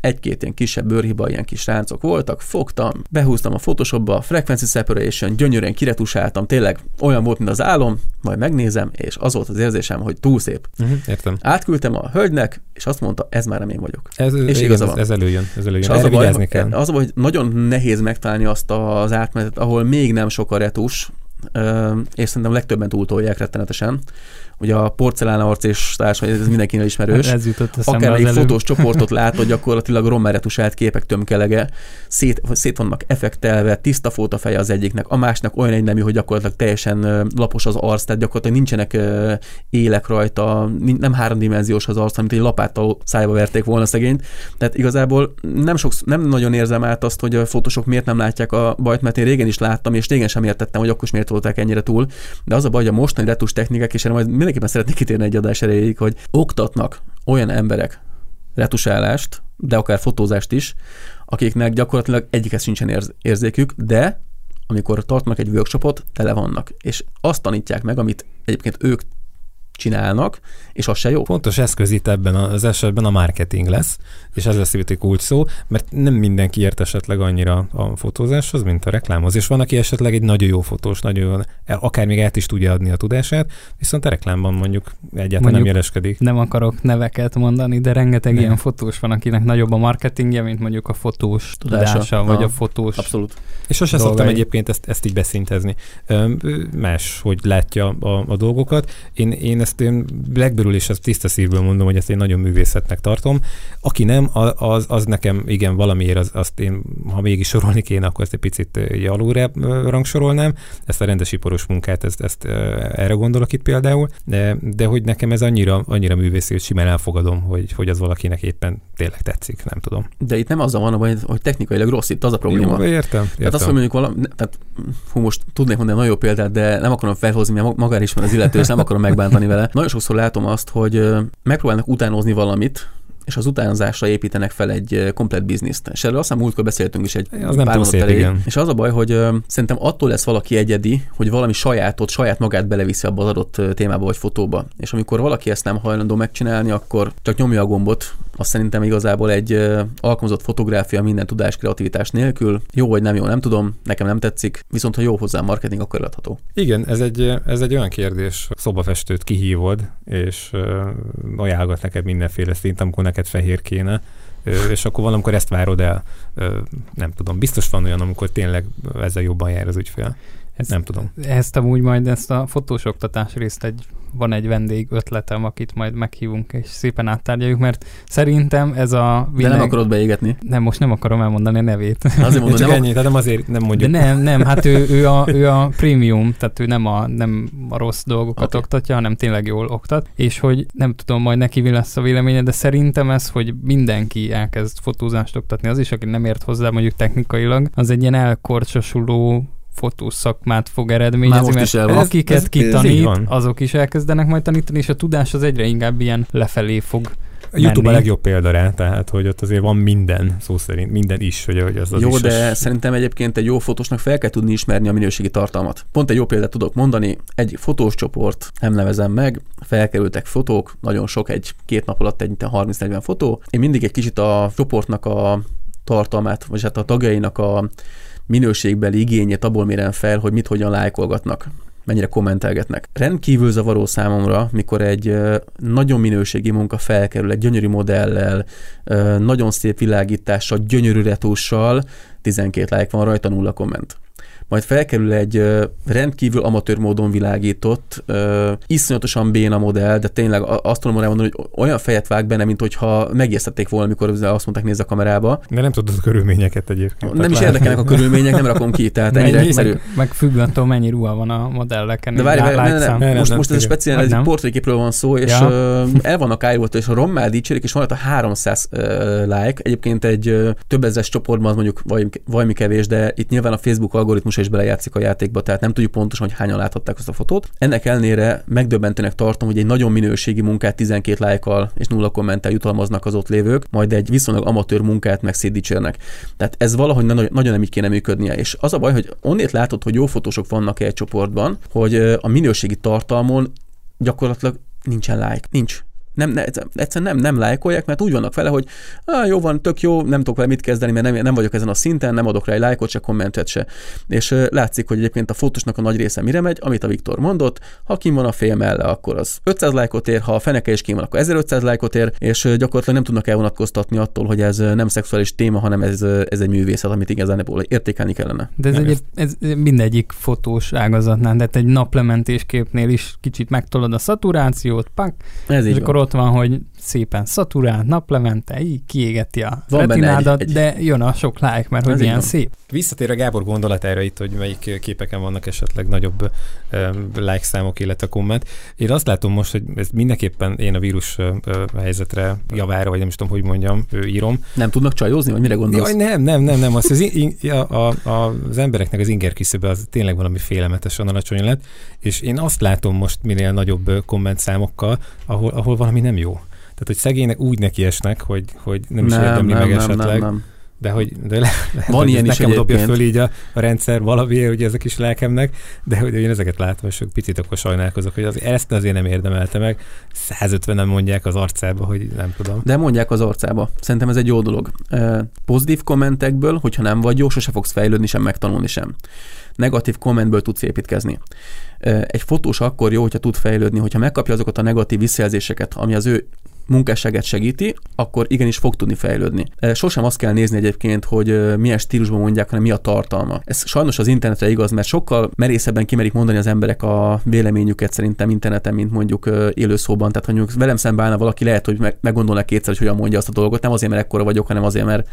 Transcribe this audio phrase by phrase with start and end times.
[0.00, 5.74] egy-két ilyen kisebb bőrhiba, ilyen kis ráncok voltak, fogtam, behúztam a Photoshopba, Frequency Separation, gyönyörűen
[5.74, 10.20] kiretusáltam, tényleg olyan volt, mint az álom, majd megnézem, és az volt az érzésem, hogy
[10.20, 10.68] túl szép.
[10.78, 11.36] Uh-huh, értem.
[11.40, 14.08] Átküldtem a hölgynek, és azt mondta, ez már nem én vagyok.
[14.14, 15.48] Ez, és igen, ez, ez előjön.
[15.56, 15.82] Ez előjön.
[15.82, 16.72] És az, a baj, kell.
[16.72, 20.56] az a baj, hogy nagyon nehéz megtalálni azt az átmenetet, ahol még nem sok a
[20.56, 21.10] retus,
[22.14, 24.00] és szerintem legtöbben túltolják rettenetesen.
[24.60, 27.28] Ugye a porcelán arc és társ, ez mindenkinek ismerős.
[27.32, 31.68] Ez jutott Akár egy fotós csoportot látod, gyakorlatilag rommeretusált képek tömkelege,
[32.08, 36.56] szét, szét vannak effektelve, tiszta feje az egyiknek, a másnak olyan egy nemű, hogy gyakorlatilag
[36.56, 38.98] teljesen lapos az arc, tehát gyakorlatilag nincsenek
[39.70, 44.22] élek rajta, nem háromdimenziós az arc, amit egy lapáttal szájba verték volna szegényt.
[44.58, 48.52] Tehát igazából nem, sok, nem nagyon érzem át azt, hogy a fotósok miért nem látják
[48.52, 51.28] a bajt, mert én régen is láttam, és régen sem értettem, hogy akkor is miért
[51.28, 52.06] voltak ennyire túl.
[52.44, 55.24] De az a baj, hogy a mostani retus technikák, és erre majd mindenképpen szeretnék kitérni
[55.24, 58.00] egy adás erejéig, hogy oktatnak olyan emberek
[58.54, 60.74] retusálást, de akár fotózást is,
[61.24, 64.20] akiknek gyakorlatilag egyikhez sincsen érz- érzékük, de
[64.66, 66.70] amikor tartnak egy workshopot, tele vannak.
[66.82, 69.00] És azt tanítják meg, amit egyébként ők
[69.80, 70.40] csinálnak,
[70.72, 71.24] és az se jó.
[71.24, 73.98] Fontos eszköz itt ebben az esetben a marketing lesz,
[74.34, 78.62] és ez lesz itt egy kulcs szó, mert nem mindenki ért esetleg annyira a fotózáshoz,
[78.62, 81.36] mint a reklámhoz, és van, aki esetleg egy nagyon jó fotós, nagyon jó,
[81.80, 85.74] akár még át is tudja adni a tudását, viszont a reklámban mondjuk egyáltalán mondjuk nem
[85.74, 86.18] jeleskedik.
[86.18, 88.42] Nem akarok neveket mondani, de rengeteg nem.
[88.42, 92.48] ilyen fotós van, akinek nagyobb a marketingje, mint mondjuk a fotós tudása, tudása vagy a
[92.48, 93.34] fotós Abszolút.
[93.68, 95.74] És sose szoktam egyébként ezt, ezt így beszintezni.
[96.76, 98.90] Más, hogy látja a, a dolgokat.
[99.12, 100.04] Én, én ezt én
[100.34, 103.40] legből is ezt tiszta szívből mondom, hogy ezt én nagyon művészetnek tartom.
[103.80, 108.24] Aki nem, az, az nekem igen valamiért az, azt én, ha mégis sorolni kéne, akkor
[108.24, 109.50] ezt egy picit alulra
[109.88, 110.54] rangsorolnám.
[110.84, 115.32] Ezt a rendes iparos munkát, ezt, ezt erre gondolok itt például, de, de hogy nekem
[115.32, 119.80] ez annyira, annyira művészi, hogy simán elfogadom, hogy, hogy az valakinek éppen tényleg tetszik, nem
[119.80, 120.06] tudom.
[120.18, 122.76] De itt nem az van, hogy, hogy technikailag rossz, itt az a probléma.
[122.78, 123.28] Jó, értem, értem.
[123.36, 124.58] Tehát azt, hogy mondjuk valami, tehát,
[125.12, 128.24] hú, most tudnék mondani nagyon jó példát, de nem akarom felhozni, mert magára is van
[128.24, 129.70] az illető, és nem akarom megbántani vele.
[129.72, 131.08] Nagyon sokszor látom azt, hogy
[131.42, 132.88] megpróbálnak utánozni valamit,
[133.24, 135.88] és az utánzásra építenek fel egy komplet bizniszt.
[135.92, 138.42] És erről aztán múltkor beszéltünk is egy az nem szép, igen.
[138.46, 142.66] És az a baj, hogy szerintem attól lesz valaki egyedi, hogy valami sajátot, saját magát
[142.66, 144.64] beleviszi abba az adott témába vagy fotóba.
[144.76, 149.30] És amikor valaki ezt nem hajlandó megcsinálni, akkor csak nyomja a gombot, azt szerintem igazából
[149.30, 149.52] egy
[149.96, 152.62] alkalmazott fotográfia minden tudás, kreativitás nélkül.
[152.72, 156.04] Jó vagy nem jó, nem tudom, nekem nem tetszik, viszont ha jó hozzá marketing, akkor
[156.04, 156.38] adható.
[156.54, 160.50] Igen, ez egy, ez egy olyan kérdés, szobafestőt kihívod, és
[161.36, 164.02] ajánlgat neked mindenféle szint, amikor neked fehér kéne,
[164.70, 166.02] és akkor valamikor ezt várod el,
[166.94, 168.64] nem tudom, biztos van olyan, amikor tényleg
[169.00, 170.16] ezzel jobban jár az ügyfél.
[170.56, 171.10] Ezt, nem tudom.
[171.22, 173.84] Ezt amúgy majd ezt a fotós oktatás részt egy
[174.14, 179.50] van egy vendég ötletem, akit majd meghívunk, és szépen áttárgyaljuk, mert szerintem ez a világ...
[179.50, 180.36] De nem akarod beégetni?
[180.40, 182.04] Nem, most nem akarom elmondani a nevét.
[182.04, 183.90] Azért mondom, csak nem ennyi, tehát nem azért nem mondjuk.
[183.90, 187.48] De nem, nem, hát ő, ő, a, ő a prémium, tehát ő nem a, nem
[187.68, 188.60] a rossz dolgokat okay.
[188.60, 192.42] oktatja, hanem tényleg jól oktat, és hogy nem tudom majd neki mi lesz a véleménye,
[192.42, 196.94] de szerintem ez, hogy mindenki elkezd fotózást oktatni, az is, aki nem ért hozzá mondjuk
[196.94, 203.60] technikailag, az egy ilyen elkorcsosuló fotószakmát fog eredményezni, mert el akiket ez, kitanít, ez azok
[203.60, 207.10] is elkezdenek majd tanítani, és a tudás az egyre inkább ilyen lefelé fog
[207.52, 207.94] a YouTube menni.
[207.94, 211.62] a legjobb példa rá, tehát hogy ott azért van minden, szó szerint minden is, hogy,
[211.62, 212.56] hogy az, az Jó, is de is.
[212.56, 215.86] szerintem egyébként egy jó fotósnak fel kell tudni ismerni a minőségi tartalmat.
[215.92, 221.06] Pont egy jó példát tudok mondani, egy fotós csoport, nem nevezem meg, felkerültek fotók, nagyon
[221.06, 223.42] sok, egy két nap alatt egy 30-40 fotó.
[223.50, 225.40] Én mindig egy kicsit a csoportnak a
[225.84, 227.68] tartalmát, vagy hát a tagjainak a
[228.30, 231.48] minőségbeli igényét abból mérem fel, hogy mit hogyan lájkolgatnak
[231.84, 232.88] mennyire kommentelgetnek.
[232.92, 235.16] Rendkívül zavaró számomra, mikor egy
[235.56, 238.44] nagyon minőségi munka felkerül egy gyönyörű modellel,
[239.18, 241.82] nagyon szép világítással, gyönyörű retussal,
[242.22, 243.96] 12 like van rajta, nulla komment
[244.50, 245.42] majd felkerül egy
[245.86, 248.04] rendkívül amatőr módon világított,
[248.66, 253.08] iszonyatosan béna modell, de tényleg azt tudom mondani, hogy olyan fejet vág benne, mint hogyha
[253.12, 255.40] megijesztették volna, amikor azt mondták, nézz a kamerába.
[255.50, 257.12] De nem tudod a körülményeket egyébként.
[257.12, 259.72] Nem is érdekelnek a körülmények, nem rakom ki, tehát ennyire egyszerű.
[259.96, 262.14] Meg, függ attól, mennyi ruha van a modelleken.
[262.14, 265.16] De várj, várj, ne, ne, ne, most, most ez a speciális egy portréképről van szó,
[265.16, 265.86] és ja.
[266.02, 268.68] el vannak állított, és a rommel dicsérik, és van ott a 300
[269.24, 269.60] like.
[269.62, 271.82] Egyébként egy több ezres csoportban az mondjuk
[272.26, 275.92] valami kevés, de itt nyilván a Facebook algoritmus is belejátszik a játékba, tehát nem tudjuk
[275.92, 277.50] pontosan, hogy hányan láthatták azt a fotót.
[277.58, 283.06] Ennek ellenére megdöbbentőnek tartom, hogy egy nagyon minőségi munkát 12 lájkkal és nulla kommenttel jutalmaznak
[283.06, 285.96] az ott lévők, majd egy viszonylag amatőr munkát meg szétdicsérnek.
[286.36, 288.34] Tehát ez valahogy nagyon nem így kéne működnie.
[288.34, 292.28] És az a baj, hogy onnét látod, hogy jó fotósok vannak egy csoportban, hogy a
[292.28, 293.52] minőségi tartalmon
[293.98, 295.48] gyakorlatilag nincsen like.
[295.50, 295.82] Nincs
[296.14, 296.44] nem, ne,
[296.74, 298.66] egyszerűen nem, nem lájkolják, mert úgy vannak vele, hogy
[299.04, 301.68] ah, jó van, tök jó, nem tudok vele mit kezdeni, mert nem, nem vagyok ezen
[301.68, 303.66] a szinten, nem adok rá egy lájkot, se kommentet se.
[304.08, 307.60] És látszik, hogy egyébként a fotósnak a nagy része mire megy, amit a Viktor mondott,
[307.84, 310.82] ha kim van a fél melle, akkor az 500 lájkot ér, ha a feneke is
[310.82, 314.88] kim van, akkor 1500 lájkot ér, és gyakorlatilag nem tudnak elvonatkoztatni attól, hogy ez nem
[314.88, 318.50] szexuális téma, hanem ez, ez egy művészet, amit igazán értékelni kellene.
[318.56, 324.88] De ez, egy, ez mindegyik fotós ágazatnál, de egy naplementésképnél is kicsit megtolod a szaturációt,
[324.94, 325.14] pak,
[325.46, 330.48] ez és akkor ott van, hogy szépen szaturált, naplemente, így kiégeti a van retinádat, egy,
[330.48, 330.54] egy...
[330.54, 332.56] de jön a sok like, mert hogy ilyen szép.
[332.70, 336.30] Visszatér a Gábor gondolatára itt, hogy melyik képeken vannak esetleg nagyobb
[336.72, 338.48] um, like számok, illetve komment.
[338.76, 341.36] Én azt látom most, hogy ez mindenképpen én a vírus uh,
[341.78, 344.44] helyzetre javára, vagy nem is tudom, hogy mondjam, írom.
[344.54, 345.88] Nem tudnak csajozni, vagy mire gondolsz?
[345.88, 346.74] Jaj, nem, nem, nem, nem.
[346.76, 351.44] Az, az, in, a, a, az embereknek az inger küszöbe az tényleg valami félelmetesen alacsony
[351.44, 351.64] lett,
[351.98, 356.40] és én azt látom most minél nagyobb komment számokkal, ahol, ahol valami nem jó.
[356.80, 360.20] Tehát, hogy szegénynek úgy nekiesnek, hogy, hogy nem is érdemli meg esetleg.
[360.20, 360.44] Nem, nem
[360.80, 361.50] de hogy de le,
[361.88, 365.56] Van ilyen is nekem dobja föl így a, a rendszer valami, hogy ezek is lelkemnek,
[365.84, 369.58] de hogy én ezeket látom, és picit akkor sajnálkozok, hogy az, ezt azért nem érdemelte
[369.58, 369.78] meg.
[370.12, 372.60] 150 nem mondják az arcába, hogy nem tudom.
[372.64, 373.70] De mondják az arcába.
[373.80, 374.70] Szerintem ez egy jó dolog.
[375.44, 378.94] Pozitív kommentekből, hogyha nem vagy jó, sose fogsz fejlődni, sem megtanulni sem.
[379.54, 381.18] Negatív kommentből tudsz építkezni.
[382.06, 386.06] Egy fotós akkor jó, hogyha tud fejlődni, hogyha megkapja azokat a negatív visszajelzéseket, ami az
[386.06, 386.26] ő
[386.70, 389.44] munkásságát segíti, akkor igenis fog tudni fejlődni.
[389.74, 393.40] Sosem azt kell nézni egyébként, hogy milyen stílusban mondják, hanem mi a tartalma.
[393.44, 398.30] Ez sajnos az internetre igaz, mert sokkal merészebben kimerik mondani az emberek a véleményüket szerintem
[398.30, 400.12] interneten, mint mondjuk élőszóban.
[400.12, 403.28] Tehát, ha mondjuk velem szembe állna valaki, lehet, hogy meggondolnak kétszer, hogy hogyan mondja azt
[403.28, 403.62] a dolgot.
[403.62, 405.08] Nem azért, mert ekkora vagyok, hanem azért, mert,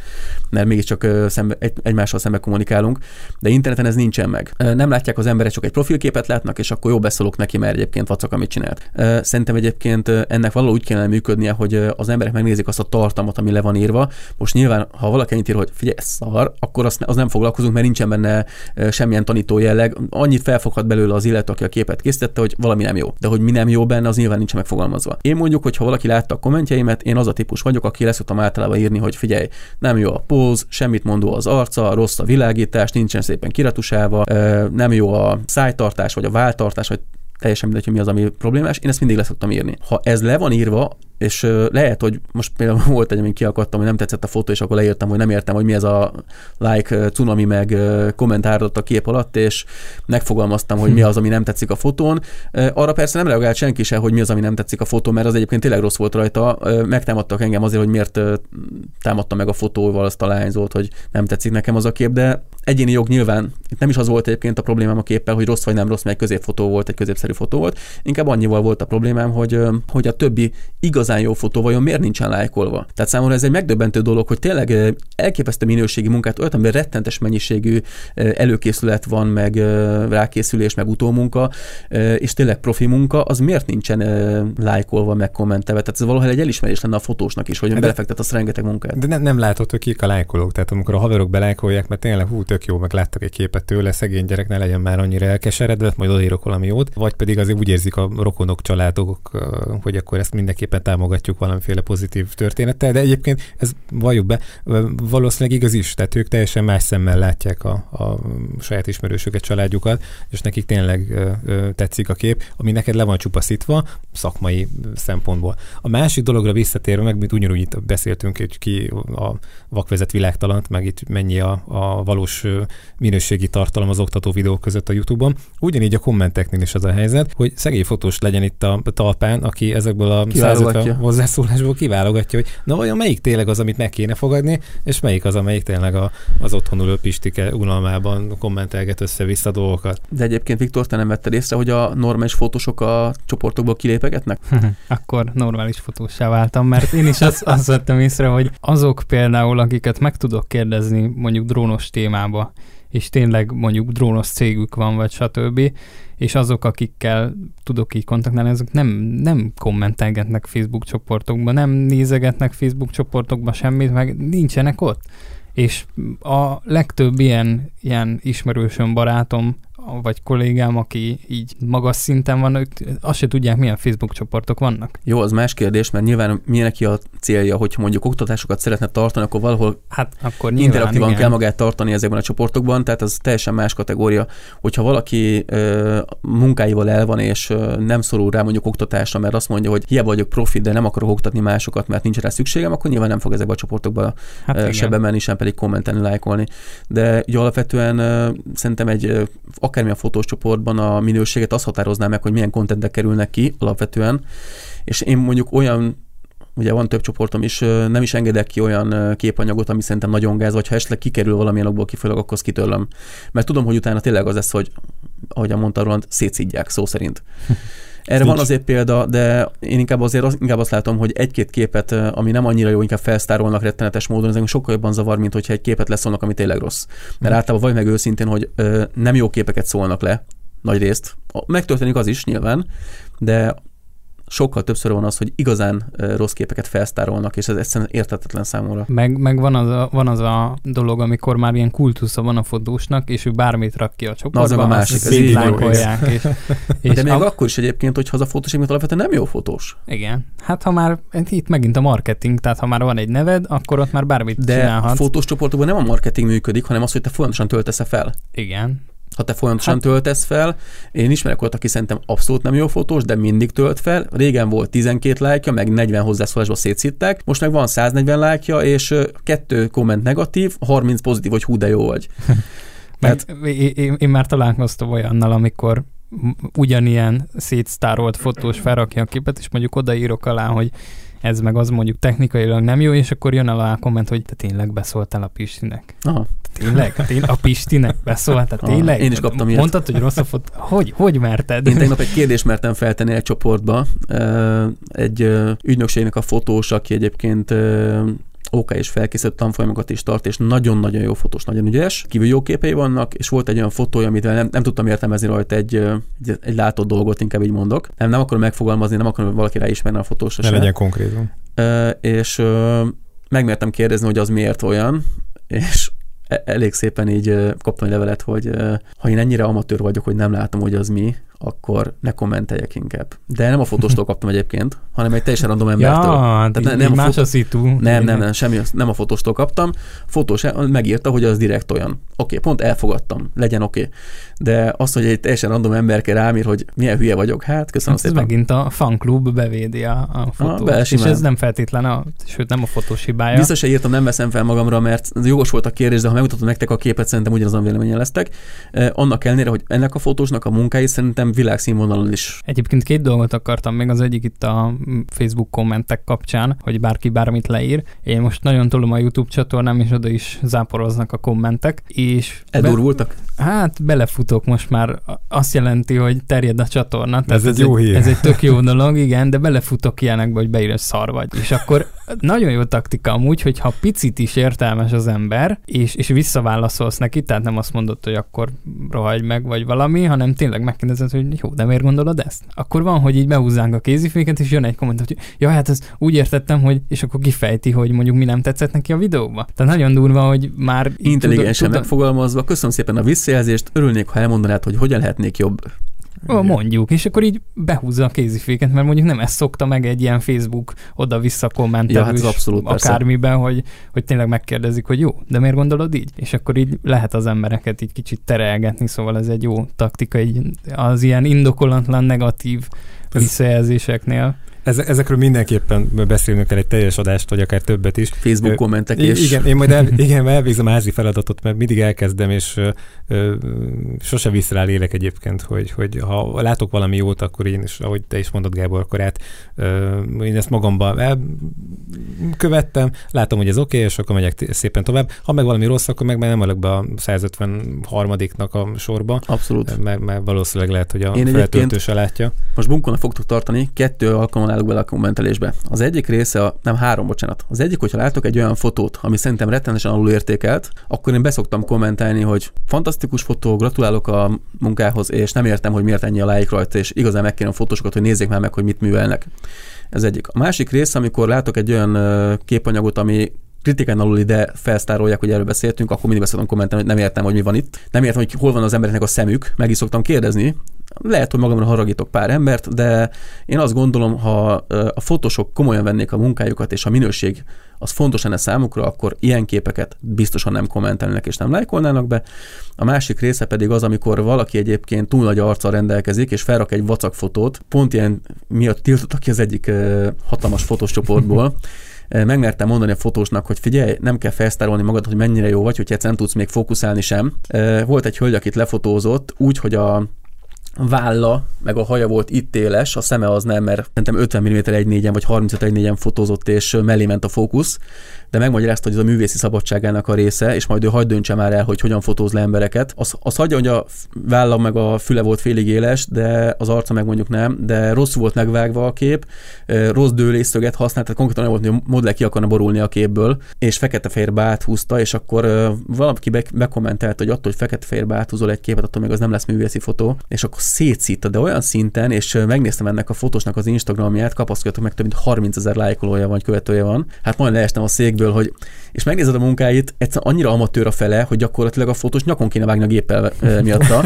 [0.49, 2.97] mert mégiscsak szembe, egy, egymással szembe kommunikálunk.
[3.39, 4.53] De interneten ez nincsen meg.
[4.57, 8.07] Nem látják az emberek, csak egy profilképet látnak, és akkor jó beszólok neki, mert egyébként
[8.07, 8.91] vacak, amit csinált.
[9.21, 13.37] Szerintem egyébként ennek való úgy kellene működni, lennie, hogy az emberek megnézik azt a tartalmat,
[13.37, 14.09] ami le van írva.
[14.37, 17.73] Most nyilván, ha valaki ennyit ír, hogy figyelj, ez szar, akkor azt, az nem foglalkozunk,
[17.73, 18.45] mert nincsen benne
[18.91, 19.97] semmilyen tanító jelleg.
[20.09, 23.13] Annyit felfoghat belőle az illető, aki a képet készítette, hogy valami nem jó.
[23.19, 25.17] De hogy mi nem jó benne, az nyilván nincs megfogalmazva.
[25.21, 28.39] Én mondjuk, hogy ha valaki látta a kommentjeimet, én az a típus vagyok, aki leszoktam
[28.39, 29.47] általában írni, hogy figyelj,
[29.79, 34.23] nem jó a póz, semmit mondó az arca, rossz a világítás, nincsen szépen kiratusálva,
[34.71, 36.99] nem jó a szájtartás, vagy a váltartás, vagy
[37.39, 39.77] teljesen mindegy, hogy mi az, ami problémás, én ezt mindig leszoktam írni.
[39.87, 43.87] Ha ez le van írva, és lehet, hogy most például volt egy, amin kiakadtam, hogy
[43.87, 46.13] nem tetszett a fotó, és akkor leírtam, hogy nem értem, hogy mi ez a
[46.57, 47.77] like, cunami, meg
[48.15, 49.65] kommentározott a kép alatt, és
[50.05, 52.21] megfogalmaztam, hogy mi az, ami nem tetszik a fotón.
[52.73, 55.27] Arra persze nem reagált senki se, hogy mi az, ami nem tetszik a fotó, mert
[55.27, 56.59] az egyébként tényleg rossz volt rajta.
[56.85, 58.19] Megtámadtak engem azért, hogy miért
[59.01, 62.43] támadtam meg a fotóval azt a lányzót, hogy nem tetszik nekem az a kép, de
[62.63, 65.63] egyéni jog nyilván, itt nem is az volt egyébként a problémám a képpel, hogy rossz
[65.63, 68.85] vagy nem rossz, mert egy középfotó volt, egy középszerű fotó volt, inkább annyival volt a
[68.85, 70.51] problémám, hogy, hogy a többi
[71.07, 72.85] igazán jó fotó vajon miért nincsen lájkolva.
[72.93, 77.79] Tehát számomra ez egy megdöbbentő dolog, hogy tényleg elképesztő minőségi munkát, olyat, amiben rettentes mennyiségű
[78.13, 79.55] előkészület van, meg
[80.09, 81.49] rákészülés, meg utómunka,
[82.17, 83.99] és tényleg profi munka, az miért nincsen
[84.59, 85.81] lájkolva, meg kommentelve.
[85.81, 88.99] Tehát ez valahol egy elismerés lenne a fotósnak is, hogy de, belefektet azt rengeteg munkát.
[88.99, 90.51] De nem, nem látod, hogy kik a lájkolók.
[90.51, 93.91] Tehát amikor a haverok belájkolják, mert tényleg hú, tök jó, meg láttak egy képet tőle,
[93.91, 97.69] szegény gyerek ne legyen már annyira elkeseredve, majd odaírok valami jót, vagy pedig azért úgy
[97.69, 99.31] érzik a rokonok, családok,
[99.81, 104.39] hogy akkor ezt mindenképpen támogatjuk valamiféle pozitív történettel, de egyébként ez valljuk be,
[104.95, 108.19] valószínűleg igaz is, tehát ők teljesen más szemmel látják a, a
[108.59, 113.17] saját ismerősöket, családjukat, és nekik tényleg ö, ö, tetszik a kép, ami neked le van
[113.17, 115.55] csupaszítva szakmai szempontból.
[115.81, 119.35] A másik dologra visszatérve, meg mint ugyanúgy itt beszéltünk, hogy ki a
[119.69, 122.45] vakvezet világtalant, meg itt mennyi a, a valós
[122.97, 125.35] minőségi tartalom az oktató videók között a YouTube-on.
[125.59, 129.73] Ugyanígy a kommenteknél is az a helyzet, hogy szegény fotós legyen itt a talpán, aki
[129.73, 134.59] ezekből a 150 hozzászólásból kiválogatja, hogy na vajon melyik tényleg az, amit meg kéne fogadni,
[134.83, 140.01] és melyik az, amelyik tényleg a, az otthon ülő Pistike unalmában kommentelget össze-vissza dolgokat.
[140.09, 144.39] De egyébként Viktor, te nem vetted észre, hogy a normális fotósok a csoportokból kilépegetnek?
[144.87, 149.99] Akkor normális fotósá váltam, mert én is azt, azt vettem észre, hogy azok például, akiket
[149.99, 152.53] meg tudok kérdezni mondjuk drónos témába,
[152.89, 155.71] és tényleg mondjuk drónos cégük van, vagy stb.,
[156.15, 157.33] és azok, akikkel
[157.63, 158.87] tudok így kontaktálni, azok nem,
[159.21, 165.01] nem kommentelgetnek Facebook csoportokba, nem nézegetnek Facebook csoportokba semmit, meg nincsenek ott.
[165.53, 165.85] És
[166.19, 169.57] a legtöbb ilyen, ilyen ismerősöm, barátom
[170.01, 172.71] vagy kollégám, aki így magas szinten van, ők
[173.01, 174.99] azt se tudják, milyen Facebook csoportok vannak.
[175.03, 179.25] Jó, az más kérdés, mert nyilván milyen neki a célja, hogy mondjuk oktatásokat szeretne tartani,
[179.25, 181.21] akkor valahol hát akkor nyilván, interaktívan igen.
[181.21, 184.27] kell magát tartani ezekben a csoportokban, tehát az teljesen más kategória.
[184.61, 189.49] Hogyha valaki ö, munkáival el van, és ö, nem szorul rá mondjuk oktatásra, mert azt
[189.49, 192.91] mondja, hogy hiába vagyok profi, de nem akarok oktatni másokat, mert nincs rá szükségem, akkor
[192.91, 194.13] nyilván nem fog ezekbe a csoportokba
[194.45, 196.45] hát ö, se bemenni, sem pedig kommentelni, lájkolni.
[196.87, 199.23] De ugye alapvetően ö, szerintem egy ö,
[199.77, 204.23] akármilyen fotós csoportban a minőséget azt határozná meg, hogy milyen kontentek kerülnek ki alapvetően,
[204.83, 206.05] és én mondjuk olyan
[206.55, 210.53] ugye van több csoportom is, nem is engedek ki olyan képanyagot, ami szerintem nagyon gáz,
[210.53, 212.87] vagy ha esetleg kikerül valamilyen okból kifolyólag, akkor azt kitörlöm.
[213.31, 214.71] Mert tudom, hogy utána tényleg az lesz, hogy
[215.27, 217.23] ahogy mondta Roland, szétszidják szó szerint.
[218.07, 221.91] Erre van azért példa, de én inkább azért az, inkább azt látom, hogy egy-két képet,
[221.91, 225.61] ami nem annyira jó, inkább felsztárolnak rettenetes módon, ez sokkal jobban zavar, mint hogyha egy
[225.61, 226.85] képet leszólnak, ami tényleg rossz.
[227.19, 227.37] Mert mm.
[227.37, 230.25] általában vagy meg őszintén, hogy ö, nem jó képeket szólnak le,
[230.61, 231.15] nagy részt.
[231.45, 232.67] Megtörténik az is nyilván,
[233.19, 233.55] de
[234.27, 235.83] sokkal többször van az, hogy igazán
[236.15, 238.85] rossz képeket felsztárolnak, és ez egyszerűen értetetlen számomra.
[238.87, 242.43] Meg, meg van, az a, van az a dolog, amikor már ilyen kultusza van a
[242.43, 245.37] fotósnak, és ő bármit rak ki a csoportba, Na, az a másik, ez így
[246.09, 246.27] és,
[246.81, 247.25] és De még a...
[247.25, 249.77] akkor is egyébként, hogy az a fotós alapvetően nem jó fotós.
[249.85, 250.25] Igen.
[250.41, 250.99] Hát ha már,
[251.29, 254.59] itt megint a marketing, tehát ha már van egy neved, akkor ott már bármit De
[254.59, 254.91] csinálhatsz.
[254.91, 258.13] a fotós csoportokban nem a marketing működik, hanem az, hogy te folyamatosan töltesz fel.
[258.31, 258.81] Igen
[259.17, 260.55] ha te folyamatosan hát, töltesz fel.
[260.91, 264.07] Én ismerek olyat, aki szerintem abszolút nem jó fotós, de mindig tölt fel.
[264.11, 269.67] Régen volt 12 lájkja, meg 40 hozzászólásba szétszittek, most meg van 140 lájkja, és kettő
[269.67, 272.07] komment negatív, 30 pozitív, hogy hú, de jó vagy.
[272.99, 275.83] Mert én, én már találkoztam olyannal, amikor
[276.57, 280.71] ugyanilyen szétsztárolt fotós felrakja a képet, és mondjuk odaírok alá, hogy
[281.27, 284.33] ez meg az mondjuk technikailag nem jó, és akkor jön alá a komment, hogy te
[284.35, 285.95] tényleg beszóltál a Pistinek.
[286.01, 286.27] Aha.
[286.53, 286.93] Tényleg?
[287.07, 288.59] Tény, a Pistinek beszóltál?
[288.59, 289.01] Tényleg?
[289.01, 289.59] Én is kaptam ilyet.
[289.59, 290.51] Mondtad, hogy rossz a fot...
[290.53, 290.93] Hogy?
[290.95, 291.67] Hogy merted?
[291.67, 293.85] Én tegnap egy kérdést mertem feltenni egy csoportba.
[294.87, 295.31] Egy
[295.63, 297.53] ügynökségnek a fotós, aki egyébként
[298.51, 302.05] OK és felkészült tanfolyamokat is tart, és nagyon-nagyon jó fotós, nagyon ügyes.
[302.07, 305.55] Kívül jó képei vannak, és volt egy olyan fotója, amit nem, nem tudtam értelmezni rajta
[305.55, 307.87] egy, egy, egy látott dolgot, inkább így mondok.
[307.97, 310.43] Nem, nem akarom megfogalmazni, nem akarom, hogy valaki ráismerne a fotósra.
[310.43, 311.31] Ne legyen konkrétum.
[312.01, 312.41] És
[313.29, 315.05] megmertem kérdezni, hogy az miért olyan,
[315.47, 315.91] és
[316.27, 318.49] e, elég szépen így kaptam egy levelet, hogy
[318.97, 323.13] ha én ennyire amatőr vagyok, hogy nem látom, hogy az mi, akkor ne kommenteljek inkább.
[323.25, 326.11] De nem a fotóstól kaptam egyébként, hanem egy teljesen random embertől.
[326.11, 327.21] Ja, Tehát ne, nem, a más fotó...
[327.21, 327.65] a szitu.
[327.79, 329.71] Nem, nem, nem, semmi, nem a fotóstól kaptam.
[330.05, 331.89] Fotós megírta, hogy az direkt olyan.
[331.91, 333.79] Oké, okay, pont elfogadtam, legyen oké.
[333.79, 333.93] Okay.
[334.39, 338.07] De az, hogy egy teljesen random ember rámír, hogy milyen hülye vagyok, hát köszönöm hát
[338.07, 338.23] szépen.
[338.23, 340.33] megint a fanklub bevédi a, a.
[340.37, 343.37] Ah, és ez nem feltétlen, a, sőt nem a fotós hibája.
[343.37, 346.47] Biztos, hogy írtam, nem veszem fel magamra, mert jogos volt a kérdés, de ha megmutatom
[346.47, 348.29] nektek a képet, szerintem ugyanazon véleményen lesztek.
[348.71, 352.39] Eh, annak ellenére, hogy ennek a fotósnak a munkái szerintem szerintem világszínvonalon is.
[352.45, 354.73] Egyébként két dolgot akartam még, az egyik itt a
[355.07, 357.83] Facebook kommentek kapcsán, hogy bárki bármit leír.
[358.03, 361.83] Én most nagyon tolom a YouTube csatornám, és oda is záporoznak a kommentek.
[361.87, 363.15] És Edurvultak?
[363.37, 364.99] Be, hát belefutok most már.
[365.27, 367.23] Azt jelenti, hogy terjed a csatorna.
[367.27, 367.95] Ez, egy jó hír.
[367.95, 371.27] Ez egy tök jó dolog, igen, de belefutok ilyenekbe, hogy beír, szar vagy.
[371.41, 371.87] És akkor
[372.19, 377.43] nagyon jó taktika amúgy, hogyha picit is értelmes az ember, és, és visszaválaszolsz neki, tehát
[377.43, 378.49] nem azt mondod, hogy akkor
[378.89, 382.43] rohagy meg, vagy valami, hanem tényleg megkérdezed, hogy jó, de miért gondolod ezt?
[382.53, 385.79] Akkor van, hogy így behúzzánk a kéziféket, és jön egy komment, hogy ja, hát ez
[385.97, 389.47] úgy értettem, hogy, és akkor kifejti, hogy mondjuk mi nem tetszett neki a videóba.
[389.55, 390.91] Tehát nagyon durva, hogy már...
[390.97, 395.59] Intelligensen megfogalmazva, köszönöm szépen a visszajelzést, örülnék, ha elmondanád, hogy hogyan lehetnék jobb.
[396.29, 400.01] Ó, mondjuk, és akkor így behúzza a kéziféket, mert mondjuk nem ezt szokta meg egy
[400.01, 405.39] ilyen Facebook oda-vissza kommentelő ja, hát abszolút, akármiben, hogy, hogy tényleg megkérdezik, hogy jó, de
[405.39, 406.09] miért gondolod így?
[406.15, 410.41] És akkor így lehet az embereket így kicsit terelgetni, szóval ez egy jó taktika, így
[410.75, 412.67] az ilyen indokolatlan negatív
[413.13, 414.35] visszajelzéseknél.
[414.67, 418.09] Ezekről mindenképpen beszélnünk kell egy teljes adást, vagy akár többet is.
[418.09, 419.25] Facebook kommentek és...
[419.25, 422.69] Igen, én majd el, igen, elvégzem házi feladatot, mert mindig elkezdem, és ö,
[423.07, 423.35] ö,
[423.99, 428.01] sose visz rá lélek egyébként, hogy, hogy ha látok valami jót, akkor én is, ahogy
[428.07, 429.19] te is mondod, Gábor, akkor át,
[429.55, 430.99] ö, én ezt magamban
[432.37, 435.11] követtem, látom, hogy ez oké, okay, és akkor megyek szépen tovább.
[435.23, 439.21] Ha meg valami rossz, akkor meg nem be a 153-nak a sorba.
[439.25, 439.83] Abszolút.
[439.83, 442.31] Mert, mert valószínűleg lehet, hogy a én feltöltőse látja.
[442.55, 445.53] Most bunkónak fogtok tartani, kettő alkalommal állok bele a kommentelésbe.
[445.69, 447.45] Az egyik része, a, nem három, bocsánat.
[447.49, 451.65] Az egyik, hogyha látok egy olyan fotót, ami szerintem rettenetesen alul értékelt, akkor én beszoktam
[451.65, 456.49] kommentelni, hogy fantasztikus fotó, gratulálok a munkához, és nem értem, hogy miért ennyi a lájk
[456.49, 459.27] rajta, és igazán megkérem a fotósokat, hogy nézzék már meg, hogy mit művelnek.
[459.89, 460.27] Ez egyik.
[460.27, 461.97] A másik rész, amikor látok egy olyan
[462.45, 463.31] képanyagot, ami
[463.67, 467.33] kritikán alul ide felsztárolják, hogy erről beszéltünk, akkor mindig beszéltem kommentelni, hogy nem értem, hogy
[467.33, 467.79] mi van itt.
[467.91, 470.55] Nem értem, hogy hol van az embereknek a szemük, meg is szoktam kérdezni.
[471.01, 473.09] Lehet, hogy magamra haragítok pár embert, de
[473.45, 474.51] én azt gondolom, ha
[474.93, 477.43] a fotósok komolyan vennék a munkájukat, és a minőség
[477.77, 482.23] az fontos lenne számukra, akkor ilyen képeket biztosan nem kommentelnek és nem lájkolnának be.
[482.75, 486.85] A másik része pedig az, amikor valaki egyébként túl nagy arccal rendelkezik, és felrak egy
[486.85, 489.71] vacak fotót, pont ilyen miatt tiltottak ki az egyik
[490.25, 491.55] hatalmas fotós csoportból,
[492.09, 495.91] megmertem mondani a fotósnak, hogy figyelj, nem kell felsztárolni magad, hogy mennyire jó vagy, hogy
[495.91, 497.33] egyszer nem tudsz még fókuszálni sem.
[497.85, 500.07] Volt egy hölgy, akit lefotózott úgy, hogy a
[500.77, 504.57] válla, meg a haja volt itt éles, a szeme az nem, mert szerintem 50 mm
[504.57, 507.79] 1.4-en vagy 35 1.4-en fotózott, és mellé ment a fókusz,
[508.29, 511.53] de megmagyarázta, hogy ez a művészi szabadságának a része, és majd ő hagyd döntse már
[511.53, 512.93] el, hogy hogyan fotóz le embereket.
[512.95, 516.93] Az, az hagyja, hogy a válla meg a füle volt félig éles, de az arca
[516.93, 519.25] meg mondjuk nem, de rosszul volt megvágva a kép,
[519.91, 523.37] rossz dőlészöget használt, tehát konkrétan olyan volt, hogy a modell ki akarna borulni a képből,
[523.59, 528.83] és fekete-fehérbe áthúzta, és akkor valaki be- bekommentelt, hogy attól, hogy fekete-fehérbe áthúzol egy képet,
[528.83, 532.87] attól még az nem lesz művészi fotó, és akkor szétszítta, de olyan szinten, és megnéztem
[532.87, 537.05] ennek a fotósnak az Instagramját, kapaszkodjatok meg, több mint 30 ezer lájkolója vagy követője van.
[537.23, 537.87] Hát majd leestem a
[538.17, 538.53] székből, hogy
[538.91, 542.65] és megnézed a munkáit, egyszerűen annyira amatőr a fele, hogy gyakorlatilag a fotós nyakon kéne
[542.65, 544.03] vágni a géppel e, miatta,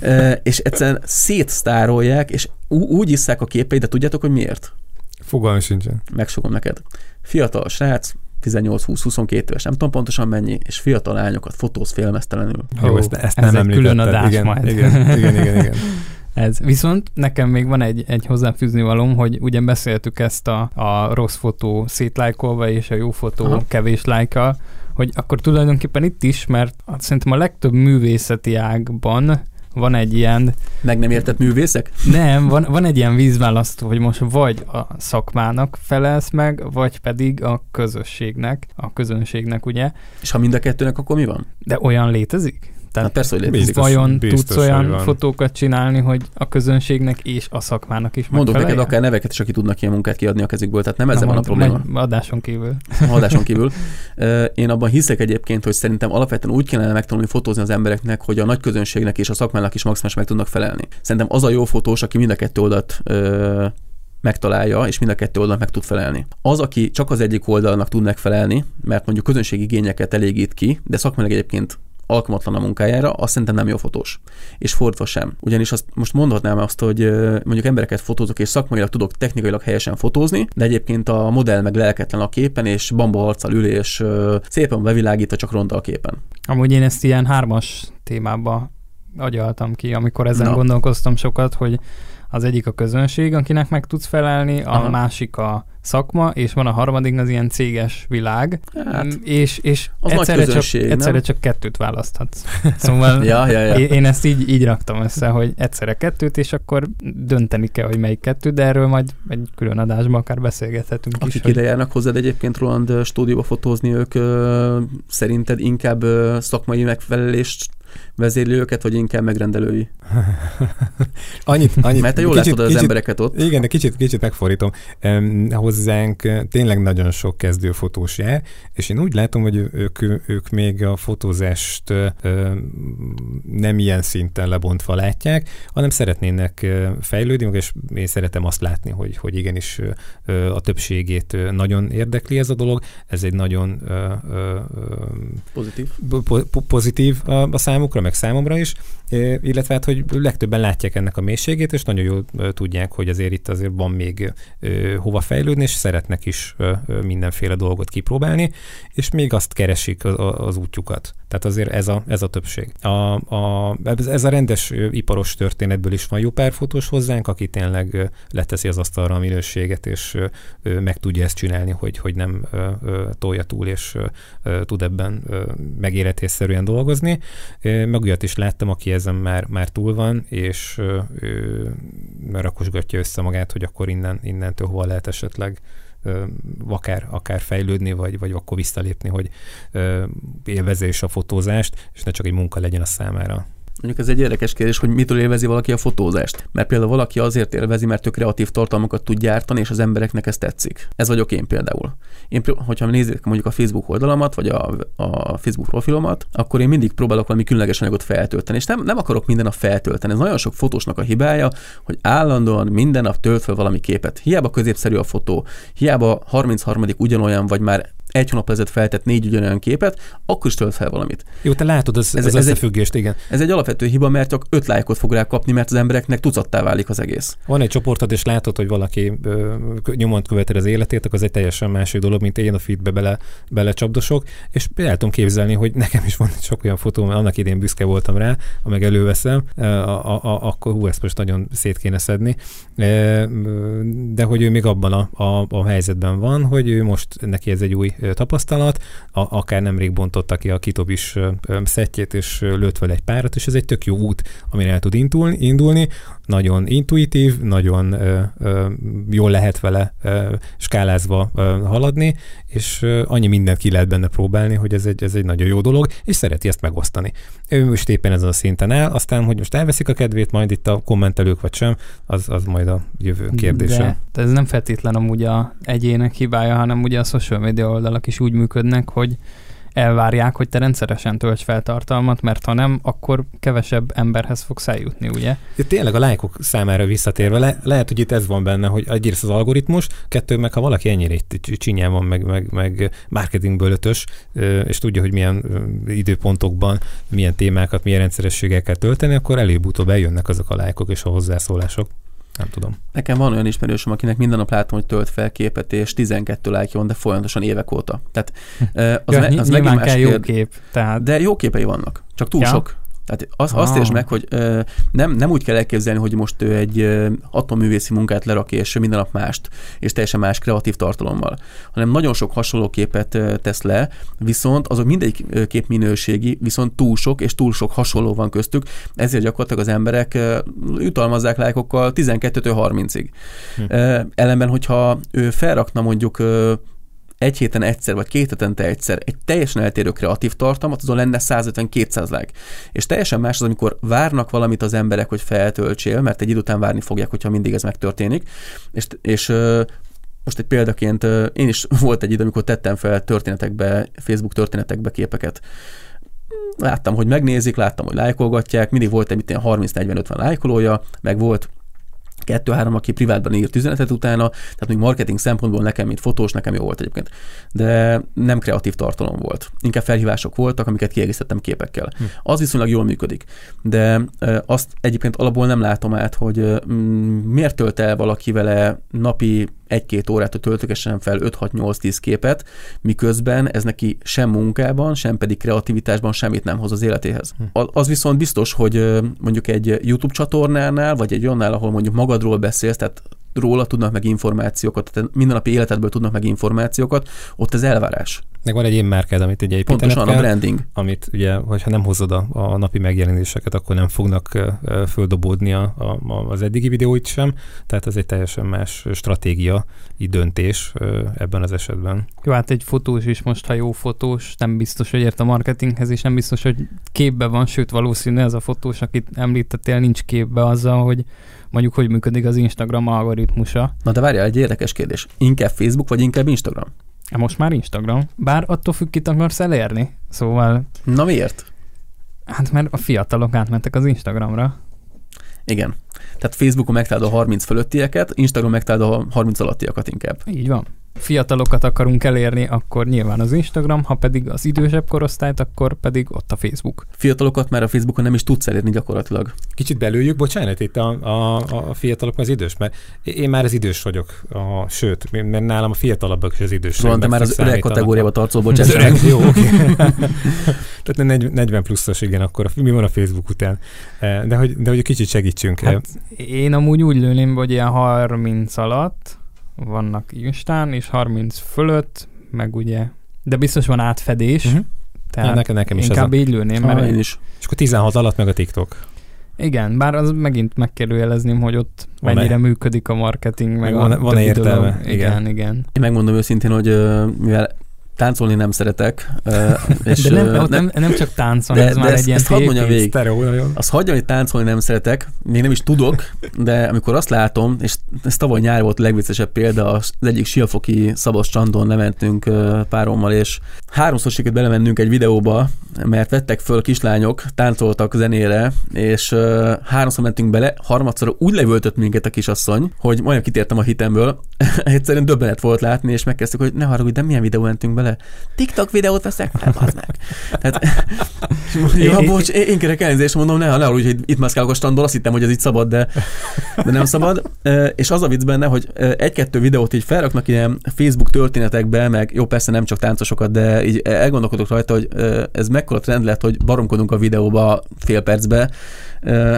[0.00, 4.72] e, és egyszerűen szétsztárolják, és úgy isszák a képeit, de tudjátok, hogy miért?
[5.20, 6.02] Fogalmi sincsen.
[6.14, 6.82] Megsogom neked.
[7.22, 8.12] Fiatal srác,
[8.44, 12.64] 18-20-22 éves, nem tudom pontosan mennyi, és fiatal lányokat fotóz félmeztelenül.
[12.82, 14.66] Jó, ezt, ezt nem egy külön adás igen, majd.
[14.66, 15.74] Igen, igen, igen, igen.
[16.34, 16.58] Ez.
[16.58, 21.36] Viszont nekem még van egy, egy hozzáfűzni valóm, hogy ugye beszéltük ezt a, a rossz
[21.36, 23.62] fotó szétlájkolva és a jó fotó Aha.
[23.68, 24.56] kevés lájkkal,
[24.94, 29.40] hogy akkor tulajdonképpen itt is, mert szerintem a legtöbb művészeti ágban
[29.74, 30.54] van egy ilyen...
[30.80, 31.90] Meg nem értett művészek?
[32.10, 37.42] Nem, van, van egy ilyen vízválasztó, hogy most vagy a szakmának felelsz meg, vagy pedig
[37.42, 39.92] a közösségnek, a közönségnek, ugye.
[40.22, 41.46] És ha mind a kettőnek, akkor mi van?
[41.58, 42.72] De olyan létezik?
[42.92, 43.74] Tehát hát persze, hogy létezik.
[43.74, 48.78] Vajon biztos, tudsz olyan fotókat csinálni, hogy a közönségnek és a szakmának is Mondok neked
[48.78, 51.40] akár neveket is, aki tudnak ilyen munkát kiadni a kezükből, tehát nem ezzel van a
[51.40, 51.80] probléma.
[51.94, 52.76] Adáson kívül.
[53.10, 53.70] Adáson kívül.
[54.54, 58.44] Én abban hiszek egyébként, hogy szerintem alapvetően úgy kellene megtanulni fotózni az embereknek, hogy a
[58.44, 60.88] nagy közönségnek és a szakmának is maximális meg tudnak felelni.
[61.00, 63.02] Szerintem az a jó fotós, aki mind a kettő oldalt
[64.20, 66.26] megtalálja, és mind a kettő oldalnak meg tud felelni.
[66.42, 70.96] Az, aki csak az egyik oldalnak tud megfelelni, mert mondjuk közönségi igényeket elégít ki, de
[70.96, 71.78] szakmailag egyébként
[72.10, 74.20] alkalmatlan a munkájára, azt szerintem nem jó fotós.
[74.58, 75.36] És fordva sem.
[75.40, 77.10] Ugyanis azt most mondhatnám azt, hogy
[77.44, 82.20] mondjuk embereket fotózok, és szakmailag tudok technikailag helyesen fotózni, de egyébként a modell meg lelketlen
[82.20, 84.04] a képen, és bamba arccal ül, és
[84.48, 86.14] szépen bevilágít, csak ronda a képen.
[86.48, 88.70] Amúgy én ezt ilyen hármas témába
[89.16, 90.54] agyaltam ki, amikor ezen Na.
[90.54, 91.78] gondolkoztam sokat, hogy
[92.30, 94.90] az egyik a közönség, akinek meg tudsz felelni, a Aha.
[94.90, 99.90] másik a szakma, és van a harmadik az ilyen céges világ, hát, mm, és, és
[100.00, 102.44] az egyszerre, csak, egyszerre csak kettőt választhatsz.
[102.76, 103.74] Szóval ja, ja, ja.
[103.74, 108.20] én ezt így, így raktam össze, hogy egyszerre kettőt, és akkor dönteni kell, hogy melyik
[108.20, 111.40] kettő, de erről majd egy külön adásban akár beszélgethetünk Akik is.
[111.40, 117.70] Akik ide járnak hozzád egyébként Roland stúdióba fotózni, ők ö, szerinted inkább ö, szakmai megfelelést
[118.20, 119.88] vezérli őket, vagy inkább megrendelői?
[121.44, 123.40] annyit, annyit, Mert te jól kicsit, látod az kicsit, embereket ott.
[123.40, 124.70] Igen, de kicsit, kicsit megfordítom.
[125.02, 128.42] Um, hozzánk tényleg nagyon sok kezdőfotós jár,
[128.72, 132.20] és én úgy látom, hogy ők, ők még a fotózást um,
[133.52, 136.66] nem ilyen szinten lebontva látják, hanem szeretnének
[137.00, 139.80] fejlődni, és én szeretem azt látni, hogy, hogy igenis
[140.52, 142.82] a többségét nagyon érdekli ez a dolog.
[143.06, 143.82] Ez egy nagyon
[145.52, 145.88] pozitív,
[146.66, 148.74] pozitív a, a számukra, meg számomra is,
[149.40, 153.48] illetve hát, hogy legtöbben látják ennek a mélységét, és nagyon jól tudják, hogy azért itt
[153.48, 154.32] azért van még
[154.96, 156.56] hova fejlődni, és szeretnek is
[157.02, 158.50] mindenféle dolgot kipróbálni,
[158.94, 161.14] és még azt keresik az útjukat.
[161.30, 162.72] Tehát azért ez a, ez a többség.
[162.80, 162.88] A,
[163.34, 168.68] a, ez a rendes iparos történetből is van jó pár fotós hozzánk, aki tényleg leteszi
[168.68, 170.18] az asztalra a minőséget, és
[170.62, 172.44] meg tudja ezt csinálni, hogy, hogy nem
[173.18, 173.96] tolja túl, és
[174.64, 175.22] tud ebben
[175.80, 177.18] megéretésszerűen dolgozni.
[177.62, 180.80] Meg olyat is láttam, aki ezen már, már túl van, és
[182.32, 185.60] rakosgatja össze magát, hogy akkor innen, innentől hova lehet esetleg
[186.68, 189.30] akár, akár fejlődni, vagy, vagy akkor visszalépni, hogy
[190.44, 193.46] élvezze is a fotózást, és ne csak egy munka legyen a számára.
[193.82, 196.48] Mondjuk ez egy érdekes kérdés, hogy mitől élvezi valaki a fotózást.
[196.52, 200.38] Mert például valaki azért élvezi, mert tök kreatív tartalmakat tud gyártani, és az embereknek ez
[200.38, 200.88] tetszik.
[200.96, 201.96] Ez vagyok én például.
[202.28, 206.92] Én, hogyha nézzük mondjuk a Facebook oldalamat, vagy a, a Facebook profilomat, akkor én mindig
[206.92, 210.12] próbálok valami különleges anyagot feltölteni, és nem, nem akarok minden nap feltölteni.
[210.12, 211.50] Ez nagyon sok fotósnak a hibája,
[211.84, 214.18] hogy állandóan minden nap tölt fel valami képet.
[214.18, 216.84] Hiába középszerű a fotó, hiába 33.
[216.96, 221.24] ugyanolyan, vagy már egy hónap ezelőtt feltett négy ugyanolyan képet, akkor is tölt fel valamit.
[221.42, 223.14] Jó, te látod az, ez, az ez összefüggést, egy, igen.
[223.30, 226.62] Ez egy alapvető hiba, mert csak öt lájkot fog rá kapni, mert az embereknek tucattá
[226.62, 227.36] válik az egész.
[227.46, 229.54] Van egy csoportod, és látod, hogy valaki ö,
[229.94, 233.18] nyomon követed az életét, akkor az egy teljesen másik dolog, mint én a feedbe bele,
[233.50, 237.36] bele csapdosok, és el tudom képzelni, hogy nekem is van sok olyan fotó, mert annak
[237.36, 241.78] idén büszke voltam rá, ameg előveszem, a, a, a, akkor hú, ezt most nagyon szét
[241.78, 242.36] kéne szedni,
[244.14, 247.60] de hogy ő még abban a, a, a helyzetben van, hogy ő most neki ez
[247.60, 248.82] egy új tapasztalat,
[249.12, 251.18] a, akár nemrég bontotta ki a Kitobis
[251.64, 254.94] szettjét, és lőtt vele egy párat, és ez egy tök jó út, amire el tud
[254.94, 255.88] indulni, indulni
[256.30, 258.66] nagyon intuitív, nagyon ö, ö,
[259.10, 262.14] jól lehet vele ö, skálázva ö, haladni,
[262.46, 265.60] és ö, annyi mindent ki lehet benne próbálni, hogy ez egy, ez egy nagyon jó
[265.60, 267.12] dolog, és szereti ezt megosztani.
[267.48, 270.66] Ő most éppen ezen a szinten áll, aztán, hogy most elveszik a kedvét majd itt
[270.66, 271.76] a kommentelők vagy sem,
[272.06, 273.96] az, az majd a jövő kérdése.
[274.12, 278.20] De ez nem feltétlen amúgy a egyének hibája, hanem ugye a social media oldalak is
[278.20, 279.16] úgy működnek, hogy
[279.72, 285.08] elvárják, hogy te rendszeresen tölts fel tartalmat, mert ha nem, akkor kevesebb emberhez fogsz eljutni,
[285.08, 285.36] ugye?
[285.56, 289.24] Ja, tényleg a lájkok számára visszatérve, le, lehet, hogy itt ez van benne, hogy egyrészt
[289.24, 294.06] az algoritmus, kettő meg ha valaki ennyire itt csinyán van, meg, meg, meg marketingből ötös,
[294.64, 295.44] és tudja, hogy milyen
[295.86, 301.10] időpontokban, milyen témákat, milyen rendszerességgel kell tölteni, akkor előbb-utóbb eljönnek azok a lájkok és a
[301.10, 301.88] hozzászólások.
[302.40, 302.76] Nem tudom.
[302.92, 306.78] Nekem van olyan ismerősöm, akinek minden nap látom, hogy tölt fel képet, és 12 like
[306.78, 308.00] van, de folyamatosan évek óta.
[308.12, 308.32] Tehát
[309.04, 310.54] az, ja, me, az nyilván kell jó kép.
[310.72, 311.02] Tehát...
[311.02, 312.48] De jó képei vannak, csak túl ja.
[312.48, 312.76] sok.
[313.10, 314.60] Tehát az, azt értsd meg, hogy ö,
[314.92, 318.98] nem, nem úgy kell elképzelni, hogy most ő egy ö, atomművészi munkát lerak, és minden
[318.98, 319.48] nap mást,
[319.78, 321.38] és teljesen más kreatív tartalommal,
[321.72, 323.88] hanem nagyon sok hasonló képet ö, tesz le,
[324.18, 328.62] viszont azok mindegyik kép minőségi, viszont túl sok, és túl sok hasonló van köztük,
[328.94, 330.38] ezért gyakorlatilag az emberek ö,
[330.78, 333.08] jutalmazzák lájkokkal 12-től 30-ig.
[333.56, 333.62] Hm.
[333.68, 336.52] Ö, ellenben, hogyha ő felrakna mondjuk ö,
[337.20, 342.10] egy héten egyszer, vagy két hetente egyszer egy teljesen eltérő kreatív tartalmat, azon lenne 150-200
[342.10, 342.32] like.
[342.72, 346.60] És teljesen más az, amikor várnak valamit az emberek, hogy feltöltsél, mert egy idő után
[346.60, 348.28] várni fogják, hogyha mindig ez megtörténik.
[348.72, 349.28] És, és
[350.24, 355.40] most egy példaként én is volt egy idő, amikor tettem fel történetekbe, Facebook történetekbe képeket
[356.56, 361.48] láttam, hogy megnézik, láttam, hogy lájkolgatják, mindig volt egy 30-40-50 lájkolója, meg volt
[362.30, 366.64] kettő-három, aki privátban írt üzenetet utána, tehát még marketing szempontból nekem, mint fotós, nekem jó
[366.64, 367.10] volt egyébként.
[367.52, 369.50] De nem kreatív tartalom volt.
[369.60, 371.88] Inkább felhívások voltak, amiket kiegészítettem képekkel.
[371.96, 372.04] Hm.
[372.22, 373.24] Az viszonylag jól működik.
[373.62, 374.00] De
[374.46, 376.62] azt egyébként alapból nem látom át, hogy
[377.24, 382.44] miért tölt el valaki vele napi egy-két órát, hogy töltögessen fel 5-6-8-10 képet,
[382.80, 387.32] miközben ez neki sem munkában, sem pedig kreativitásban semmit nem hoz az életéhez.
[387.38, 387.60] Hm.
[387.72, 392.76] Az viszont biztos, hogy mondjuk egy YouTube csatornánál, vagy egy onnál, ahol mondjuk magadról beszélsz,
[392.76, 393.02] tehát
[393.34, 398.22] róla tudnak meg információkat, tehát mindennapi életedből tudnak meg információkat, ott az elvárás.
[398.44, 400.60] Meg van egy én márkád, amit egy építenek Pontosan, kell, a branding.
[400.72, 404.28] Amit ugye, hogyha nem hozod a, a napi megjelenéseket, akkor nem fognak
[404.88, 407.34] földobódni a, a, az eddigi videóit sem,
[407.66, 409.64] tehát ez egy teljesen más stratégia,
[409.98, 410.72] döntés
[411.14, 412.04] ebben az esetben.
[412.22, 415.90] Jó, hát egy fotós is most, ha jó fotós, nem biztos, hogy ért a marketinghez,
[415.90, 416.56] és nem biztos, hogy
[416.92, 421.04] képbe van, sőt valószínű ez a fotós, akit említettél, nincs képbe azzal, hogy
[421.50, 423.74] mondjuk hogy működik az Instagram algoritmusa.
[423.82, 425.06] Na de várjál, egy érdekes kérdés.
[425.18, 426.68] Inkább Facebook, vagy inkább Instagram?
[427.16, 428.08] Most már Instagram.
[428.16, 429.94] Bár attól függ, kit akarsz elérni.
[430.08, 430.62] Szóval...
[430.84, 431.52] Na miért?
[432.24, 434.56] Hát mert a fiatalok átmentek az Instagramra.
[435.44, 435.74] Igen.
[436.18, 440.20] Tehát Facebookon megtalálod a 30 fölöttieket, Instagram megtalálod a 30 alattiakat inkább.
[440.26, 445.74] Így van fiatalokat akarunk elérni, akkor nyilván az Instagram, ha pedig az idősebb korosztályt, akkor
[445.74, 446.86] pedig ott a Facebook.
[446.90, 449.32] Fiatalokat már a Facebookon nem is tudsz elérni gyakorlatilag.
[449.54, 451.36] Kicsit belőjük, bocsánat, itt a, a,
[451.68, 455.74] a fiatalok az idős, mert én már az idős vagyok, a, sőt, mert nálam a
[455.74, 456.74] fiatalabbak is az idős.
[456.74, 458.74] Szóval te már az öreg kategóriába tartozol, bocsánat.
[458.74, 459.40] Öreg, jó, oké.
[460.84, 463.58] Tehát 40 pluszos, igen, akkor mi van a Facebook után?
[463.98, 465.60] Eh, de hogy, de hogy kicsit segítsünk.
[465.60, 469.18] Hát én amúgy úgy lőném, hogy ilyen 30 alatt,
[469.56, 472.86] vannak Instán, és 30 fölött, meg ugye,
[473.22, 474.64] de biztos van átfedés, uh-huh.
[475.10, 476.62] tehát ja, nekem, nekem is inkább így lőném.
[476.62, 477.18] Mert én is.
[477.38, 478.76] És akkor 16 alatt meg a TikTok.
[479.36, 483.98] Igen, bár az megint megkérdőjelezném, hogy ott van mennyire működik a marketing, meg van, a
[483.98, 484.80] van értelme.
[484.82, 485.54] Igen, igen, igen.
[485.54, 486.64] Én megmondom őszintén, hogy
[487.18, 487.56] mivel
[487.96, 489.10] táncolni nem szeretek.
[489.84, 492.28] És de nem, nem, nem csak táncolni, de, ez de már ezt, egy ilyen ezt
[492.28, 492.96] hadd mondjam végig.
[493.54, 497.74] Azt hagyjam, hogy táncolni nem szeretek, még nem is tudok, de amikor azt látom, és
[498.04, 502.30] ez tavaly nyár volt a legviccesebb példa, az egyik siafoki Szabos Csandon lementünk
[502.68, 503.38] párommal, és
[503.70, 505.48] háromszor sikerült belemennünk egy videóba,
[505.84, 509.14] mert vettek föl kislányok, táncoltak zenére, és
[509.64, 514.20] háromszor mentünk bele, harmadszor úgy levöltött minket a kisasszony, hogy majdnem kitértem a hitemből.
[514.64, 517.89] Egyszerűen döbbenet volt látni, és megkezdtük, hogy ne haragudj, de milyen videó mentünk bele?
[518.34, 519.96] TikTok videót veszek fel, az meg.
[520.30, 520.84] Tehát,
[521.76, 524.92] ja, bocs, én, én kérek elnézést, mondom, ne, ne hogy itt mászkálok a standból, azt
[524.92, 525.88] hittem, hogy ez itt szabad, de,
[526.64, 527.22] de nem szabad.
[527.74, 528.68] És az a vicc benne, hogy
[528.98, 533.78] egy-kettő videót így felraknak ilyen Facebook történetekbe, meg jó, persze nem csak táncosokat, de így
[533.78, 534.88] elgondolkodok rajta, hogy
[535.32, 538.50] ez mekkora trend lett, hogy baromkodunk a videóba fél percbe.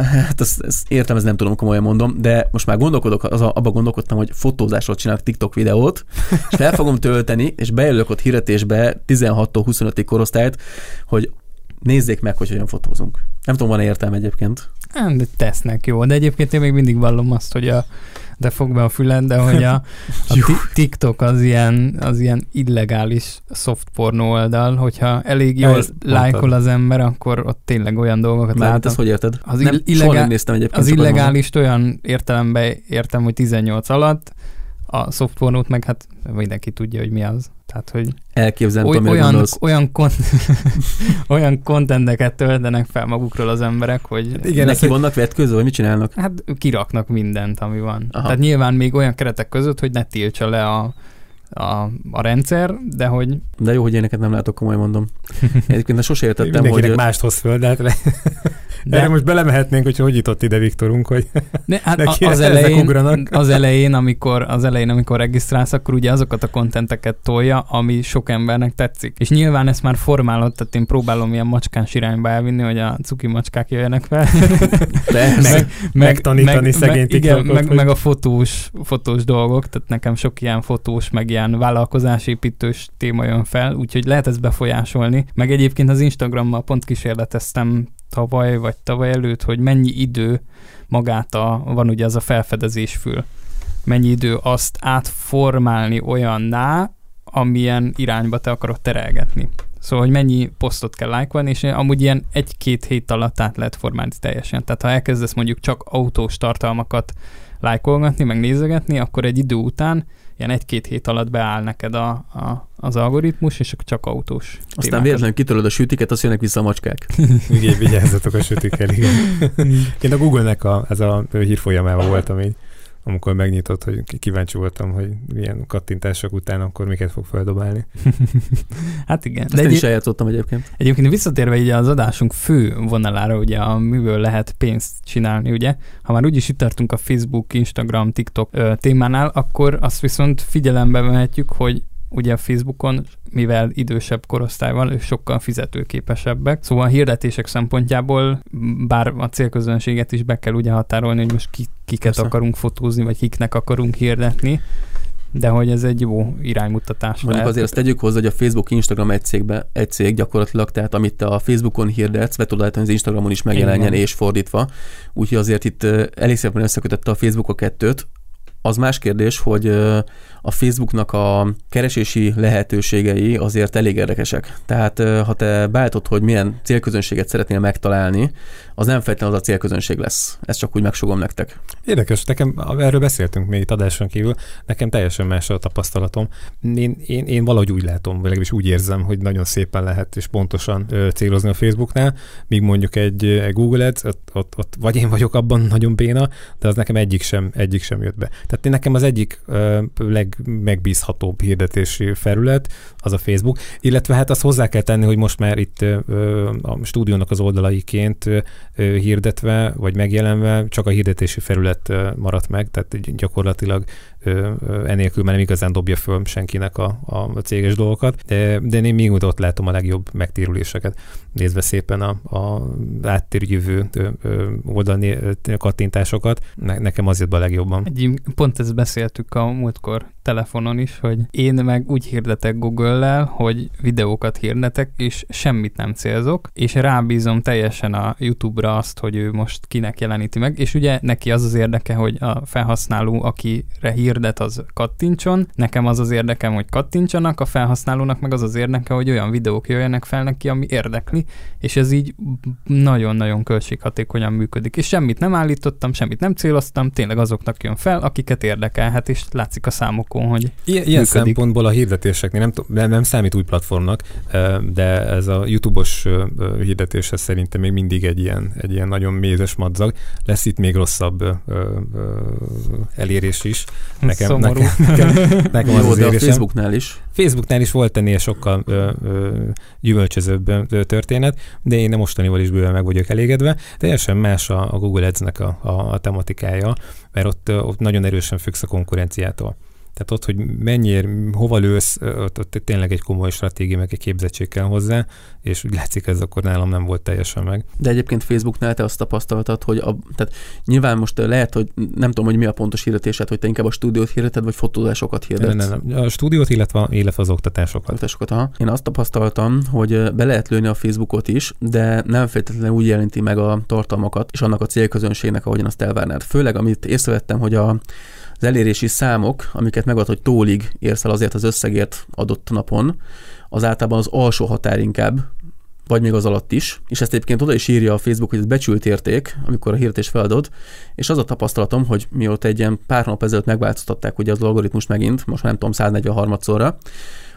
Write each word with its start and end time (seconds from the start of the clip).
Hát 0.02 0.40
ezt, 0.40 0.60
ezt 0.60 0.90
értem, 0.90 1.16
ez 1.16 1.22
nem 1.22 1.36
tudom, 1.36 1.56
komolyan 1.56 1.82
mondom, 1.82 2.16
de 2.20 2.48
most 2.52 2.66
már 2.66 2.76
gondolkodok, 2.76 3.24
az 3.24 3.40
abba 3.40 3.70
gondolkodtam, 3.70 4.16
hogy 4.16 4.30
fotózásról 4.32 4.96
csinálok 4.96 5.22
TikTok 5.22 5.54
videót, 5.54 6.04
és 6.30 6.56
fel 6.56 6.72
fogom 6.72 6.96
tölteni, 6.96 7.54
és 7.56 7.70
bejelölök 7.70 8.10
ott 8.10 8.20
hirdetésbe 8.20 9.02
16-tól 9.06 9.64
25-ig 9.66 10.02
korosztályt, 10.06 10.56
hogy 11.06 11.32
nézzék 11.78 12.20
meg, 12.20 12.36
hogy 12.36 12.48
hogyan 12.48 12.66
fotózunk. 12.66 13.18
Nem 13.44 13.54
tudom, 13.56 13.68
van-e 13.68 13.84
értelme 13.84 14.16
egyébként. 14.16 14.70
Nem, 14.92 15.16
de 15.16 15.24
tesznek 15.36 15.86
jó. 15.86 16.04
De 16.04 16.14
egyébként 16.14 16.52
én 16.52 16.60
még 16.60 16.72
mindig 16.72 16.98
vallom 16.98 17.32
azt, 17.32 17.52
hogy 17.52 17.68
a 17.68 17.84
de 18.42 18.50
fog 18.50 18.74
be 18.74 18.82
a 18.82 18.88
füled, 18.88 19.24
de 19.24 19.36
hogy 19.36 19.62
a, 19.62 19.82
a 20.28 20.52
TikTok 20.74 21.22
az 21.22 21.40
ilyen, 21.40 21.96
az 22.00 22.20
ilyen 22.20 22.46
illegális 22.52 23.42
soft 23.50 23.88
pornó 23.94 24.30
oldal, 24.30 24.76
hogyha 24.76 25.22
elég 25.22 25.60
jól 25.60 25.82
lájkol 26.04 26.52
az 26.52 26.66
ember, 26.66 27.00
akkor 27.00 27.46
ott 27.46 27.60
tényleg 27.64 27.98
olyan 27.98 28.20
dolgokat 28.20 28.58
Már 28.58 28.70
látom. 28.70 28.88
ezt 28.90 28.96
hogy 28.96 29.06
érted? 29.06 29.38
Az, 29.42 29.60
nem, 29.60 29.80
illegál, 29.84 30.26
néztem 30.26 30.54
egyébként 30.54 30.82
az 30.82 30.88
illegális 30.88 31.50
olyan 31.54 31.98
értelemben 32.02 32.74
értem, 32.88 33.22
hogy 33.22 33.34
18 33.34 33.88
alatt, 33.88 34.32
A 34.94 35.10
softpornót 35.10 35.68
meg 35.68 35.84
hát 35.84 36.06
mindenki 36.32 36.70
tudja, 36.70 37.00
hogy 37.00 37.10
mi 37.10 37.22
az. 37.24 37.50
Tehát, 37.66 37.90
hogy 37.90 38.08
Elképzelem, 38.32 38.86
oly, 38.86 38.96
olyan, 38.96 39.22
gondolsz. 39.24 39.56
olyan, 39.60 39.92
kon- 39.92 40.14
olyan 41.28 41.62
kontenteket 41.62 42.34
töltenek 42.34 42.86
fel 42.90 43.06
magukról 43.06 43.48
az 43.48 43.60
emberek, 43.60 44.04
hogy 44.04 44.26
Igen, 44.46 44.66
Neki 44.66 44.84
ez, 44.84 44.90
vannak 44.90 45.14
vetköző, 45.14 45.54
vagy 45.54 45.64
mit 45.64 45.72
csinálnak? 45.72 46.12
hát 46.12 46.32
kiraknak 46.58 47.08
mindent, 47.08 47.60
ami 47.60 47.80
van. 47.80 48.06
Aha. 48.10 48.22
Tehát 48.22 48.38
nyilván 48.38 48.74
még 48.74 48.94
olyan 48.94 49.14
keretek 49.14 49.48
között, 49.48 49.80
hogy 49.80 49.90
ne 49.90 50.02
tiltsa 50.02 50.48
le 50.48 50.66
a, 50.68 50.94
a, 51.52 51.90
a 52.10 52.20
rendszer, 52.20 52.74
de 52.96 53.06
hogy 53.06 53.36
De 53.58 53.72
jó, 53.72 53.82
hogy 53.82 53.94
éneket 53.94 54.20
nem 54.20 54.32
látok, 54.32 54.54
komolyan 54.54 54.80
mondom. 54.80 55.06
Egyébként 55.66 55.98
én 55.98 56.04
sose 56.04 56.26
értettem, 56.26 56.52
mindenkinek 56.52 56.88
hogy... 56.88 56.98
mást 56.98 57.20
hoz 57.20 57.38
föl, 57.38 57.58
de 57.58 57.66
hát 57.66 57.78
le, 57.78 57.94
de, 58.84 58.96
erre 58.96 59.08
most 59.08 59.24
belemehetnénk, 59.24 59.84
hogy 59.84 59.96
hogy 59.96 60.16
jutott 60.16 60.42
ide 60.42 60.58
Viktorunk, 60.58 61.06
hogy 61.06 61.26
de 61.64 61.80
hát 61.82 61.96
neki 61.96 62.24
az, 62.24 62.40
elején, 62.40 62.80
ugranak. 62.80 63.28
az 63.30 63.48
elején, 63.48 63.94
amikor, 63.94 64.42
az 64.42 64.64
elején, 64.64 64.88
amikor 64.88 65.18
regisztrálsz, 65.18 65.72
akkor 65.72 65.94
ugye 65.94 66.12
azokat 66.12 66.42
a 66.42 66.46
kontenteket 66.46 67.16
tolja, 67.22 67.58
ami 67.58 68.02
sok 68.02 68.30
embernek 68.30 68.74
tetszik. 68.74 69.16
És 69.18 69.28
nyilván 69.28 69.68
ezt 69.68 69.82
már 69.82 69.96
formálod, 69.96 70.54
tehát 70.54 70.74
én 70.74 70.86
próbálom 70.86 71.32
ilyen 71.32 71.46
macskás 71.46 71.94
irányba 71.94 72.28
elvinni, 72.28 72.62
hogy 72.62 72.78
a 72.78 72.98
cuki 73.02 73.26
macskák 73.26 73.70
jöjjenek 73.70 74.04
fel. 74.04 74.26
Persze. 75.12 75.52
meg, 75.52 75.66
megtanítani 75.92 76.72
szegény 76.72 76.96
meg, 76.96 77.12
igen, 77.14 77.44
meg, 77.44 77.66
hogy- 77.66 77.76
meg, 77.76 77.88
a 77.88 77.94
fotós, 77.94 78.70
fotós 78.84 79.24
dolgok, 79.24 79.68
tehát 79.68 79.88
nekem 79.88 80.14
sok 80.14 80.40
ilyen 80.40 80.62
fotós, 80.62 81.10
meg 81.10 81.30
ilyen 81.30 81.41
vállalkozásépítős 81.50 82.88
téma 82.96 83.24
jön 83.24 83.44
fel, 83.44 83.74
úgyhogy 83.74 84.04
lehet 84.04 84.26
ezt 84.26 84.40
befolyásolni. 84.40 85.24
Meg 85.34 85.52
egyébként 85.52 85.90
az 85.90 86.00
Instagrammal 86.00 86.62
pont 86.62 86.84
kísérleteztem 86.84 87.88
tavaly, 88.10 88.56
vagy 88.56 88.76
tavaly 88.76 89.10
előtt, 89.10 89.42
hogy 89.42 89.58
mennyi 89.58 89.90
idő 89.90 90.40
magát 90.86 91.34
a, 91.34 91.62
van 91.64 91.88
ugye 91.88 92.04
az 92.04 92.16
a 92.16 92.20
felfedezés 92.20 92.96
fül, 92.96 93.24
mennyi 93.84 94.08
idő 94.08 94.38
azt 94.42 94.78
átformálni 94.80 96.00
olyanná, 96.00 96.90
amilyen 97.24 97.92
irányba 97.96 98.38
te 98.38 98.50
akarod 98.50 98.80
terelgetni. 98.80 99.48
Szóval, 99.78 100.04
hogy 100.04 100.14
mennyi 100.14 100.50
posztot 100.58 100.96
kell 100.96 101.08
lájkolni, 101.08 101.50
és 101.50 101.62
amúgy 101.62 102.00
ilyen 102.00 102.24
egy-két 102.32 102.84
hét 102.84 103.10
alatt 103.10 103.40
át 103.40 103.56
lehet 103.56 103.76
formálni 103.76 104.12
teljesen. 104.20 104.64
Tehát 104.64 104.82
ha 104.82 104.88
elkezdesz 104.88 105.34
mondjuk 105.34 105.60
csak 105.60 105.82
autós 105.82 106.36
tartalmakat 106.36 107.12
lájkolgatni, 107.60 108.24
meg 108.24 108.40
nézegetni, 108.40 108.98
akkor 108.98 109.24
egy 109.24 109.38
idő 109.38 109.54
után 109.54 110.06
ilyen 110.38 110.50
egy-két 110.50 110.86
hét 110.86 111.06
alatt 111.06 111.30
beáll 111.30 111.62
neked 111.62 111.94
a, 111.94 112.08
a, 112.10 112.68
az 112.76 112.96
algoritmus, 112.96 113.60
és 113.60 113.72
akkor 113.72 113.84
csak 113.84 114.06
autós 114.06 114.58
Aztán 114.64 114.82
témákat. 114.82 115.02
véletlenül 115.04 115.34
kitöröd 115.34 115.64
a 115.64 115.68
sütiket, 115.68 116.10
azt 116.10 116.22
jönnek 116.22 116.40
vissza 116.40 116.60
a 116.60 116.62
macskák. 116.62 117.06
Igen, 117.60 117.78
vigyázzatok 117.78 118.34
a 118.34 118.42
sütikkel, 118.42 118.88
igen. 118.90 119.12
Én 120.00 120.12
a 120.12 120.16
Google-nek 120.16 120.64
a, 120.64 120.84
ez 120.88 121.00
a 121.00 121.24
hírfolyamában 121.30 122.08
voltam 122.08 122.40
így, 122.40 122.54
amikor 123.04 123.34
megnyitott, 123.34 123.84
hogy 123.84 124.18
kíváncsi 124.18 124.58
voltam, 124.58 124.92
hogy 124.92 125.08
milyen 125.34 125.66
kattintások 125.66 126.32
után 126.32 126.60
akkor 126.60 126.86
miket 126.86 127.10
fog 127.10 127.24
feldobálni. 127.24 127.86
Hát 129.06 129.24
igen. 129.24 129.44
Ezt 129.44 129.54
De 129.54 129.62
én 129.62 129.68
egy, 129.68 129.72
is 129.74 129.82
eljátszottam 129.82 130.26
egyébként. 130.26 130.72
egyébként 130.76 131.08
visszatérve 131.08 131.56
így 131.56 131.68
az 131.68 131.88
adásunk 131.88 132.32
fő 132.32 132.74
vonalára, 132.76 133.38
ugye, 133.38 133.58
amiből 133.58 134.18
lehet 134.18 134.54
pénzt 134.58 134.94
csinálni, 135.04 135.50
ugye, 135.50 135.76
ha 136.02 136.12
már 136.12 136.24
úgyis 136.24 136.48
itt 136.48 136.58
tartunk 136.58 136.92
a 136.92 136.96
Facebook, 136.96 137.54
Instagram, 137.54 138.12
TikTok 138.12 138.48
ö, 138.52 138.72
témánál, 138.76 139.28
akkor 139.28 139.78
azt 139.80 140.00
viszont 140.00 140.40
figyelembe 140.40 141.00
vehetjük, 141.00 141.52
hogy 141.52 141.82
ugye 142.14 142.32
a 142.32 142.36
Facebookon, 142.36 143.06
mivel 143.30 143.70
idősebb 143.72 144.26
korosztály 144.26 144.72
van, 144.72 144.92
ők 144.92 145.00
sokkal 145.00 145.38
fizetőképesebbek. 145.38 146.62
Szóval 146.62 146.84
a 146.84 146.88
hirdetések 146.88 147.46
szempontjából, 147.46 148.42
bár 148.86 149.12
a 149.16 149.28
célközönséget 149.28 150.12
is 150.12 150.22
be 150.22 150.38
kell 150.38 150.52
ugye 150.52 150.72
határolni, 150.72 151.20
hogy 151.22 151.32
most 151.32 151.50
ki, 151.50 151.66
kiket 151.84 152.02
Persze. 152.02 152.22
akarunk 152.22 152.56
fotózni, 152.56 153.04
vagy 153.04 153.16
kiknek 153.18 153.54
akarunk 153.54 153.94
hirdetni, 153.94 154.60
de 155.30 155.48
hogy 155.48 155.70
ez 155.70 155.84
egy 155.84 156.00
jó 156.00 156.36
iránymutatás 156.42 157.12
Mondjuk 157.12 157.32
lehet. 157.32 157.48
azért 157.48 157.64
azt 157.64 157.74
tegyük 157.74 158.00
hozzá, 158.00 158.14
hogy 158.14 158.26
a 158.26 158.30
Facebook, 158.30 158.70
Instagram 158.70 159.10
egy, 159.10 159.24
cégbe, 159.24 159.68
egy 159.72 159.90
cég 159.90 160.14
gyakorlatilag, 160.14 160.70
tehát 160.70 160.94
amit 160.94 161.14
te 161.14 161.26
a 161.26 161.38
Facebookon 161.38 161.88
hirdetsz, 161.88 162.36
be 162.36 162.44
tudod 162.44 162.76
az 162.76 162.88
Instagramon 162.88 163.30
is 163.30 163.42
megjelenjen, 163.42 163.92
és 163.92 164.12
fordítva. 164.12 164.68
Úgyhogy 165.12 165.38
azért 165.38 165.64
itt 165.64 165.82
elég 166.14 166.36
szépen 166.36 166.62
összekötötte 166.62 167.10
a 167.10 167.14
Facebook 167.14 167.48
a 167.48 167.54
kettőt. 167.54 168.06
Az 168.62 168.76
más 168.76 168.98
kérdés, 168.98 169.38
hogy 169.38 169.76
a 170.42 170.50
Facebooknak 170.50 171.12
a 171.12 171.54
keresési 171.68 172.32
lehetőségei 172.36 173.36
azért 173.36 173.76
elég 173.76 173.96
érdekesek. 173.96 174.58
Tehát 174.66 174.98
ha 174.98 175.34
te 175.34 175.66
beállítod, 175.66 176.06
hogy 176.06 176.22
milyen 176.22 176.60
célközönséget 176.62 177.28
szeretnél 177.28 177.58
megtalálni, 177.58 178.30
az 178.74 178.86
nem 178.86 179.00
feltétlenül 179.00 179.34
az 179.34 179.40
a 179.40 179.44
célközönség 179.44 179.98
lesz. 179.98 180.38
Ezt 180.40 180.58
csak 180.58 180.76
úgy 180.76 180.82
megsugom 180.82 181.18
nektek. 181.18 181.60
Érdekes, 181.84 182.24
nekem 182.24 182.54
erről 182.78 183.00
beszéltünk 183.00 183.48
még 183.48 183.60
itt 183.60 183.70
adáson 183.70 184.08
kívül, 184.08 184.34
nekem 184.66 184.90
teljesen 184.90 185.26
más 185.26 185.50
a 185.50 185.58
tapasztalatom. 185.58 186.28
Én, 186.74 186.96
én, 187.06 187.26
én 187.26 187.44
valahogy 187.44 187.72
úgy 187.72 187.82
látom, 187.82 188.12
vagy 188.12 188.22
legalábbis 188.22 188.52
úgy 188.52 188.66
érzem, 188.66 189.02
hogy 189.02 189.18
nagyon 189.18 189.44
szépen 189.44 189.82
lehet 189.82 190.16
és 190.16 190.26
pontosan 190.26 190.86
ö, 190.90 191.08
célozni 191.14 191.48
a 191.48 191.54
Facebooknál, 191.54 192.14
míg 192.46 192.60
mondjuk 192.60 192.96
egy, 192.96 193.50
Google 193.52 193.86
Ads, 193.86 194.04
ott, 194.04 194.30
ott, 194.32 194.54
ott, 194.56 194.74
vagy 194.80 194.96
én 194.96 195.08
vagyok 195.08 195.34
abban 195.34 195.60
nagyon 195.60 195.94
béna, 195.94 196.28
de 196.58 196.68
az 196.68 196.74
nekem 196.74 196.96
egyik 196.96 197.22
sem, 197.22 197.50
egyik 197.54 197.82
sem 197.82 198.02
jött 198.02 198.18
be. 198.18 198.26
Tehát 198.28 198.66
én 198.66 198.72
nekem 198.72 198.94
az 198.94 199.02
egyik 199.02 199.40
ö, 199.46 199.82
legmegbízhatóbb 200.36 201.40
hirdetési 201.40 202.14
felület 202.14 202.72
az 202.98 203.12
a 203.12 203.18
Facebook, 203.18 203.58
illetve 203.80 204.14
hát 204.14 204.30
azt 204.30 204.40
hozzá 204.40 204.68
kell 204.68 204.82
tenni, 204.82 205.04
hogy 205.04 205.16
most 205.16 205.38
már 205.38 205.58
itt 205.58 205.84
a 206.62 206.78
stúdiónak 206.82 207.30
az 207.30 207.40
oldalaiként 207.40 208.28
hirdetve, 208.76 209.72
vagy 209.76 209.96
megjelenve 209.96 210.64
csak 210.68 210.86
a 210.86 210.90
hirdetési 210.90 211.40
felület 211.40 211.92
maradt 212.16 212.48
meg, 212.48 212.70
tehát 212.70 213.16
gyakorlatilag 213.16 213.84
ö, 214.22 214.52
enélkül 214.86 215.24
már 215.24 215.32
nem 215.32 215.42
igazán 215.42 215.72
dobja 215.72 215.96
föl 215.96 216.24
senkinek 216.24 216.78
a, 216.78 216.98
a, 217.04 217.40
céges 217.40 217.74
dolgokat, 217.74 218.22
de, 218.26 218.58
de 218.58 218.80
én 218.80 218.94
még 218.94 219.10
ott 219.10 219.38
látom 219.38 219.66
a 219.66 219.70
legjobb 219.70 220.08
megtérüléseket, 220.12 220.98
nézve 221.32 221.60
szépen 221.60 222.00
a, 222.00 222.36
a 222.38 222.62
áttérjövő 223.02 223.88
oldalni 224.64 225.18
kattintásokat, 225.56 226.40
ne, 226.54 226.78
nekem 226.78 227.06
az 227.06 227.20
jött 227.20 227.28
be 227.28 227.36
a 227.36 227.40
legjobban. 227.40 227.86
Egy, 227.86 228.20
pont 228.34 228.58
ezt 228.58 228.74
beszéltük 228.74 229.34
a 229.34 229.46
múltkor 229.46 230.06
telefonon 230.22 230.78
is, 230.78 230.98
hogy 230.98 231.18
én 231.30 231.54
meg 231.54 231.90
úgy 231.90 232.04
hirdetek 232.04 232.58
Google-lel, 232.58 233.24
hogy 233.24 233.70
videókat 233.80 234.36
hirdetek, 234.36 234.90
és 234.96 235.24
semmit 235.28 235.76
nem 235.76 235.92
célzok, 235.92 236.50
és 236.52 236.74
rábízom 236.74 237.40
teljesen 237.40 237.94
a 237.94 238.16
YouTube-ra 238.18 238.76
azt, 238.76 238.98
hogy 238.98 239.16
ő 239.16 239.32
most 239.32 239.66
kinek 239.66 240.00
jeleníti 240.00 240.38
meg, 240.38 240.58
és 240.58 240.74
ugye 240.74 240.98
neki 241.02 241.30
az 241.30 241.44
az 241.44 241.54
érdeke, 241.54 241.94
hogy 241.94 242.16
a 242.20 242.46
felhasználó, 242.46 243.22
akire 243.22 243.90
hirdet, 244.12 244.40
az 244.40 244.64
kattintson, 244.74 245.48
nekem 245.54 245.86
az 245.86 245.98
az 245.98 246.10
érdekem, 246.10 246.54
hogy 246.54 246.66
kattintsanak, 246.70 247.40
a 247.40 247.44
felhasználónak 247.44 248.20
meg 248.20 248.32
az 248.32 248.42
az 248.42 248.54
érdeke, 248.54 248.94
hogy 248.94 249.10
olyan 249.10 249.30
videók 249.30 249.68
jöjjenek 249.68 250.04
fel 250.04 250.22
neki, 250.22 250.48
ami 250.48 250.66
érdekli, 250.68 251.24
és 251.58 251.76
ez 251.76 251.92
így 251.92 252.14
nagyon-nagyon 252.64 253.42
költséghatékonyan 253.42 254.32
működik. 254.32 254.76
És 254.76 254.86
semmit 254.86 255.18
nem 255.18 255.34
állítottam, 255.34 255.92
semmit 255.92 256.20
nem 256.20 256.34
céloztam, 256.34 256.90
tényleg 256.90 257.18
azoknak 257.18 257.62
jön 257.62 257.76
fel, 257.76 258.00
akiket 258.00 258.42
érdekelhet, 258.44 259.08
és 259.08 259.24
látszik 259.30 259.66
a 259.66 259.70
számokon, 259.70 260.26
hogy 260.26 260.52
Ilyen, 260.64 260.86
ilyen 260.86 261.04
szempontból 261.04 261.66
a 261.66 261.70
hirdetéseknél 261.70 262.40
nem, 262.40 262.52
nem, 262.66 262.90
nem 262.90 263.02
számít 263.02 263.34
új 263.34 263.42
platformnak, 263.42 264.02
de 264.72 265.06
ez 265.06 265.26
a 265.26 265.46
YouTube-os 265.46 266.06
hirdetéshez 266.60 267.20
szerintem 267.20 267.60
még 267.60 267.72
mindig 267.72 268.04
egy 268.04 268.18
ilyen, 268.18 268.52
egy 268.56 268.72
ilyen 268.72 268.88
nagyon 268.88 269.12
mézes 269.12 269.54
madzag. 269.54 269.92
Lesz 270.24 270.44
itt 270.44 270.58
még 270.58 270.74
rosszabb 270.74 271.24
elérés 272.96 273.44
is. 273.44 273.64
Nekem, 274.02 274.26
szomorú. 274.28 274.60
nekem, 274.78 275.12
nekem, 275.12 275.38
nekem 275.52 275.74
Jó, 275.74 275.90
az 275.90 275.96
de 275.96 276.04
a 276.04 276.06
érésem. 276.06 276.28
Facebooknál 276.28 276.72
is. 276.72 277.00
Facebooknál 277.12 277.60
is 277.60 277.70
volt 277.70 277.96
ennél 277.96 278.18
sokkal 278.18 278.62
ö, 278.66 278.90
ö, 279.02 279.38
gyümölcsözőbb 279.80 280.48
ö, 280.72 280.84
történet, 280.84 281.38
de 281.62 281.76
én 281.76 281.92
a 281.92 281.96
mostanival 281.96 282.40
is 282.40 282.50
bőven 282.50 282.72
meg 282.72 282.84
vagyok 282.84 283.08
elégedve. 283.08 283.56
Teljesen 283.78 284.16
más 284.16 284.50
a, 284.50 284.72
a 284.72 284.78
Google 284.78 285.06
Ads-nek 285.06 285.40
a, 285.40 285.58
a, 285.62 285.92
a 285.92 285.98
tematikája, 285.98 286.74
mert 287.12 287.26
ott, 287.26 287.50
ott 287.50 287.78
nagyon 287.78 288.04
erősen 288.04 288.38
függsz 288.38 288.62
a 288.62 288.66
konkurenciától. 288.66 289.56
Tehát 290.04 290.10
ott, 290.10 290.24
hogy 290.24 290.56
mennyiért, 290.58 291.08
hova 291.32 291.58
lősz, 291.58 291.98
ott, 292.00 292.38
ott 292.38 292.62
tényleg 292.64 292.92
egy 292.92 293.00
komoly 293.00 293.30
stratégia, 293.30 293.78
meg 293.78 293.88
egy 293.90 293.98
képzettség 293.98 294.48
kell 294.48 294.64
hozzá, 294.64 295.06
és 295.40 295.64
úgy 295.64 295.74
látszik, 295.74 296.06
ez 296.06 296.20
akkor 296.20 296.42
nálam 296.42 296.68
nem 296.68 296.84
volt 296.84 297.00
teljesen 297.00 297.42
meg. 297.42 297.64
De 297.78 297.90
egyébként 297.90 298.24
Facebooknál 298.24 298.74
te 298.74 298.84
azt 298.84 298.98
tapasztaltad, 298.98 299.62
hogy 299.62 299.78
a, 299.78 299.96
tehát 300.14 300.32
nyilván 300.64 300.98
most 300.98 301.18
lehet, 301.18 301.54
hogy 301.54 301.68
nem 301.74 302.08
tudom, 302.08 302.24
hogy 302.24 302.36
mi 302.36 302.44
a 302.44 302.52
pontos 302.52 302.84
hirdetésed, 302.84 303.28
hogy 303.28 303.38
te 303.38 303.46
inkább 303.46 303.66
a 303.66 303.70
stúdiót 303.70 304.10
hirdeted, 304.10 304.44
vagy 304.44 304.54
fotózásokat 304.54 305.24
hirdetsz. 305.24 305.54
Nem, 305.54 305.68
nem, 305.68 305.80
nem. 305.84 306.02
A 306.02 306.08
stúdiót, 306.08 306.48
illetve, 306.50 306.86
illetve 306.90 307.22
az 307.22 307.30
oktatásokat. 307.30 307.88
Oktatásokat, 307.88 308.30
aha. 308.30 308.50
Én 308.56 308.68
azt 308.68 308.82
tapasztaltam, 308.82 309.60
hogy 309.70 310.12
be 310.14 310.24
lehet 310.24 310.48
lőni 310.48 310.66
a 310.66 310.74
Facebookot 310.74 311.28
is, 311.28 311.52
de 311.58 312.02
nem 312.06 312.26
feltétlenül 312.26 312.70
úgy 312.70 312.86
jelenti 312.86 313.20
meg 313.20 313.38
a 313.38 313.62
tartalmakat 313.66 314.30
és 314.32 314.42
annak 314.42 314.60
a 314.60 314.66
célközönségnek, 314.66 315.46
ahogyan 315.46 315.66
azt 315.66 315.82
elvárnád. 315.82 316.22
Főleg, 316.22 316.56
amit 316.56 316.86
észrevettem, 316.86 317.38
hogy 317.38 317.54
a, 317.54 317.80
az 318.42 318.48
elérési 318.48 318.86
számok, 318.86 319.50
amiket 319.52 319.84
megad, 319.84 320.06
hogy 320.06 320.22
tólig 320.22 320.72
érsz 320.78 321.04
el 321.04 321.10
azért 321.10 321.34
az 321.34 321.42
összegért 321.42 322.06
adott 322.10 322.48
napon, 322.50 323.00
az 323.48 323.64
általában 323.64 323.98
az 323.98 324.08
alsó 324.10 324.46
határ 324.46 324.78
inkább 324.78 325.20
vagy 325.86 326.02
még 326.02 326.12
az 326.12 326.24
alatt 326.24 326.52
is, 326.52 326.80
és 326.88 327.00
ezt 327.00 327.12
egyébként 327.12 327.42
oda 327.42 327.54
is 327.54 327.68
írja 327.68 327.94
a 327.94 327.98
Facebook, 327.98 328.30
hogy 328.30 328.38
ez 328.38 328.44
becsült 328.44 328.86
érték, 328.86 329.36
amikor 329.46 329.72
a 329.72 329.76
hirdetés 329.76 330.08
feladod, 330.08 330.48
és 330.94 331.10
az 331.10 331.18
a 331.18 331.24
tapasztalatom, 331.24 331.86
hogy 331.86 332.06
mióta 332.10 332.48
egy 332.48 332.58
ilyen 332.58 332.78
pár 332.86 333.06
nap 333.06 333.22
ezelőtt 333.22 333.44
megváltoztatták 333.44 334.18
ugye 334.18 334.32
az 334.32 334.42
algoritmus 334.42 334.86
megint, 334.86 335.26
most 335.26 335.42
nem 335.42 335.58
tudom, 335.58 335.70
143-szorra, 335.74 336.74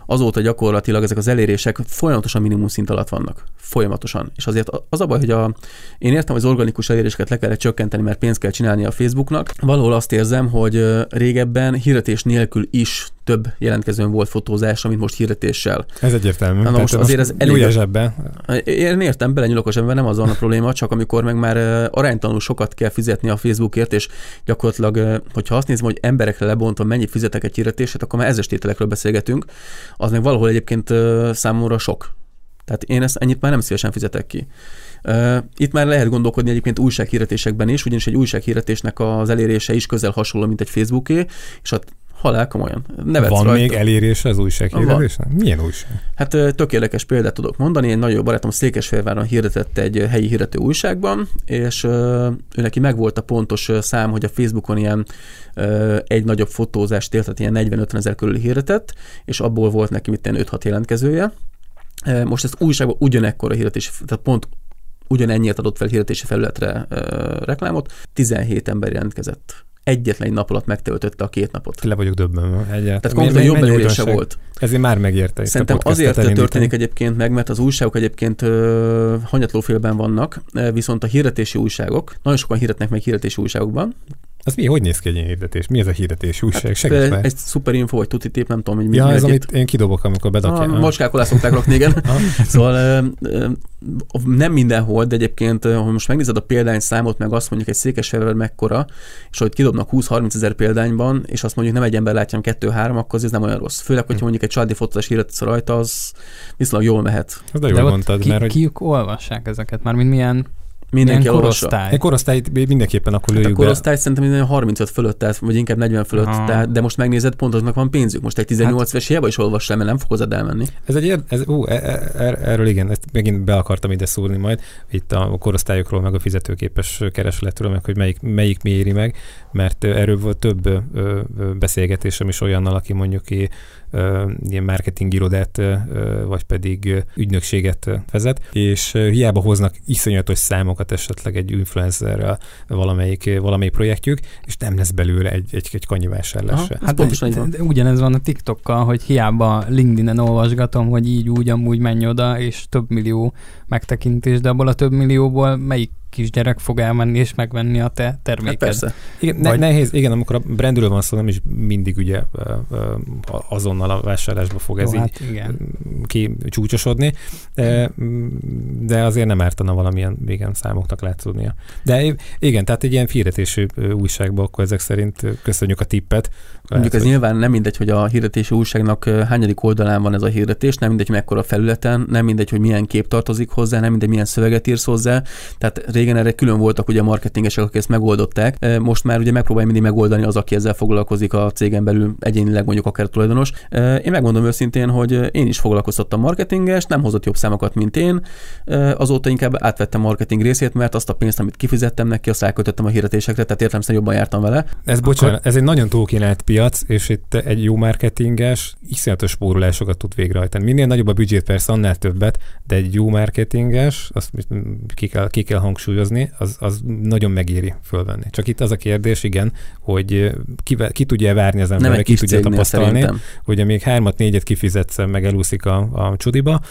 azóta 0.05 0.41
gyakorlatilag 0.41 1.03
ezek 1.03 1.17
az 1.17 1.27
elérések 1.27 1.77
folyamatosan 1.85 2.41
minimum 2.41 2.67
szint 2.67 2.89
alatt 2.89 3.09
vannak. 3.09 3.43
Folyamatosan. 3.55 4.31
És 4.35 4.47
azért 4.47 4.69
az 4.89 5.01
a 5.01 5.05
baj, 5.05 5.19
hogy 5.19 5.29
a, 5.29 5.53
én 5.97 6.13
értem, 6.13 6.35
hogy 6.35 6.43
az 6.43 6.51
organikus 6.51 6.89
eléréseket 6.89 7.29
le 7.29 7.37
kellett 7.37 7.59
csökkenteni, 7.59 8.03
mert 8.03 8.19
pénzt 8.19 8.39
kell 8.39 8.51
csinálni 8.51 8.85
a 8.85 8.91
Facebooknak. 8.91 9.53
Valahol 9.61 9.93
azt 9.93 10.11
érzem, 10.11 10.49
hogy 10.49 11.05
régebben 11.09 11.73
hirdetés 11.73 12.23
nélkül 12.23 12.67
is 12.71 13.07
több 13.25 13.47
jelentkezőn 13.57 14.11
volt 14.11 14.29
fotózás, 14.29 14.83
mint 14.83 14.99
most 14.99 15.15
hirdetéssel. 15.15 15.85
Ez 16.01 16.13
egyértelmű. 16.13 16.61
Na, 16.61 16.71
most 16.71 16.93
azért 16.93 17.19
ez 17.19 17.31
elég... 17.37 17.69
zsebbe. 17.69 18.15
Én 18.63 19.01
értem, 19.01 19.33
belenyúlok 19.33 19.67
a 19.67 19.71
zsebbe, 19.71 19.93
nem 19.93 20.05
az 20.05 20.19
a 20.19 20.23
probléma, 20.23 20.73
csak 20.73 20.91
amikor 20.91 21.23
meg 21.23 21.35
már 21.35 21.57
aránytalanul 21.91 22.41
sokat 22.41 22.73
kell 22.73 22.89
fizetni 22.89 23.29
a 23.29 23.37
Facebookért, 23.37 23.93
és 23.93 24.07
gyakorlatilag, 24.45 25.21
hogyha 25.33 25.55
azt 25.55 25.67
nézem, 25.67 25.85
hogy 25.85 25.97
emberekre 26.01 26.45
lebontva 26.45 26.83
mennyit 26.83 27.09
fizetek 27.09 27.43
egy 27.43 27.55
hirdetését, 27.55 28.03
akkor 28.03 28.19
már 28.19 28.27
ezes 28.27 28.45
tételekről 28.45 28.87
beszélgetünk, 28.87 29.45
az 29.95 30.11
meg 30.11 30.23
valahol 30.23 30.49
egyébként 30.49 30.93
számomra 31.33 31.77
sok. 31.77 32.13
Tehát 32.65 32.83
én 32.83 33.01
ezt 33.01 33.15
ennyit 33.15 33.41
már 33.41 33.51
nem 33.51 33.59
szívesen 33.59 33.91
fizetek 33.91 34.25
ki. 34.25 34.47
Itt 35.57 35.71
már 35.71 35.85
lehet 35.87 36.09
gondolkodni 36.09 36.49
egyébként 36.49 36.79
újsághirdetésekben 36.79 37.69
is, 37.69 37.85
ugyanis 37.85 38.07
egy 38.07 38.15
újsághirdetésnek 38.15 38.99
az 38.99 39.29
elérése 39.29 39.73
is 39.73 39.85
közel 39.85 40.11
hasonló, 40.11 40.47
mint 40.47 40.61
egy 40.61 40.69
Facebooké, 40.69 41.25
és 41.63 41.71
a 41.71 41.79
halál 42.25 42.47
komolyan. 42.47 42.85
Nevetsz 43.03 43.29
Van 43.29 43.43
rajta. 43.43 43.59
még 43.59 43.71
elérése 43.71 44.29
az 44.29 44.37
újsághirdetésnek? 44.37 45.33
Milyen 45.33 45.59
újság? 45.59 45.89
Hát 46.15 46.29
tök 46.29 46.73
érdekes 46.73 47.03
példát 47.03 47.33
tudok 47.33 47.57
mondani. 47.57 47.91
Egy 47.91 47.97
nagyon 47.97 48.23
barátom 48.23 48.51
Székesfehérváron 48.51 49.23
hirdetett 49.23 49.77
egy 49.77 50.05
helyi 50.09 50.27
hirdető 50.27 50.59
ő 50.59 51.27
és 51.45 51.83
ő 51.83 52.37
neki 52.55 52.79
megvolt 52.79 53.17
a 53.17 53.21
pontos 53.21 53.71
szám, 53.79 54.11
hogy 54.11 54.25
a 54.25 54.29
Facebookon 54.29 54.77
ilyen 54.77 55.05
egy 56.07 56.23
nagyobb 56.25 56.47
fotózást 56.47 57.13
élt, 57.13 57.33
tehát 57.35 57.53
ilyen 57.53 57.85
40-50 57.87 57.93
ezer 57.93 58.15
körül 58.15 58.35
hirdetett, 58.35 58.93
és 59.25 59.39
abból 59.39 59.69
volt 59.69 59.89
neki 59.89 60.09
mit 60.09 60.29
5-6 60.31 60.63
jelentkezője. 60.63 61.33
Most 62.23 62.43
ezt 62.43 62.55
újságban 62.61 62.95
ugyanekkor 62.99 63.51
a 63.51 63.55
hirdetés, 63.55 63.91
tehát 64.05 64.23
pont 64.23 64.47
ugyanennyiért 65.07 65.59
adott 65.59 65.77
fel 65.77 65.87
hirdetési 65.87 66.25
felületre 66.25 66.85
reklámot, 67.39 67.93
17 68.13 68.67
ember 68.67 68.91
jelentkezett 68.91 69.64
egyetlen 69.85 70.27
egy 70.27 70.33
nap 70.33 70.49
alatt 70.49 70.65
megtöltötte 70.65 71.23
a 71.23 71.27
két 71.27 71.51
napot. 71.51 71.83
Le 71.83 71.95
vagyok 71.95 72.13
döbbenve. 72.13 72.57
Egyáltalán. 72.57 73.01
Tehát 73.01 73.13
konkrétan 73.13 73.43
jobb 73.43 73.55
elérése 73.55 74.03
volt. 74.03 74.37
Ezért 74.55 74.81
már 74.81 74.97
megérte. 74.97 75.45
Szerintem 75.45 75.77
azért 75.81 76.33
történik 76.33 76.73
egyébként 76.73 77.17
meg, 77.17 77.31
mert 77.31 77.49
az 77.49 77.59
újságok 77.59 77.95
egyébként 77.95 78.41
uh, 78.41 79.21
hanyatlófélben 79.23 79.97
vannak, 79.97 80.41
viszont 80.73 81.03
a 81.03 81.07
hirdetési 81.07 81.57
újságok, 81.57 82.15
nagyon 82.23 82.39
sokan 82.39 82.57
hirdetnek 82.57 82.89
meg 82.89 83.01
hirdetési 83.01 83.41
újságokban, 83.41 83.95
az 84.47 84.55
mi? 84.55 84.65
Hogy 84.65 84.81
néz 84.81 84.99
ki 84.99 85.09
egy 85.09 85.15
ilyen 85.15 85.27
hirdetés? 85.27 85.67
Mi 85.67 85.79
ez 85.79 85.87
a 85.87 85.91
hirdetés 85.91 86.41
újság? 86.41 86.77
Hát, 86.77 87.25
Egy 87.25 87.37
szuper 87.37 87.73
info, 87.73 87.97
vagy 87.97 88.07
tuti 88.07 88.29
tép, 88.29 88.47
nem 88.47 88.57
tudom, 88.57 88.79
hogy 88.79 88.89
mi. 88.89 88.95
Ja, 88.95 89.11
ez, 89.11 89.23
amit 89.23 89.51
én 89.51 89.65
kidobok, 89.65 90.03
amikor 90.03 90.31
bedakják. 90.31 90.69
Ah, 90.69 90.79
macskák 90.79 91.13
alá 91.13 91.23
szokták 91.23 91.51
rakni, 91.51 91.73
igen. 91.73 92.03
szóval 92.47 93.03
nem 94.25 94.51
mindenhol, 94.51 95.05
de 95.05 95.15
egyébként, 95.15 95.65
ha 95.65 95.91
most 95.91 96.07
megnézed 96.07 96.37
a 96.37 96.41
példány 96.41 96.79
számot, 96.79 97.17
meg 97.17 97.33
azt 97.33 97.49
mondjuk 97.49 97.69
egy 97.69 97.77
székesfehérvár 97.77 98.33
mekkora, 98.35 98.85
és 99.31 99.37
hogy 99.37 99.53
kidobnak 99.53 99.89
20-30 99.91 100.35
ezer 100.35 100.53
példányban, 100.53 101.23
és 101.27 101.43
azt 101.43 101.55
mondjuk 101.55 101.77
nem 101.77 101.85
egy 101.85 101.95
ember 101.95 102.13
látja, 102.13 102.39
hanem 102.43 102.93
2-3, 102.95 102.97
akkor 102.97 103.23
ez 103.23 103.31
nem 103.31 103.41
olyan 103.41 103.57
rossz. 103.57 103.79
Főleg, 103.79 104.05
hogyha 104.05 104.21
mondjuk 104.21 104.43
egy 104.43 104.49
családi 104.49 104.73
fotózás 104.73 105.07
hirdetés 105.07 105.39
rajta, 105.39 105.77
az 105.77 106.11
viszonylag 106.57 106.87
jól 106.87 107.01
mehet. 107.01 107.43
Ez 107.53 107.59
de 107.59 107.67
jól 107.67 107.77
de 107.77 107.83
mondtad, 107.83 108.19
ki, 108.19 108.29
mert 108.29 108.41
hogy... 108.41 108.51
Kiük 108.51 108.81
olvassák 108.81 109.47
ezeket? 109.47 109.83
Már 109.83 109.93
mint 109.93 110.09
milyen 110.09 110.45
Mindenki 110.95 111.27
korosztály. 111.27 111.91
Egy 111.91 111.99
korosztályt 111.99 112.67
mindenképpen 112.67 113.13
akkor 113.13 113.33
lőjük 113.33 113.47
hát 113.47 113.57
a 113.57 113.59
korosztály 113.59 113.93
be. 113.93 113.99
szerintem 113.99 114.23
minden 114.23 114.45
35 114.45 114.89
fölött, 114.89 115.19
tehát, 115.19 115.37
vagy 115.37 115.55
inkább 115.55 115.77
40 115.77 116.03
fölött, 116.03 116.25
tehát, 116.25 116.71
de 116.71 116.81
most 116.81 116.97
megnézed, 116.97 117.35
pont 117.35 117.53
aznak 117.53 117.75
van 117.75 117.89
pénzük. 117.89 118.21
Most 118.21 118.37
egy 118.37 118.45
18 118.45 118.79
hát, 118.79 118.89
éves 118.89 119.07
hiába 119.07 119.27
is 119.27 119.37
olvass 119.37 119.67
mert 119.67 119.83
nem 119.83 119.97
fog 119.97 120.09
hozzád 120.09 120.33
elmenni. 120.33 120.65
Ez 120.85 120.95
egy, 120.95 121.19
ez, 121.27 121.47
ú, 121.47 121.65
er, 121.65 122.11
er, 122.15 122.39
erről 122.41 122.67
igen, 122.67 122.89
ezt 122.89 123.03
megint 123.11 123.43
be 123.43 123.55
akartam 123.55 123.91
ide 123.91 124.05
szúrni 124.05 124.37
majd, 124.37 124.59
itt 124.91 125.11
a 125.11 125.35
korosztályokról, 125.39 126.01
meg 126.01 126.13
a 126.13 126.19
fizetőképes 126.19 127.03
keresletről, 127.11 127.69
meg 127.71 127.85
hogy 127.85 127.97
melyik, 127.97 128.21
melyik 128.21 128.61
mi 128.61 128.69
éri 128.69 128.91
meg, 128.91 129.15
mert 129.51 129.83
erről 129.83 130.17
volt 130.17 130.37
több 130.37 130.69
beszélgetésem 131.59 132.27
is 132.27 132.41
olyannal, 132.41 132.75
aki 132.75 132.93
mondjuk 132.93 133.23
ki 133.23 133.49
ilyen 134.49 134.63
marketing 134.63 135.13
irodát, 135.13 135.61
vagy 136.27 136.43
pedig 136.43 137.05
ügynökséget 137.15 137.89
vezet, 138.11 138.41
és 138.51 138.91
hiába 138.91 139.39
hoznak 139.39 139.75
iszonyatos 139.85 140.37
számokat 140.37 140.91
esetleg 140.91 141.35
egy 141.35 141.51
influencerrel 141.51 142.39
valamelyik, 142.67 143.39
valamelyik 143.39 143.73
projektjük, 143.73 144.19
és 144.45 144.57
nem 144.57 144.77
lesz 144.77 144.91
belőle 144.91 145.31
egy, 145.31 145.49
egy, 145.51 145.69
egy 145.71 145.85
kanyivásárlás 145.85 146.65
se. 146.65 146.79
Hát 146.81 146.95
de, 146.95 147.29
de, 147.29 147.45
de, 147.49 147.63
ugyanez 147.63 147.99
van 147.99 148.13
a 148.13 148.19
TikTokkal, 148.19 148.85
hogy 148.85 149.03
hiába 149.03 149.63
LinkedIn-en 149.69 150.17
olvasgatom, 150.17 150.89
hogy 150.89 151.07
így 151.07 151.29
úgy 151.29 151.49
amúgy 151.49 151.79
menj 151.79 152.07
oda, 152.07 152.39
és 152.39 152.65
több 152.69 152.89
millió 152.89 153.33
megtekintés, 153.67 154.39
de 154.39 154.49
abból 154.49 154.67
a 154.67 154.73
több 154.73 154.91
millióból 154.91 155.55
melyik 155.55 155.91
kisgyerek 156.15 156.59
fog 156.59 156.79
elmenni 156.79 157.19
és 157.19 157.33
megvenni 157.33 157.79
a 157.79 157.87
te 157.87 158.19
terméked. 158.23 158.49
Hát 158.49 158.79
persze. 158.79 158.93
Igen, 159.19 159.35
ne, 159.35 159.49
Vagy... 159.49 159.59
nehéz, 159.59 159.93
igen, 159.93 160.11
amikor 160.11 160.35
a 160.35 160.39
brandről 160.39 160.89
van 160.89 161.01
szó, 161.01 161.17
nem 161.17 161.27
is 161.27 161.41
mindig 161.43 161.97
ugye 161.97 162.21
azonnal 163.49 163.89
a 163.89 164.01
vásárlásba 164.01 164.59
fog 164.59 164.79
ez 164.79 164.93
Jó, 164.93 164.99
hát 164.99 165.21
így 165.21 165.29
igen. 165.29 165.57
ki 166.03 166.35
csúcsosodni, 166.49 167.13
de, 167.53 167.91
de 168.79 169.03
azért 169.03 169.27
nem 169.27 169.41
ártana 169.41 169.73
valamilyen 169.73 170.17
végen 170.25 170.53
számoknak 170.53 171.01
látszódnia. 171.01 171.55
De 171.83 172.15
igen, 172.39 172.65
tehát 172.65 172.83
egy 172.83 172.91
ilyen 172.91 173.07
hirdetésű 173.11 173.65
újságban 173.93 174.45
akkor 174.45 174.63
ezek 174.63 174.79
szerint 174.79 175.25
köszönjük 175.43 175.79
a 175.79 175.85
tippet. 175.85 176.29
Mondjuk 176.69 176.93
ez 176.93 177.01
hogy... 177.01 177.09
nyilván 177.09 177.35
nem 177.35 177.51
mindegy, 177.51 177.77
hogy 177.77 177.89
a 177.89 178.05
hirdetési 178.05 178.55
újságnak 178.55 179.03
hányadik 179.03 179.63
oldalán 179.63 180.01
van 180.01 180.13
ez 180.13 180.21
a 180.21 180.27
hirdetés, 180.27 180.75
nem 180.75 180.89
mindegy, 180.89 181.07
hogy 181.07 181.15
mekkora 181.15 181.43
felületen, 181.43 182.05
nem 182.09 182.25
mindegy, 182.25 182.49
hogy 182.49 182.59
milyen 182.59 182.85
kép 182.85 183.07
tartozik 183.07 183.49
hozzá, 183.49 183.79
nem 183.79 183.89
mindegy, 183.89 184.09
milyen 184.09 184.25
szöveget 184.25 184.67
írsz 184.67 184.83
hozzá. 184.83 185.23
Tehát 185.57 185.91
régen 186.05 186.19
erre 186.19 186.31
külön 186.31 186.57
voltak 186.57 186.87
ugye 186.87 186.99
a 186.99 187.03
marketingesek, 187.03 187.63
akik 187.63 187.75
ezt 187.75 187.89
megoldották. 187.89 188.79
Most 188.79 189.03
már 189.03 189.19
ugye 189.19 189.31
megpróbálja 189.31 189.71
mindig 189.71 189.91
megoldani 189.91 190.23
az, 190.23 190.35
aki 190.35 190.55
ezzel 190.55 190.73
foglalkozik 190.73 191.33
a 191.33 191.51
cégen 191.51 191.83
belül, 191.83 192.15
egyénileg 192.19 192.65
mondjuk 192.65 192.85
akár 192.85 193.07
tulajdonos. 193.07 193.51
Én 194.03 194.11
megmondom 194.11 194.45
őszintén, 194.45 194.89
hogy 194.89 195.35
én 195.35 195.47
is 195.47 195.59
foglalkoztattam 195.59 196.19
marketinges, 196.19 196.85
nem 196.85 197.01
hozott 197.01 197.25
jobb 197.25 197.35
számokat, 197.35 197.75
mint 197.75 197.97
én. 197.97 198.21
Azóta 198.97 199.29
inkább 199.29 199.63
átvettem 199.63 200.01
marketing 200.01 200.41
részét, 200.41 200.73
mert 200.73 200.95
azt 200.95 201.09
a 201.09 201.13
pénzt, 201.13 201.39
amit 201.39 201.55
kifizettem 201.55 202.07
neki, 202.07 202.29
azt 202.29 202.43
elköltöttem 202.43 202.85
a 202.85 202.89
hirdetésekre, 202.89 203.43
tehát 203.43 203.61
értelemszerűen 203.61 204.03
jobban 204.03 204.19
jártam 204.19 204.41
vele. 204.41 204.65
Ez 204.83 204.99
bocsánat, 204.99 205.35
Akkor... 205.35 205.47
ez 205.47 205.55
egy 205.55 205.63
nagyon 205.63 205.89
túlkínált 205.89 206.41
piac, 206.41 206.81
és 206.87 207.09
itt 207.09 207.33
egy 207.33 207.63
jó 207.63 207.75
marketinges 207.75 208.75
iszonyatos 208.89 209.31
spórolásokat 209.31 209.97
tud 209.97 210.15
végrehajtani. 210.15 210.63
Minél 210.63 210.85
nagyobb 210.85 211.07
a 211.07 211.13
büdzsét, 211.13 211.43
persze 211.43 211.71
annál 211.71 211.95
többet, 211.95 212.39
de 212.67 212.75
egy 212.75 212.93
jó 212.93 213.09
marketinges, 213.09 214.09
azt 214.13 214.29
ki 214.93 215.07
kell, 215.07 215.29
ki 215.29 215.43
kell 215.43 215.59
hangsúlyozni, 215.59 215.94
az, 216.37 216.57
az 216.59 216.81
nagyon 217.01 217.31
megéri 217.31 217.73
fölvenni. 217.83 218.23
Csak 218.29 218.47
itt 218.47 218.61
az 218.61 218.71
a 218.71 218.75
kérdés, 218.75 219.23
igen, 219.23 219.51
hogy 219.79 220.31
ki, 220.63 220.77
ki 220.91 221.05
tudja 221.05 221.33
várni 221.33 221.61
az 221.61 221.71
ember, 221.71 222.03
ki 222.03 222.15
tudja 222.15 222.39
tapasztalni, 222.39 222.85
szerintem. 222.85 223.19
hogy 223.43 223.59
amíg 223.59 223.81
hármat, 223.81 224.17
négyet 224.17 224.43
kifizetsz, 224.43 224.97
meg 224.97 225.25
elúszik 225.25 225.65
a, 225.65 225.77
a 225.91 226.17
csudiba, 226.17 226.61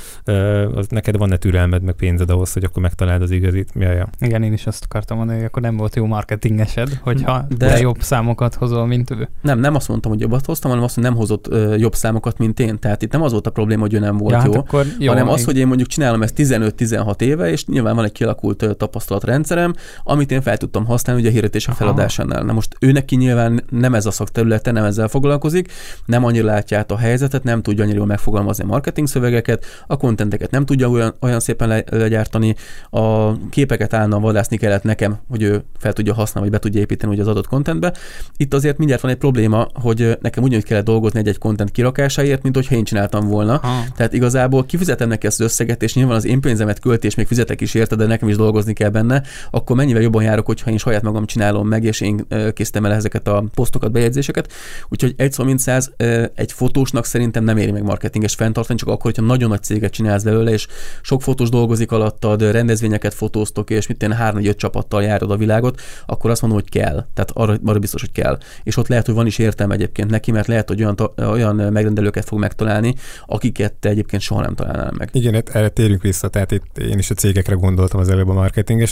az 0.74 0.86
neked 0.88 1.16
van-e 1.16 1.36
türelmed, 1.36 1.82
meg 1.82 1.94
pénzed 1.94 2.30
ahhoz, 2.30 2.52
hogy 2.52 2.64
akkor 2.64 2.82
megtaláld 2.82 3.22
az 3.22 3.30
igazit. 3.30 3.70
Ja, 3.74 3.92
ja. 3.92 4.08
Igen, 4.20 4.42
én 4.42 4.52
is 4.52 4.66
azt 4.66 4.84
akartam 4.84 5.16
mondani, 5.16 5.38
hogy 5.38 5.46
akkor 5.46 5.62
nem 5.62 5.76
volt 5.76 5.96
jó 5.96 6.06
marketingesed, 6.06 6.98
hogyha 7.02 7.46
de, 7.48 7.66
de 7.66 7.78
jobb 7.78 8.00
számokat 8.00 8.54
hozol, 8.54 8.86
mint 8.86 9.10
ő. 9.10 9.28
Nem, 9.40 9.58
nem 9.58 9.74
azt 9.74 9.88
mondtam, 9.88 10.10
hogy 10.10 10.20
jobbat 10.20 10.46
hoztam, 10.46 10.70
hanem 10.70 10.84
azt, 10.84 10.94
hogy 10.94 11.04
nem 11.04 11.14
hozott 11.14 11.46
ö, 11.48 11.74
jobb 11.74 11.94
számokat, 11.94 12.38
mint 12.38 12.60
én. 12.60 12.78
Tehát 12.78 13.02
itt 13.02 13.12
nem 13.12 13.22
az 13.22 13.32
volt 13.32 13.46
a 13.46 13.50
probléma, 13.50 13.80
hogy 13.80 13.94
ő 13.94 13.98
nem 13.98 14.16
volt 14.16 14.34
ja, 14.34 14.42
jó, 14.44 14.52
hát 14.52 14.60
akkor 14.60 14.86
jó, 14.98 15.08
hanem 15.08 15.28
az, 15.28 15.44
hogy 15.44 15.58
én 15.58 15.66
mondjuk 15.66 15.88
csinálom 15.88 16.22
ezt 16.22 16.34
15-16 16.36 17.20
éve, 17.20 17.50
és 17.50 17.66
nyilván 17.66 17.94
van 17.94 18.04
egy 18.04 18.12
kialakult 18.12 18.76
tapasztalatrendszerem, 19.14 19.74
amit 20.04 20.30
én 20.30 20.42
fel 20.42 20.56
tudtam 20.56 20.86
használni 20.86 21.20
ugye 21.20 21.30
a 21.30 21.32
hirdetés 21.32 21.68
a 21.68 21.72
feladásánál. 21.72 22.42
Na 22.42 22.52
most 22.52 22.76
ő 22.80 22.92
neki 22.92 23.16
nyilván 23.16 23.64
nem 23.70 23.94
ez 23.94 24.06
a 24.06 24.10
szakterülete, 24.10 24.70
nem 24.70 24.84
ezzel 24.84 25.08
foglalkozik, 25.08 25.72
nem 26.06 26.24
annyira 26.24 26.46
látja 26.46 26.78
át 26.78 26.90
a 26.90 26.96
helyzetet, 26.96 27.42
nem 27.42 27.62
tudja 27.62 27.84
annyira 27.84 28.04
megfogalmazni 28.04 28.64
a 28.64 28.66
marketing 28.66 29.08
szövegeket, 29.08 29.64
a 29.86 29.96
kontenteket 29.96 30.50
nem 30.50 30.64
tudja 30.64 30.88
olyan, 30.88 31.14
olyan 31.20 31.40
szépen 31.40 31.68
le, 31.68 31.84
legyártani, 31.90 32.54
a 32.90 33.32
képeket 33.48 33.94
állna 33.94 34.20
vadászni 34.20 34.56
kellett 34.56 34.82
nekem, 34.82 35.18
hogy 35.28 35.42
ő 35.42 35.64
fel 35.78 35.92
tudja 35.92 36.14
használni, 36.14 36.50
vagy 36.50 36.58
be 36.58 36.64
tudja 36.64 36.80
építeni 36.80 37.12
ugye 37.12 37.22
az 37.22 37.28
adott 37.28 37.46
kontentbe. 37.46 37.92
Itt 38.36 38.54
azért 38.54 38.78
mindjárt 38.78 39.02
van 39.02 39.10
egy 39.10 39.16
probléma, 39.16 39.66
hogy 39.74 40.18
nekem 40.20 40.42
ugyanúgy 40.42 40.64
kellett 40.64 40.84
dolgozni 40.84 41.18
egy-egy 41.18 41.38
kontent 41.38 41.70
kirakásáért, 41.70 42.42
mint 42.42 42.54
hogyha 42.54 42.74
én 42.74 42.84
csináltam 42.84 43.28
volna. 43.28 43.56
Ha. 43.62 43.84
Tehát 43.96 44.12
igazából 44.12 44.64
kifizetem 44.64 45.08
neki 45.08 45.26
ezt 45.26 45.40
az 45.40 45.46
összeget, 45.46 45.82
és 45.82 45.94
nyilván 45.94 46.16
az 46.16 46.24
én 46.24 46.40
pénzemet 46.40 46.80
költi, 46.80 47.06
és 47.06 47.14
még 47.14 47.26
fizetek 47.26 47.60
is 47.60 47.74
érte, 47.74 47.96
de 47.96 48.06
nekem 48.06 48.28
is 48.28 48.36
dolgozni 48.36 48.72
kell 48.72 48.90
benne, 48.94 49.22
akkor 49.50 49.76
mennyivel 49.76 50.02
jobban 50.02 50.22
járok, 50.22 50.46
hogyha 50.46 50.70
én 50.70 50.78
saját 50.78 51.02
magam 51.02 51.26
csinálom 51.26 51.68
meg, 51.68 51.84
és 51.84 52.00
én 52.00 52.26
készítem 52.52 52.84
el 52.84 52.92
ezeket 52.92 53.28
a 53.28 53.44
posztokat, 53.54 53.92
bejegyzéseket. 53.92 54.52
Úgyhogy 54.88 55.14
egy 55.16 55.32
szó 55.32 55.44
mint 55.44 55.58
száz, 55.58 55.92
egy 56.34 56.52
fotósnak 56.52 57.04
szerintem 57.04 57.44
nem 57.44 57.56
éri 57.56 57.70
meg 57.70 57.82
marketinges 57.82 58.34
fenntartani, 58.34 58.78
csak 58.78 58.88
akkor, 58.88 59.02
hogyha 59.02 59.22
nagyon 59.22 59.48
nagy 59.48 59.62
céget 59.62 59.92
csinálsz 59.92 60.22
belőle, 60.22 60.50
és 60.50 60.66
sok 61.02 61.22
fotós 61.22 61.48
dolgozik 61.48 61.92
alattad, 61.92 62.50
rendezvényeket 62.50 63.14
fotóztok, 63.14 63.70
és 63.70 63.86
mit 63.86 64.12
három 64.12 64.44
öt 64.44 64.56
csapattal 64.56 65.02
járod 65.02 65.30
a 65.30 65.36
világot, 65.36 65.80
akkor 66.06 66.30
azt 66.30 66.42
mondom, 66.42 66.60
hogy 66.60 66.70
kell. 66.70 67.06
Tehát 67.14 67.30
arra, 67.34 67.56
arra 67.64 67.78
biztos, 67.78 68.00
hogy 68.00 68.12
kell. 68.12 68.38
És 68.62 68.76
ott 68.76 68.88
lehet, 68.88 69.06
hogy 69.06 69.14
van 69.14 69.26
is 69.26 69.38
értelme 69.38 69.74
egyébként 69.74 70.10
neki, 70.10 70.30
mert 70.30 70.46
lehet, 70.46 70.68
hogy 70.68 70.82
olyan, 70.82 70.96
olyan 71.16 71.56
megrendelőket 71.56 72.24
fog 72.24 72.38
megtalálni, 72.38 72.94
akiket 73.26 73.72
te 73.72 73.88
egyébként 73.88 74.22
soha 74.22 74.40
nem 74.40 74.54
találnál 74.54 74.92
meg. 74.98 75.08
Igen, 75.12 75.42
erre 75.52 75.68
térjünk 75.68 76.02
vissza. 76.02 76.28
Tehát 76.28 76.52
itt 76.52 76.78
én 76.78 76.98
is 76.98 77.10
a 77.10 77.14
cégekre 77.14 77.54
gondoltam 77.54 78.00
az 78.00 78.08
előbb 78.08 78.28
a 78.28 78.32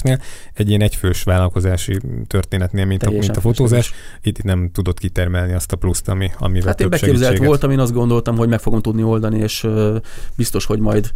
marketingesnél. 0.00 0.18
Egy 0.54 0.68
ilyen 0.68 0.80
egyfős 0.80 1.22
vállalkozási 1.22 2.00
történetnél, 2.26 2.84
mint, 2.84 3.02
a, 3.02 3.10
mint 3.10 3.36
a 3.36 3.40
fotózás, 3.40 3.92
itt 4.22 4.42
nem 4.42 4.70
tudott 4.72 4.98
kitermelni 4.98 5.52
azt 5.52 5.72
a 5.72 5.76
pluszt, 5.76 6.08
ami, 6.08 6.30
amivel 6.38 6.68
Hát 6.68 6.80
én 6.80 6.88
beképzelt 6.88 7.38
voltam, 7.38 7.70
én 7.70 7.78
azt 7.78 7.92
gondoltam, 7.92 8.36
hogy 8.36 8.48
meg 8.48 8.60
fogom 8.60 8.80
tudni 8.80 9.02
oldani, 9.02 9.38
és 9.38 9.66
biztos, 10.36 10.64
hogy 10.64 10.78
majd 10.78 11.10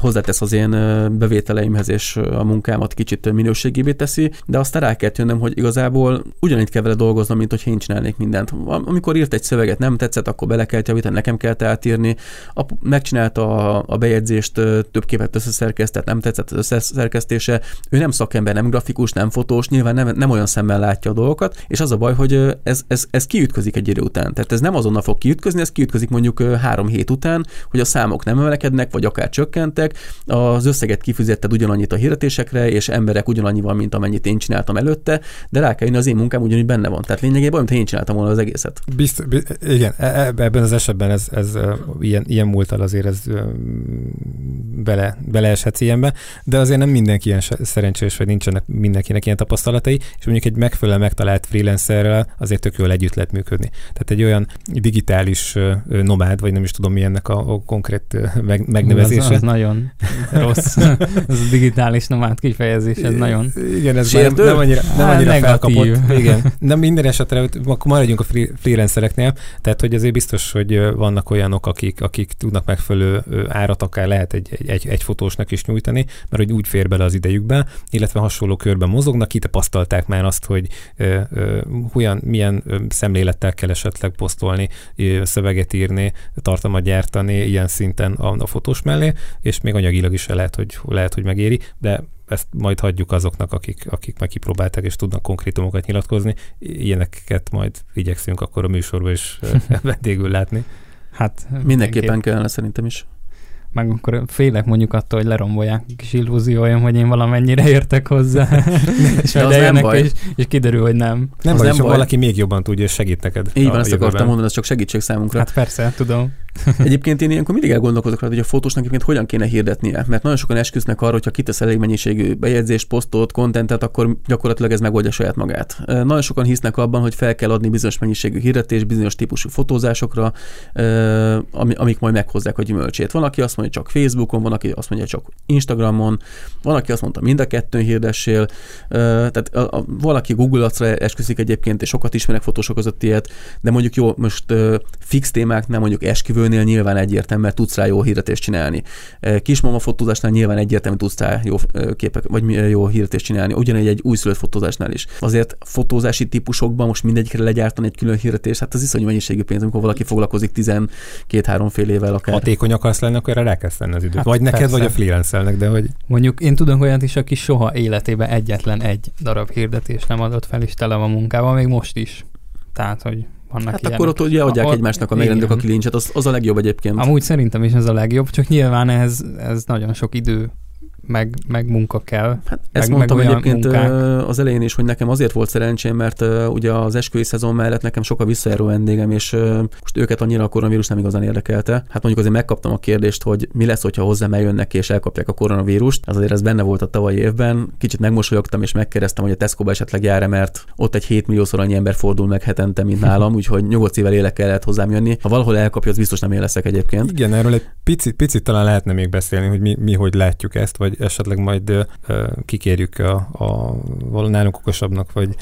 hozzátesz 0.00 0.40
az 0.40 0.52
én 0.52 0.70
bevételeimhez, 1.18 1.88
és 1.88 2.16
a 2.16 2.44
munkámat 2.44 2.94
kicsit 2.94 3.32
minőségébé 3.32 3.92
teszi, 3.92 4.30
de 4.46 4.58
aztán 4.58 4.82
rá 4.82 4.94
kell 4.94 5.10
jönnöm, 5.14 5.38
hogy 5.38 5.58
igazából 5.58 6.24
ugyanígy 6.40 6.70
kell 6.70 6.82
vele 6.82 6.94
dolgoznom, 6.94 7.38
mint 7.38 7.50
hogy 7.50 7.62
én 7.66 7.78
csinálnék 7.78 8.16
mindent. 8.16 8.52
Amikor 8.64 9.16
írt 9.16 9.34
egy 9.34 9.42
szöveget, 9.42 9.78
nem 9.78 9.96
tetszett, 9.96 10.28
akkor 10.28 10.48
bele 10.48 10.64
kell 10.64 10.82
javítani, 10.84 11.14
nekem 11.14 11.36
kell 11.36 11.54
átírni. 11.58 12.16
A, 12.54 12.62
megcsinálta 12.82 13.56
a, 13.76 13.84
a 13.86 13.96
bejegyzést, 13.96 14.52
több 14.90 15.04
képet 15.06 15.36
összeszerkesztett, 15.36 16.04
nem 16.04 16.20
tetszett 16.20 16.50
az 16.50 16.56
összeszerkesztése. 16.56 17.60
Ő 17.90 17.98
nem 18.04 18.12
szakember, 18.12 18.54
nem 18.54 18.70
grafikus, 18.70 19.12
nem 19.12 19.30
fotós, 19.30 19.68
nyilván 19.68 19.94
nem, 19.94 20.16
nem 20.16 20.30
olyan 20.30 20.46
szemmel 20.46 20.78
látja 20.78 21.10
a 21.10 21.14
dolgokat, 21.14 21.64
és 21.68 21.80
az 21.80 21.92
a 21.92 21.96
baj, 21.96 22.14
hogy 22.14 22.58
ez, 22.62 22.82
ez, 22.86 23.04
ez 23.10 23.26
kiütközik 23.26 23.76
egy 23.76 23.88
idő 23.88 24.00
után. 24.00 24.34
Tehát 24.34 24.52
ez 24.52 24.60
nem 24.60 24.74
azonnal 24.74 25.02
fog 25.02 25.18
kiütközni, 25.18 25.60
ez 25.60 25.72
kiütközik 25.72 26.08
mondjuk 26.08 26.42
három 26.42 26.86
hét 26.86 27.10
után, 27.10 27.46
hogy 27.70 27.80
a 27.80 27.84
számok 27.84 28.24
nem 28.24 28.38
emelkednek, 28.38 28.92
vagy 28.92 29.04
akár 29.04 29.28
csökkentek, 29.28 29.94
az 30.26 30.66
összeget 30.66 31.00
kifizetted 31.00 31.52
ugyanannyit 31.52 31.92
a 31.92 31.96
hirdetésekre, 31.96 32.70
és 32.70 32.88
emberek 32.88 33.28
ugyanannyival, 33.28 33.74
mint 33.74 33.94
amennyit 33.94 34.26
én 34.26 34.38
csináltam 34.38 34.76
előtte, 34.76 35.20
de 35.50 35.60
rá 35.60 35.74
kell 35.74 35.86
jönni, 35.86 35.98
az 35.98 36.06
én 36.06 36.16
munkám 36.16 36.42
ugyanúgy 36.42 36.66
benne 36.66 36.88
van. 36.88 37.02
Tehát 37.02 37.20
lényegében 37.20 37.52
olyan, 37.54 37.66
én 37.66 37.84
csináltam 37.84 38.16
volna 38.16 38.30
az 38.30 38.38
egészet. 38.38 38.80
Bizt, 38.96 39.26
igen, 39.66 39.94
e, 39.96 40.06
e, 40.06 40.32
ebben 40.36 40.62
az 40.62 40.72
esetben 40.72 41.10
ez, 41.10 41.26
ez 41.30 41.58
ilyen, 42.00 42.24
ilyen 42.26 42.46
múltal 42.46 42.80
azért 42.80 43.06
ez 43.06 43.20
bele, 44.84 45.18
beleeshetsz 45.30 45.80
ilyenbe, 45.80 46.12
de 46.44 46.58
azért 46.58 46.78
nem 46.78 46.88
mindenki 46.88 47.28
ilyen 47.28 47.40
szerencsés, 47.60 47.93
vagy 47.98 48.26
nincsenek 48.26 48.62
mindenkinek 48.66 49.24
ilyen 49.24 49.36
tapasztalatai, 49.36 50.00
és 50.18 50.24
mondjuk 50.24 50.52
egy 50.52 50.60
megfelelően 50.60 51.02
megtalált 51.02 51.46
freelancerrel 51.46 52.34
azért 52.38 52.60
tök 52.60 52.74
jól 52.78 52.90
együtt 52.90 53.14
lehet 53.14 53.32
működni. 53.32 53.70
Tehát 53.70 54.10
egy 54.10 54.22
olyan 54.22 54.46
digitális 54.72 55.56
nomád, 55.88 56.40
vagy 56.40 56.52
nem 56.52 56.62
is 56.62 56.70
tudom 56.70 56.92
mi 56.92 57.02
ennek 57.02 57.28
a, 57.28 57.52
a 57.52 57.62
konkrét 57.66 58.16
meg, 58.42 58.68
megnevezése. 58.68 59.24
Az, 59.24 59.30
az 59.30 59.40
nagyon 59.40 59.92
rossz. 60.32 60.76
ez 60.76 61.40
a 61.40 61.48
digitális 61.50 62.06
nomád 62.06 62.40
kifejezés, 62.40 62.96
ez 62.96 63.14
nagyon 63.14 63.52
Igen, 63.76 63.96
ez 63.96 64.12
nem, 64.12 64.34
nem 64.34 64.56
annyira, 64.56 64.80
nem 64.96 65.08
annyira 65.08 65.32
felkapott. 65.32 65.86
Igen. 66.18 66.52
De 66.60 66.76
minden 66.76 67.04
esetre, 67.04 67.48
akkor 67.64 67.92
maradjunk 67.92 68.20
a 68.20 68.24
freelancereknél, 68.56 69.34
tehát 69.60 69.80
hogy 69.80 69.94
azért 69.94 70.12
biztos, 70.12 70.52
hogy 70.52 70.94
vannak 70.94 71.30
olyanok, 71.30 71.66
akik, 71.66 72.00
akik 72.00 72.32
tudnak 72.32 72.64
megfelelő 72.64 73.22
árat 73.48 73.82
akár 73.82 74.06
lehet 74.06 74.32
egy, 74.32 74.48
egy, 74.50 74.68
egy, 74.68 74.86
egy 74.86 75.02
fotósnak 75.02 75.50
is 75.50 75.64
nyújtani, 75.64 76.04
mert 76.28 76.42
hogy 76.42 76.52
úgy 76.52 76.68
fér 76.68 76.88
bele 76.88 77.04
az 77.04 77.14
idejükbe, 77.14 77.66
illetve 77.90 78.20
hasonló 78.20 78.56
körben 78.56 78.88
mozognak, 78.88 79.28
kitapasztalták 79.28 80.06
már 80.06 80.24
azt, 80.24 80.44
hogy 80.44 80.68
ö, 80.96 81.20
ö, 81.30 81.60
hogyan, 81.92 82.20
milyen 82.24 82.64
szemlélettel 82.88 83.54
kell 83.54 83.70
esetleg 83.70 84.10
posztolni, 84.10 84.68
ö, 84.96 85.20
szöveget 85.24 85.72
írni, 85.72 86.12
tartalmat 86.34 86.82
gyártani 86.82 87.34
ilyen 87.34 87.68
szinten 87.68 88.12
a, 88.12 88.32
a 88.38 88.46
fotós 88.46 88.82
mellé, 88.82 89.12
és 89.40 89.60
még 89.60 89.74
anyagilag 89.74 90.12
is 90.12 90.26
lehet, 90.26 90.56
hogy, 90.56 90.78
lehet, 90.84 91.14
hogy 91.14 91.24
megéri, 91.24 91.60
de 91.78 92.04
ezt 92.26 92.46
majd 92.50 92.80
hagyjuk 92.80 93.12
azoknak, 93.12 93.52
akik, 93.52 93.86
akik 93.90 94.18
meg 94.18 94.28
kipróbálták 94.28 94.84
és 94.84 94.96
tudnak 94.96 95.22
konkrétumokat 95.22 95.86
nyilatkozni. 95.86 96.34
Ilyeneket 96.58 97.50
majd 97.50 97.80
igyekszünk 97.94 98.40
akkor 98.40 98.64
a 98.64 98.68
műsorban 98.68 99.12
is 99.12 99.38
vendégül 99.82 100.30
látni. 100.30 100.64
Hát 101.10 101.46
mindenképpen 101.62 102.20
kellene 102.20 102.48
szerintem 102.48 102.86
is 102.86 103.06
meg 103.74 103.90
akkor 103.90 104.22
félek 104.26 104.64
mondjuk 104.64 104.92
attól, 104.92 105.18
hogy 105.18 105.28
lerombolják 105.28 105.84
a 105.88 105.92
kis 105.96 106.12
illúzióim, 106.12 106.80
hogy 106.80 106.96
én 106.96 107.08
valamennyire 107.08 107.68
értek 107.68 108.08
hozzá, 108.08 108.64
és 109.22 109.34
majd 109.34 109.50
eljönnek, 109.50 109.94
és, 109.94 110.10
és 110.34 110.44
kiderül, 110.48 110.82
hogy 110.82 110.94
nem. 110.94 111.28
Nem 111.42 111.54
az 111.54 111.60
baj, 111.60 111.68
nem 111.68 111.76
baj. 111.76 111.88
valaki 111.88 112.16
még 112.16 112.36
jobban 112.36 112.62
tudja, 112.62 112.84
és 112.84 112.92
segít 112.92 113.22
neked. 113.22 113.50
Így 113.54 113.68
van, 113.68 113.78
ezt 113.78 113.92
akartam 113.92 114.26
mondani, 114.26 114.46
ez 114.46 114.52
csak 114.52 114.64
segítség 114.64 115.00
számunkra. 115.00 115.38
Hát 115.38 115.52
persze, 115.52 115.92
tudom. 115.96 116.32
Egyébként 116.78 117.22
én 117.22 117.30
ilyenkor 117.30 117.54
mindig 117.54 117.72
elgondolkozok 117.72 118.20
rá, 118.20 118.28
hogy 118.28 118.38
a 118.38 118.44
fotósnak 118.44 118.78
egyébként 118.78 119.02
hogyan 119.02 119.26
kéne 119.26 119.44
hirdetnie, 119.44 120.04
mert 120.08 120.22
nagyon 120.22 120.38
sokan 120.38 120.56
esküsznek 120.56 121.00
arra, 121.00 121.12
hogy 121.12 121.24
ha 121.24 121.30
kitesz 121.30 121.60
elég 121.60 121.78
mennyiségű 121.78 122.34
bejegyzést, 122.34 122.86
posztot, 122.86 123.32
kontentet, 123.32 123.82
akkor 123.82 124.16
gyakorlatilag 124.26 124.72
ez 124.72 124.80
megoldja 124.80 125.10
saját 125.10 125.36
magát. 125.36 125.76
Nagyon 125.86 126.22
sokan 126.22 126.44
hisznek 126.44 126.76
abban, 126.76 127.00
hogy 127.00 127.14
fel 127.14 127.34
kell 127.34 127.50
adni 127.50 127.68
bizonyos 127.68 127.98
mennyiségű 127.98 128.38
hirdetés, 128.38 128.84
bizonyos 128.84 129.14
típusú 129.14 129.48
fotózásokra, 129.48 130.32
amik 131.74 131.98
majd 131.98 132.14
meghozzák 132.14 132.58
a 132.58 132.62
gyümölcsét. 132.62 133.12
Van, 133.12 133.22
aki 133.22 133.40
azt 133.40 133.56
mondja, 133.56 133.80
csak 133.80 133.90
Facebookon, 133.90 134.42
van, 134.42 134.52
aki 134.52 134.70
azt 134.70 134.90
mondja, 134.90 135.08
csak 135.08 135.28
Instagramon, 135.46 136.18
van, 136.62 136.74
aki 136.76 136.92
azt 136.92 137.02
mondta, 137.02 137.20
mind 137.20 137.40
a 137.40 137.46
kettőn 137.46 137.82
hirdessél. 137.82 138.46
Tehát 138.88 139.50
valaki 139.86 140.32
Google 140.32 140.64
Ads-ra 140.64 140.86
esküszik 140.86 141.38
egyébként, 141.38 141.82
és 141.82 141.88
sokat 141.88 142.14
ismerek 142.14 142.42
fotósok 142.42 142.76
között 142.76 143.02
ilyet, 143.02 143.28
de 143.60 143.70
mondjuk 143.70 143.94
jó, 143.94 144.12
most 144.16 144.44
fix 144.98 145.30
témáknál, 145.30 145.80
mondjuk 145.80 146.04
esküvőnél 146.44 146.74
nyilván 146.74 146.96
egyértelmű, 146.96 147.42
mert 147.42 147.54
tudsz 147.54 147.76
rá 147.76 147.86
jó 147.86 148.02
hirdetést 148.02 148.42
csinálni. 148.42 148.82
Kismama 149.42 149.78
fotózásnál 149.78 150.32
nyilván 150.32 150.58
egyértelmű 150.58 150.98
tudsz 150.98 151.18
rá 151.18 151.40
jó 151.44 151.56
képek, 151.96 152.22
vagy 152.28 152.70
jó 152.70 152.86
hirdetést 152.86 153.24
csinálni. 153.24 153.52
Ugyanígy 153.52 153.86
egy 153.86 154.00
újszülött 154.02 154.36
fotózásnál 154.36 154.90
is. 154.90 155.06
Azért 155.20 155.56
fotózási 155.60 156.26
típusokban 156.28 156.86
most 156.86 157.02
mindegyikre 157.02 157.42
legyártani 157.42 157.86
egy 157.86 157.96
külön 157.96 158.16
hirdetést, 158.16 158.60
hát 158.60 158.74
az 158.74 158.82
iszonyú 158.82 159.04
mennyiségű 159.04 159.42
pénz, 159.42 159.62
amikor 159.62 159.80
valaki 159.80 160.02
foglalkozik 160.02 160.50
12-3 160.54 161.68
fél 161.70 161.88
évvel 161.88 162.14
akár. 162.14 162.34
Hatékony 162.34 162.72
akarsz 162.72 163.00
lenni, 163.00 163.16
akkor 163.16 163.36
erre 163.36 163.48
rá 163.48 163.56
kell 163.56 163.70
tenni 163.78 163.94
az 163.94 164.02
időt. 164.02 164.16
Hát 164.16 164.24
vagy 164.24 164.40
neked, 164.40 164.60
persze. 164.60 164.76
vagy 164.76 164.86
a 164.86 164.90
freelancernek, 164.90 165.56
de 165.56 165.68
hogy... 165.68 165.86
Mondjuk 166.06 166.40
én 166.40 166.54
tudom 166.54 166.80
olyat 166.80 167.02
is, 167.02 167.16
aki 167.16 167.34
soha 167.34 167.74
életében 167.74 168.28
egyetlen 168.28 168.82
egy 168.82 169.12
darab 169.20 169.50
hirdetés 169.50 170.06
nem 170.06 170.20
adott 170.20 170.44
fel, 170.44 170.62
és 170.62 170.74
tele 170.74 170.94
van 170.94 171.10
munkával, 171.10 171.54
még 171.54 171.66
most 171.66 171.96
is. 171.96 172.24
Tehát, 172.72 173.02
hogy 173.02 173.26
vannak 173.54 173.70
Hát 173.70 173.80
ilyenek. 173.80 173.98
akkor 174.00 174.08
ott 174.08 174.20
ugye 174.20 174.42
adják 174.42 174.66
a, 174.66 174.72
egymásnak 174.72 175.10
a 175.10 175.14
megrendelők 175.14 175.50
a 175.50 175.56
kilincset, 175.56 175.94
az, 175.94 176.10
az 176.14 176.26
a 176.26 176.30
legjobb 176.30 176.58
egyébként. 176.58 176.98
Amúgy 176.98 177.22
szerintem 177.22 177.64
is 177.64 177.72
ez 177.72 177.86
a 177.86 177.92
legjobb, 177.92 178.30
csak 178.30 178.48
nyilván 178.48 178.88
ez, 178.88 179.20
ez 179.38 179.64
nagyon 179.66 179.94
sok 179.94 180.14
idő 180.14 180.50
meg, 181.06 181.34
meg 181.48 181.70
munka 181.70 181.98
kell. 181.98 182.38
Hát 182.46 182.60
ezt 182.72 182.88
meg, 182.88 182.96
mondtam 182.96 183.16
meg 183.16 183.26
egyébként 183.26 183.64
munkák. 183.64 184.28
az 184.28 184.38
elején 184.38 184.62
is, 184.62 184.74
hogy 184.74 184.84
nekem 184.84 185.08
azért 185.08 185.32
volt 185.32 185.48
szerencsém, 185.48 185.96
mert 185.96 186.20
ugye 186.48 186.72
az 186.72 186.94
esküvői 186.94 187.24
szezon 187.24 187.54
mellett 187.54 187.82
nekem 187.82 188.02
sokkal 188.02 188.26
visszajáró 188.26 188.66
vendégem, 188.66 189.10
és 189.10 189.36
most 189.80 189.96
őket 189.96 190.20
annyira 190.20 190.44
a 190.44 190.48
koronavírus 190.48 190.86
nem 190.88 190.98
igazán 190.98 191.22
érdekelte. 191.22 191.72
Hát 191.72 192.02
mondjuk 192.02 192.18
azért 192.18 192.32
megkaptam 192.32 192.72
a 192.72 192.78
kérdést, 192.78 193.22
hogy 193.22 193.48
mi 193.52 193.66
lesz, 193.66 193.82
hogyha 193.82 194.02
hozzám 194.02 194.32
eljönnek 194.32 194.74
és 194.74 194.90
elkapják 194.90 195.28
a 195.28 195.32
koronavírust. 195.32 196.02
Az 196.06 196.16
azért 196.16 196.32
ez 196.32 196.42
benne 196.42 196.62
volt 196.62 196.82
a 196.82 196.86
tavalyi 196.86 197.18
évben. 197.18 197.68
Kicsit 197.78 198.00
megmosolyogtam 198.00 198.62
és 198.62 198.72
megkérdeztem, 198.72 199.24
hogy 199.24 199.32
a 199.32 199.36
Tesco-ba 199.36 199.70
esetleg 199.70 200.02
jár 200.02 200.22
mert 200.26 200.64
ott 200.76 200.94
egy 200.94 201.04
7 201.04 201.26
milliószor 201.26 201.60
annyi 201.60 201.74
ember 201.74 201.94
fordul 201.94 202.26
meg 202.26 202.42
hetente, 202.42 202.84
mint 202.84 203.00
nálam, 203.10 203.34
úgyhogy 203.34 203.66
nyugodt 203.66 203.94
szívvel 203.94 204.12
élek 204.12 204.38
el 204.38 204.46
lehet 204.46 204.64
hozzám 204.64 204.90
jönni. 204.90 205.16
Ha 205.20 205.28
valahol 205.28 205.56
elkapja, 205.58 205.90
az 205.90 205.96
biztos 205.96 206.20
nem 206.20 206.32
én 206.32 206.40
leszek 206.40 206.64
egyébként. 206.64 207.10
Igen, 207.10 207.34
erről 207.34 207.52
egy 207.52 207.66
picit, 207.84 208.14
picit 208.14 208.42
talán 208.42 208.64
lehetne 208.64 208.92
még 208.92 209.08
beszélni, 209.08 209.46
hogy 209.46 209.60
mi, 209.60 209.76
mi 209.80 209.94
hogy 209.94 210.14
látjuk 210.14 210.54
ezt, 210.54 210.76
vagy 210.76 210.93
esetleg 210.98 211.38
majd 211.38 211.86
kikérjük 212.44 212.98
a, 212.98 213.28
a 214.12 214.28
nálunk 214.28 214.56
okosabbnak, 214.56 215.12
vagy 215.12 215.34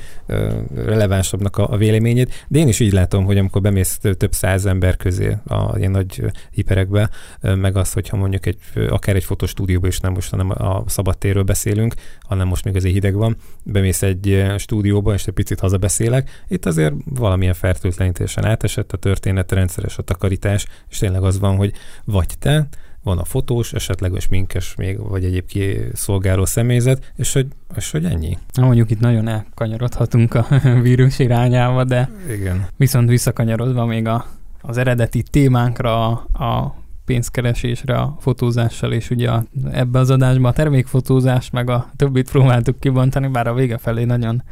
relevánsabbnak 0.75 1.57
a, 1.57 1.73
a 1.73 1.77
véleményét. 1.77 2.47
De 2.49 2.59
én 2.59 2.69
is 2.69 2.81
így 2.81 2.93
látom, 2.93 3.25
hogy 3.25 3.39
amikor 3.39 3.61
bemész 3.61 3.99
több 3.99 4.33
száz 4.33 4.67
ember 4.67 4.97
közé 4.97 5.37
a 5.47 5.79
ilyen 5.79 5.91
nagy 5.91 6.25
hiperekbe, 6.51 7.11
meg 7.41 7.77
az, 7.77 7.93
hogyha 7.93 8.17
mondjuk 8.17 8.47
egy, 8.47 8.59
akár 8.89 9.17
egy 9.17 9.25
fotostúdióban 9.25 9.89
is 9.89 10.01
nem 10.01 10.13
most 10.13 10.37
nem 10.37 10.51
a 10.51 10.85
szabadtérről 10.87 11.43
beszélünk, 11.43 11.95
hanem 12.21 12.49
most 12.49 12.65
még 12.65 12.77
azért 12.77 12.95
hideg 12.95 13.15
van, 13.15 13.37
bemész 13.63 14.03
egy 14.03 14.53
stúdióba, 14.57 15.13
és 15.13 15.27
egy 15.27 15.35
picit 15.35 15.61
hazabeszélek, 15.61 16.45
itt 16.49 16.67
azért 16.67 16.95
valamilyen 17.05 17.55
fertőtlenítésen 17.55 18.45
átesett 18.45 18.93
a 18.93 18.97
történet, 18.97 19.53
rendszeres 19.53 19.99
a 19.99 20.03
takarítás, 20.03 20.67
és 20.91 20.99
tényleg 20.99 21.23
az 21.23 21.39
van, 21.39 21.57
hogy 21.57 21.73
vagy 22.05 22.35
te, 22.39 22.69
van 23.03 23.19
a 23.19 23.25
fotós, 23.25 23.73
esetleges 23.73 24.29
minkes 24.29 24.75
még, 24.75 24.99
vagy 24.99 25.25
egyéb 25.25 25.51
szolgáló 25.93 26.45
személyzet, 26.45 27.13
és 27.17 27.33
hogy, 27.33 27.47
és 27.77 27.91
hogy 27.91 28.05
ennyi. 28.05 28.39
Na, 28.53 28.65
mondjuk 28.65 28.91
itt 28.91 29.01
nagyon 29.01 29.29
elkanyarodhatunk 29.29 30.35
a 30.35 30.47
vírus 30.83 31.19
irányába, 31.19 31.85
de 31.85 32.11
Igen. 32.31 32.67
viszont 32.77 33.09
visszakanyarodva 33.09 33.85
még 33.85 34.07
a, 34.07 34.27
az 34.61 34.77
eredeti 34.77 35.23
témánkra, 35.23 36.07
a 36.33 36.75
pénzkeresésre 37.05 37.97
a 37.97 38.17
fotózással, 38.21 38.93
és 38.93 39.11
ugye 39.11 39.31
a, 39.31 39.45
ebbe 39.73 39.99
az 39.99 40.11
adásban 40.11 40.51
a 40.51 40.55
termékfotózás, 40.55 41.51
meg 41.51 41.71
a 41.71 41.91
többit 41.97 42.31
próbáltuk 42.31 42.81
kibontani, 42.81 43.29
bár 43.29 43.47
a 43.47 43.55
vége 43.55 43.79
felé 43.79 44.05
nagyon 44.05 44.43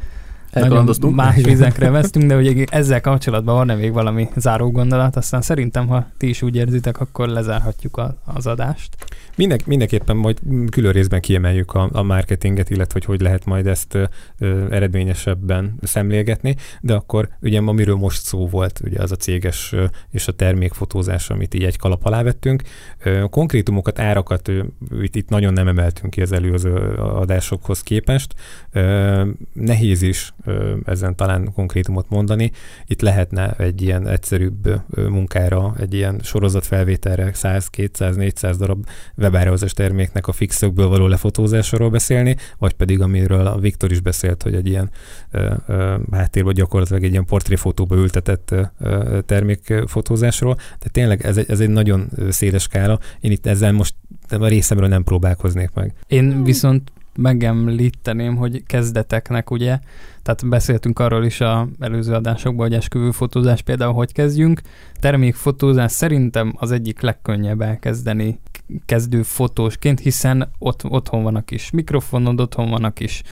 nagyon 0.51 0.89
más 1.13 1.35
vizekre 1.35 1.89
vesztünk, 1.89 2.25
de 2.25 2.35
ugye 2.35 2.65
ezzel 2.69 3.01
kapcsolatban 3.01 3.55
van-e 3.55 3.75
még 3.75 3.93
valami 3.93 4.29
záró 4.35 4.71
gondolat, 4.71 5.15
aztán 5.15 5.41
szerintem, 5.41 5.87
ha 5.87 6.07
ti 6.17 6.29
is 6.29 6.41
úgy 6.41 6.55
érzitek, 6.55 6.99
akkor 6.99 7.27
lezárhatjuk 7.27 7.97
a, 7.97 8.15
az 8.25 8.47
adást. 8.47 8.95
Mindenk, 9.35 9.65
mindenképpen 9.65 10.15
majd 10.15 10.39
külön 10.69 10.91
részben 10.91 11.21
kiemeljük 11.21 11.73
a, 11.73 11.89
a 11.93 12.01
marketinget, 12.01 12.69
illetve 12.69 12.93
hogy 12.93 13.05
hogy 13.05 13.21
lehet 13.21 13.45
majd 13.45 13.67
ezt 13.67 13.97
ö, 14.37 14.71
eredményesebben 14.71 15.75
szemlélgetni, 15.81 16.55
de 16.81 16.93
akkor 16.93 17.29
ugye 17.41 17.59
amiről 17.59 17.95
most 17.95 18.21
szó 18.21 18.47
volt, 18.47 18.81
ugye 18.83 19.01
az 19.01 19.11
a 19.11 19.15
céges 19.15 19.73
ö, 19.73 19.85
és 20.09 20.27
a 20.27 20.31
termékfotózás, 20.31 21.29
amit 21.29 21.53
így 21.53 21.63
egy 21.63 21.77
kalap 21.77 22.05
alá 22.05 22.23
vettünk. 22.23 22.61
Ö, 23.03 23.23
konkrétumokat, 23.29 23.99
árakat 23.99 24.47
ö, 24.47 24.63
itt, 25.01 25.15
itt 25.15 25.29
nagyon 25.29 25.53
nem 25.53 25.67
emeltünk 25.67 26.13
ki 26.13 26.21
az 26.21 26.31
előző 26.31 26.73
adásokhoz 26.95 27.81
képest. 27.81 28.33
Ö, 28.71 29.27
nehéz 29.53 30.01
is 30.01 30.33
ö, 30.45 30.75
ezen 30.85 31.15
talán 31.15 31.51
konkrétumot 31.53 32.09
mondani. 32.09 32.51
Itt 32.85 33.01
lehetne 33.01 33.51
egy 33.51 33.81
ilyen 33.81 34.07
egyszerűbb 34.07 34.81
munkára, 34.95 35.73
egy 35.79 35.93
ilyen 35.93 36.19
sorozatfelvételre 36.23 37.33
100, 37.33 37.67
200, 37.67 38.15
400 38.15 38.57
darab 38.57 38.85
webáraozás 39.21 39.73
terméknek 39.73 40.27
a 40.27 40.31
fixökből 40.31 40.87
való 40.87 41.07
lefotózásról 41.07 41.89
beszélni, 41.89 42.35
vagy 42.57 42.73
pedig 42.73 43.01
amiről 43.01 43.47
a 43.47 43.59
Viktor 43.59 43.91
is 43.91 43.99
beszélt, 43.99 44.43
hogy 44.43 44.55
egy 44.55 44.67
ilyen 44.67 44.89
ö, 45.31 45.53
ö, 45.67 45.95
háttérben 46.11 46.53
gyakorlatilag 46.53 47.03
egy 47.03 47.11
ilyen 47.11 47.25
portréfotóba 47.25 47.95
ültetett 47.95 48.51
ö, 48.79 49.19
termékfotózásról. 49.25 50.55
Tehát 50.55 50.91
tényleg 50.91 51.25
ez 51.25 51.37
egy, 51.37 51.49
ez 51.49 51.59
egy 51.59 51.69
nagyon 51.69 52.09
széles 52.29 52.61
skála. 52.61 52.99
Én 53.19 53.31
itt 53.31 53.45
ezzel 53.45 53.71
most 53.71 53.95
a 54.29 54.47
részemről 54.47 54.87
nem 54.87 55.03
próbálkoznék 55.03 55.69
meg. 55.73 55.93
Én 56.07 56.43
viszont 56.43 56.91
megemlíteném, 57.15 58.35
hogy 58.35 58.63
kezdeteknek 58.65 59.51
ugye, 59.51 59.79
tehát 60.23 60.49
beszéltünk 60.49 60.99
arról 60.99 61.23
is 61.25 61.41
a 61.41 61.67
előző 61.79 62.13
adásokban, 62.13 62.67
hogy 62.67 62.77
esküvőfotózás 62.77 63.61
például 63.61 63.93
hogy 63.93 64.13
kezdjünk. 64.13 64.61
Termékfotózás 64.99 65.91
szerintem 65.91 66.53
az 66.57 66.71
egyik 66.71 67.01
legkönnyebb 67.01 67.61
elkezdeni 67.61 68.39
kezdő 68.85 69.23
fotósként, 69.23 69.99
hiszen 69.99 70.51
ott, 70.59 70.83
otthon 70.83 71.23
van 71.23 71.35
a 71.35 71.41
kis 71.41 71.71
mikrofonod, 71.71 72.39
otthon 72.39 72.69
van 72.69 72.83
a 72.83 72.91
kis 72.91 73.23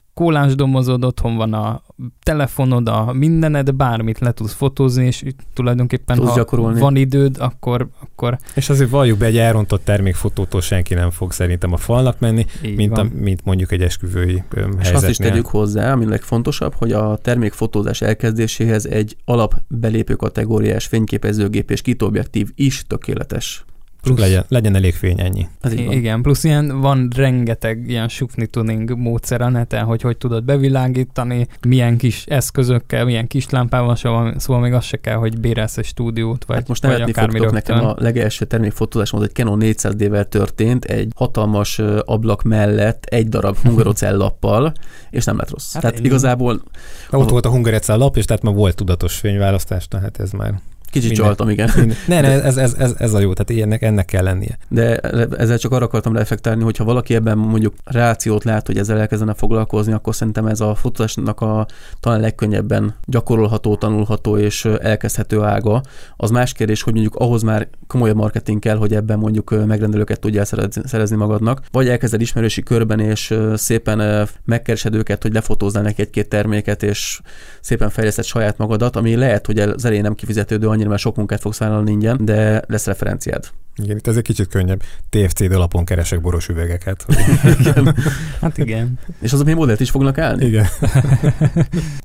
domozod, 0.54 1.04
otthon 1.04 1.36
van 1.36 1.52
a 1.52 1.82
telefonod, 2.22 2.88
a 2.88 3.12
mindened, 3.12 3.72
bármit 3.72 4.18
le 4.18 4.32
tudsz 4.32 4.52
fotózni, 4.52 5.06
és 5.06 5.22
tulajdonképpen 5.54 6.16
tudsz 6.16 6.28
ha 6.28 6.36
gyakorolni. 6.36 6.80
van 6.80 6.96
időd, 6.96 7.36
akkor, 7.38 7.88
akkor... 8.02 8.38
És 8.54 8.68
azért 8.70 8.90
valljuk 8.90 9.18
be, 9.18 9.26
egy 9.26 9.36
elrontott 9.36 9.84
termékfotótól 9.84 10.60
senki 10.60 10.94
nem 10.94 11.10
fog 11.10 11.32
szerintem 11.32 11.72
a 11.72 11.76
falnak 11.76 12.18
menni, 12.18 12.46
mint, 12.76 12.98
a, 12.98 13.06
mint 13.14 13.44
mondjuk 13.44 13.72
egy 13.72 13.82
esküvői 13.82 14.42
helyzetnél. 14.50 14.80
És 14.80 14.90
azt 14.90 15.08
is 15.08 15.16
tegyük 15.16 15.46
hozzá, 15.46 15.92
ami 15.92 16.04
legfontosabb, 16.04 16.74
hogy 16.74 16.89
a 16.92 17.18
termékfotózás 17.22 18.02
elkezdéséhez 18.02 18.86
egy 18.86 19.16
alapbelépő 19.24 20.14
kategóriás 20.14 20.86
fényképezőgép 20.86 21.70
és 21.70 21.82
kitobjektív 21.82 22.50
is 22.54 22.84
tökéletes. 22.86 23.64
Plusz, 24.02 24.18
legyen, 24.18 24.44
legyen 24.48 24.74
elég 24.74 24.94
fény, 24.94 25.20
ennyi. 25.20 25.48
Ez 25.60 25.72
így 25.72 25.84
van. 25.84 25.94
Igen, 25.94 26.22
plusz 26.22 26.44
ilyen 26.44 26.80
van 26.80 27.10
rengeteg 27.16 27.84
ilyen 27.88 28.08
sufni 28.08 28.46
tuning 28.46 28.96
módszer 28.96 29.40
a 29.40 29.48
neten, 29.48 29.84
hogy 29.84 30.02
hogy 30.02 30.16
tudod 30.16 30.44
bevilágítani, 30.44 31.46
milyen 31.68 31.96
kis 31.96 32.24
eszközökkel, 32.26 33.04
milyen 33.04 33.26
kis 33.26 33.50
lámpával, 33.50 33.96
szóval, 33.96 34.34
szóval 34.38 34.62
még 34.62 34.72
az 34.72 34.84
se 34.84 34.96
kell, 34.96 35.16
hogy 35.16 35.40
bérelsz 35.40 35.76
egy 35.76 35.84
stúdiót, 35.84 36.44
vagy, 36.44 36.56
hát 36.56 36.68
most 36.68 36.82
nevetni 36.82 37.12
fogtok 37.12 37.52
nekem 37.52 37.84
a 37.84 37.94
legelső 37.98 38.44
termékfotózásom 38.44 39.20
az 39.20 39.26
egy 39.26 39.34
Canon 39.34 39.58
400D-vel 39.62 40.24
történt, 40.24 40.84
egy 40.84 41.12
hatalmas 41.16 41.78
ablak 42.04 42.42
mellett 42.42 43.04
egy 43.04 43.28
darab 43.28 43.56
hungarocell 43.62 44.16
lappal, 44.16 44.72
és 45.10 45.24
nem 45.24 45.36
lett 45.36 45.50
rossz. 45.50 45.72
Hát 45.72 45.82
tehát 45.82 45.98
én... 45.98 46.04
igazából... 46.04 46.62
Ott 47.10 47.30
volt 47.30 47.46
a 47.46 47.50
hungarocell 47.50 47.98
lap, 47.98 48.16
és 48.16 48.24
tehát 48.24 48.42
már 48.42 48.54
volt 48.54 48.76
tudatos 48.76 49.16
fényválasztás, 49.16 49.88
tehát 49.88 50.20
ez 50.20 50.30
már... 50.30 50.60
Kicsit 50.90 51.08
Minden. 51.08 51.26
csaltam, 51.26 51.48
igen. 51.48 51.70
ne, 52.06 52.20
ne, 52.20 52.42
ez, 52.42 52.56
ez, 52.56 52.74
ez, 52.78 52.94
ez 52.98 53.14
a 53.14 53.18
jó, 53.18 53.32
tehát 53.32 53.62
ennek, 53.62 53.82
ennek 53.82 54.04
kell 54.04 54.22
lennie. 54.22 54.58
De 54.68 54.96
ezzel 54.96 55.58
csak 55.58 55.72
arra 55.72 55.84
akartam 55.84 56.16
reflektálni, 56.16 56.62
hogyha 56.62 56.84
valaki 56.84 57.14
ebben 57.14 57.38
mondjuk 57.38 57.74
reációt 57.84 58.44
lát, 58.44 58.66
hogy 58.66 58.78
ezzel 58.78 58.98
elkezdene 58.98 59.34
foglalkozni, 59.34 59.92
akkor 59.92 60.14
szerintem 60.14 60.46
ez 60.46 60.60
a 60.60 60.74
fotózásnak 60.74 61.40
a 61.40 61.66
talán 62.00 62.20
legkönnyebben 62.20 62.94
gyakorolható, 63.04 63.76
tanulható 63.76 64.36
és 64.36 64.64
elkezdhető 64.64 65.42
ága. 65.42 65.82
Az 66.16 66.30
más 66.30 66.52
kérdés, 66.52 66.82
hogy 66.82 66.92
mondjuk 66.92 67.14
ahhoz 67.14 67.42
már 67.42 67.68
komolyabb 67.86 68.16
marketing 68.16 68.58
kell, 68.58 68.76
hogy 68.76 68.94
ebben 68.94 69.18
mondjuk 69.18 69.66
megrendelőket 69.66 70.20
tudjál 70.20 70.44
szerezni 70.84 71.16
magadnak, 71.16 71.62
vagy 71.70 71.88
elkezded 71.88 72.20
ismerősi 72.20 72.62
körben, 72.62 73.00
és 73.00 73.34
szépen 73.54 74.28
megkeresed 74.44 74.94
őket, 74.94 75.22
hogy 75.22 75.32
lefotóznál 75.32 75.82
neki 75.82 76.02
egy-két 76.02 76.28
terméket, 76.28 76.82
és 76.82 77.20
szépen 77.60 77.90
fejleszted 77.90 78.24
saját 78.24 78.58
magadat, 78.58 78.96
ami 78.96 79.16
lehet, 79.16 79.46
hogy 79.46 79.58
az 79.58 79.84
elején 79.84 80.02
nem 80.02 80.14
kifizetődő 80.14 80.68
annyira, 80.80 80.88
mert 80.88 81.00
sok 81.00 81.16
munkát 81.16 81.40
fogsz 81.40 81.58
vállalni 81.58 81.90
ingyen, 81.90 82.24
de 82.24 82.62
lesz 82.66 82.86
referenciád. 82.86 83.50
Igen, 83.82 83.96
itt 83.96 84.06
ez 84.06 84.16
egy 84.16 84.22
kicsit 84.22 84.48
könnyebb. 84.48 84.82
TFC-d 85.08 85.52
alapon 85.52 85.84
keresek 85.84 86.20
boros 86.20 86.48
üvegeket. 86.48 87.06
igen. 87.58 87.94
hát 88.40 88.58
igen. 88.58 88.98
És 89.20 89.32
azok 89.32 89.46
még 89.46 89.54
modellt 89.54 89.80
is 89.80 89.90
fognak 89.90 90.18
állni? 90.18 90.46
Igen. 90.46 90.66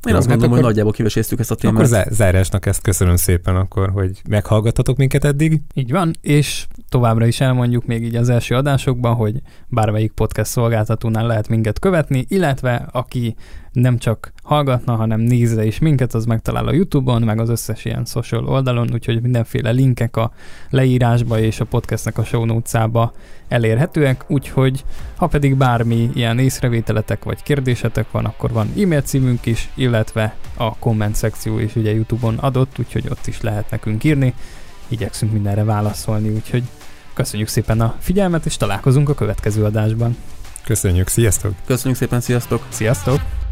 Én 0.08 0.16
azt 0.16 0.28
gondolom, 0.28 0.42
hát 0.42 0.50
hogy 0.50 0.62
nagyjából 0.62 0.92
kiveséztük 0.92 1.40
ezt 1.40 1.52
a 1.52 1.56
témát. 1.56 1.92
Akkor 1.92 2.08
zárásnak 2.12 2.66
ezt 2.66 2.82
köszönöm 2.82 3.16
szépen 3.16 3.56
akkor, 3.56 3.90
hogy 3.90 4.22
meghallgattatok 4.30 4.98
minket 4.98 5.24
eddig. 5.24 5.62
Így 5.74 5.92
van, 5.92 6.16
és 6.22 6.66
továbbra 6.90 7.26
is 7.26 7.40
elmondjuk 7.40 7.86
még 7.86 8.04
így 8.04 8.16
az 8.16 8.30
első 8.30 8.56
adásokban, 8.56 9.14
hogy 9.16 9.42
bármelyik 9.68 10.12
podcast 10.12 10.52
szolgáltatónál 10.52 11.28
lehet 11.28 11.48
minket 11.48 11.80
követni, 11.80 12.26
illetve 12.28 12.88
aki 12.92 13.36
nem 13.76 13.98
csak 13.98 14.34
hallgatna, 14.44 14.96
hanem 14.96 15.20
nézze 15.20 15.66
is 15.66 15.80
minket, 15.80 16.14
az 16.14 16.26
megtalál 16.26 16.68
a 16.68 16.74
Youtube-on, 16.74 17.22
meg 17.22 17.40
az 17.40 17.50
összes 17.50 17.86
ilyen 17.86 18.06
social 18.06 18.48
oldalon, 18.48 18.90
úgyhogy 18.94 19.22
mindenféle 19.22 19.72
linkek 19.72 20.18
a 20.18 20.32
leírásba 20.70 21.40
és 21.40 21.60
a 21.60 21.66
podcastnek 21.66 22.18
a 22.18 22.24
show 22.24 22.46
notes-ába 22.46 23.14
elérhetőek, 23.48 24.24
úgyhogy 24.28 24.84
ha 25.16 25.28
pedig 25.28 25.56
bármi 25.56 26.10
ilyen 26.14 26.40
észrevételetek 26.40 27.24
vagy 27.24 27.44
kérdésetek 27.44 28.12
van, 28.12 28.26
akkor 28.26 28.52
van 28.52 28.72
e-mail 28.82 29.02
címünk 29.02 29.46
is, 29.46 29.70
illetve 29.74 30.36
a 30.58 30.76
komment 30.76 31.16
szekció 31.16 31.60
is 31.60 31.76
ugye 31.76 31.94
Youtube-on 31.94 32.38
adott, 32.38 32.80
úgyhogy 32.80 33.08
ott 33.10 33.28
is 33.28 33.42
lehet 33.42 33.70
nekünk 33.70 34.04
írni, 34.04 34.34
igyekszünk 34.88 35.32
mindenre 35.32 35.64
válaszolni, 35.64 36.30
úgyhogy 36.30 36.64
köszönjük 37.14 37.48
szépen 37.48 37.82
a 37.82 37.96
figyelmet, 38.00 38.46
és 38.46 38.58
találkozunk 38.58 39.10
a 39.10 39.14
következő 39.14 39.64
adásban. 39.64 40.18
Köszönjük, 40.64 41.08
sziasztok! 41.08 41.54
Köszönjük 41.66 42.00
szépen, 42.00 42.22
sziasztok! 42.22 42.66
Sziasztok! 42.70 43.45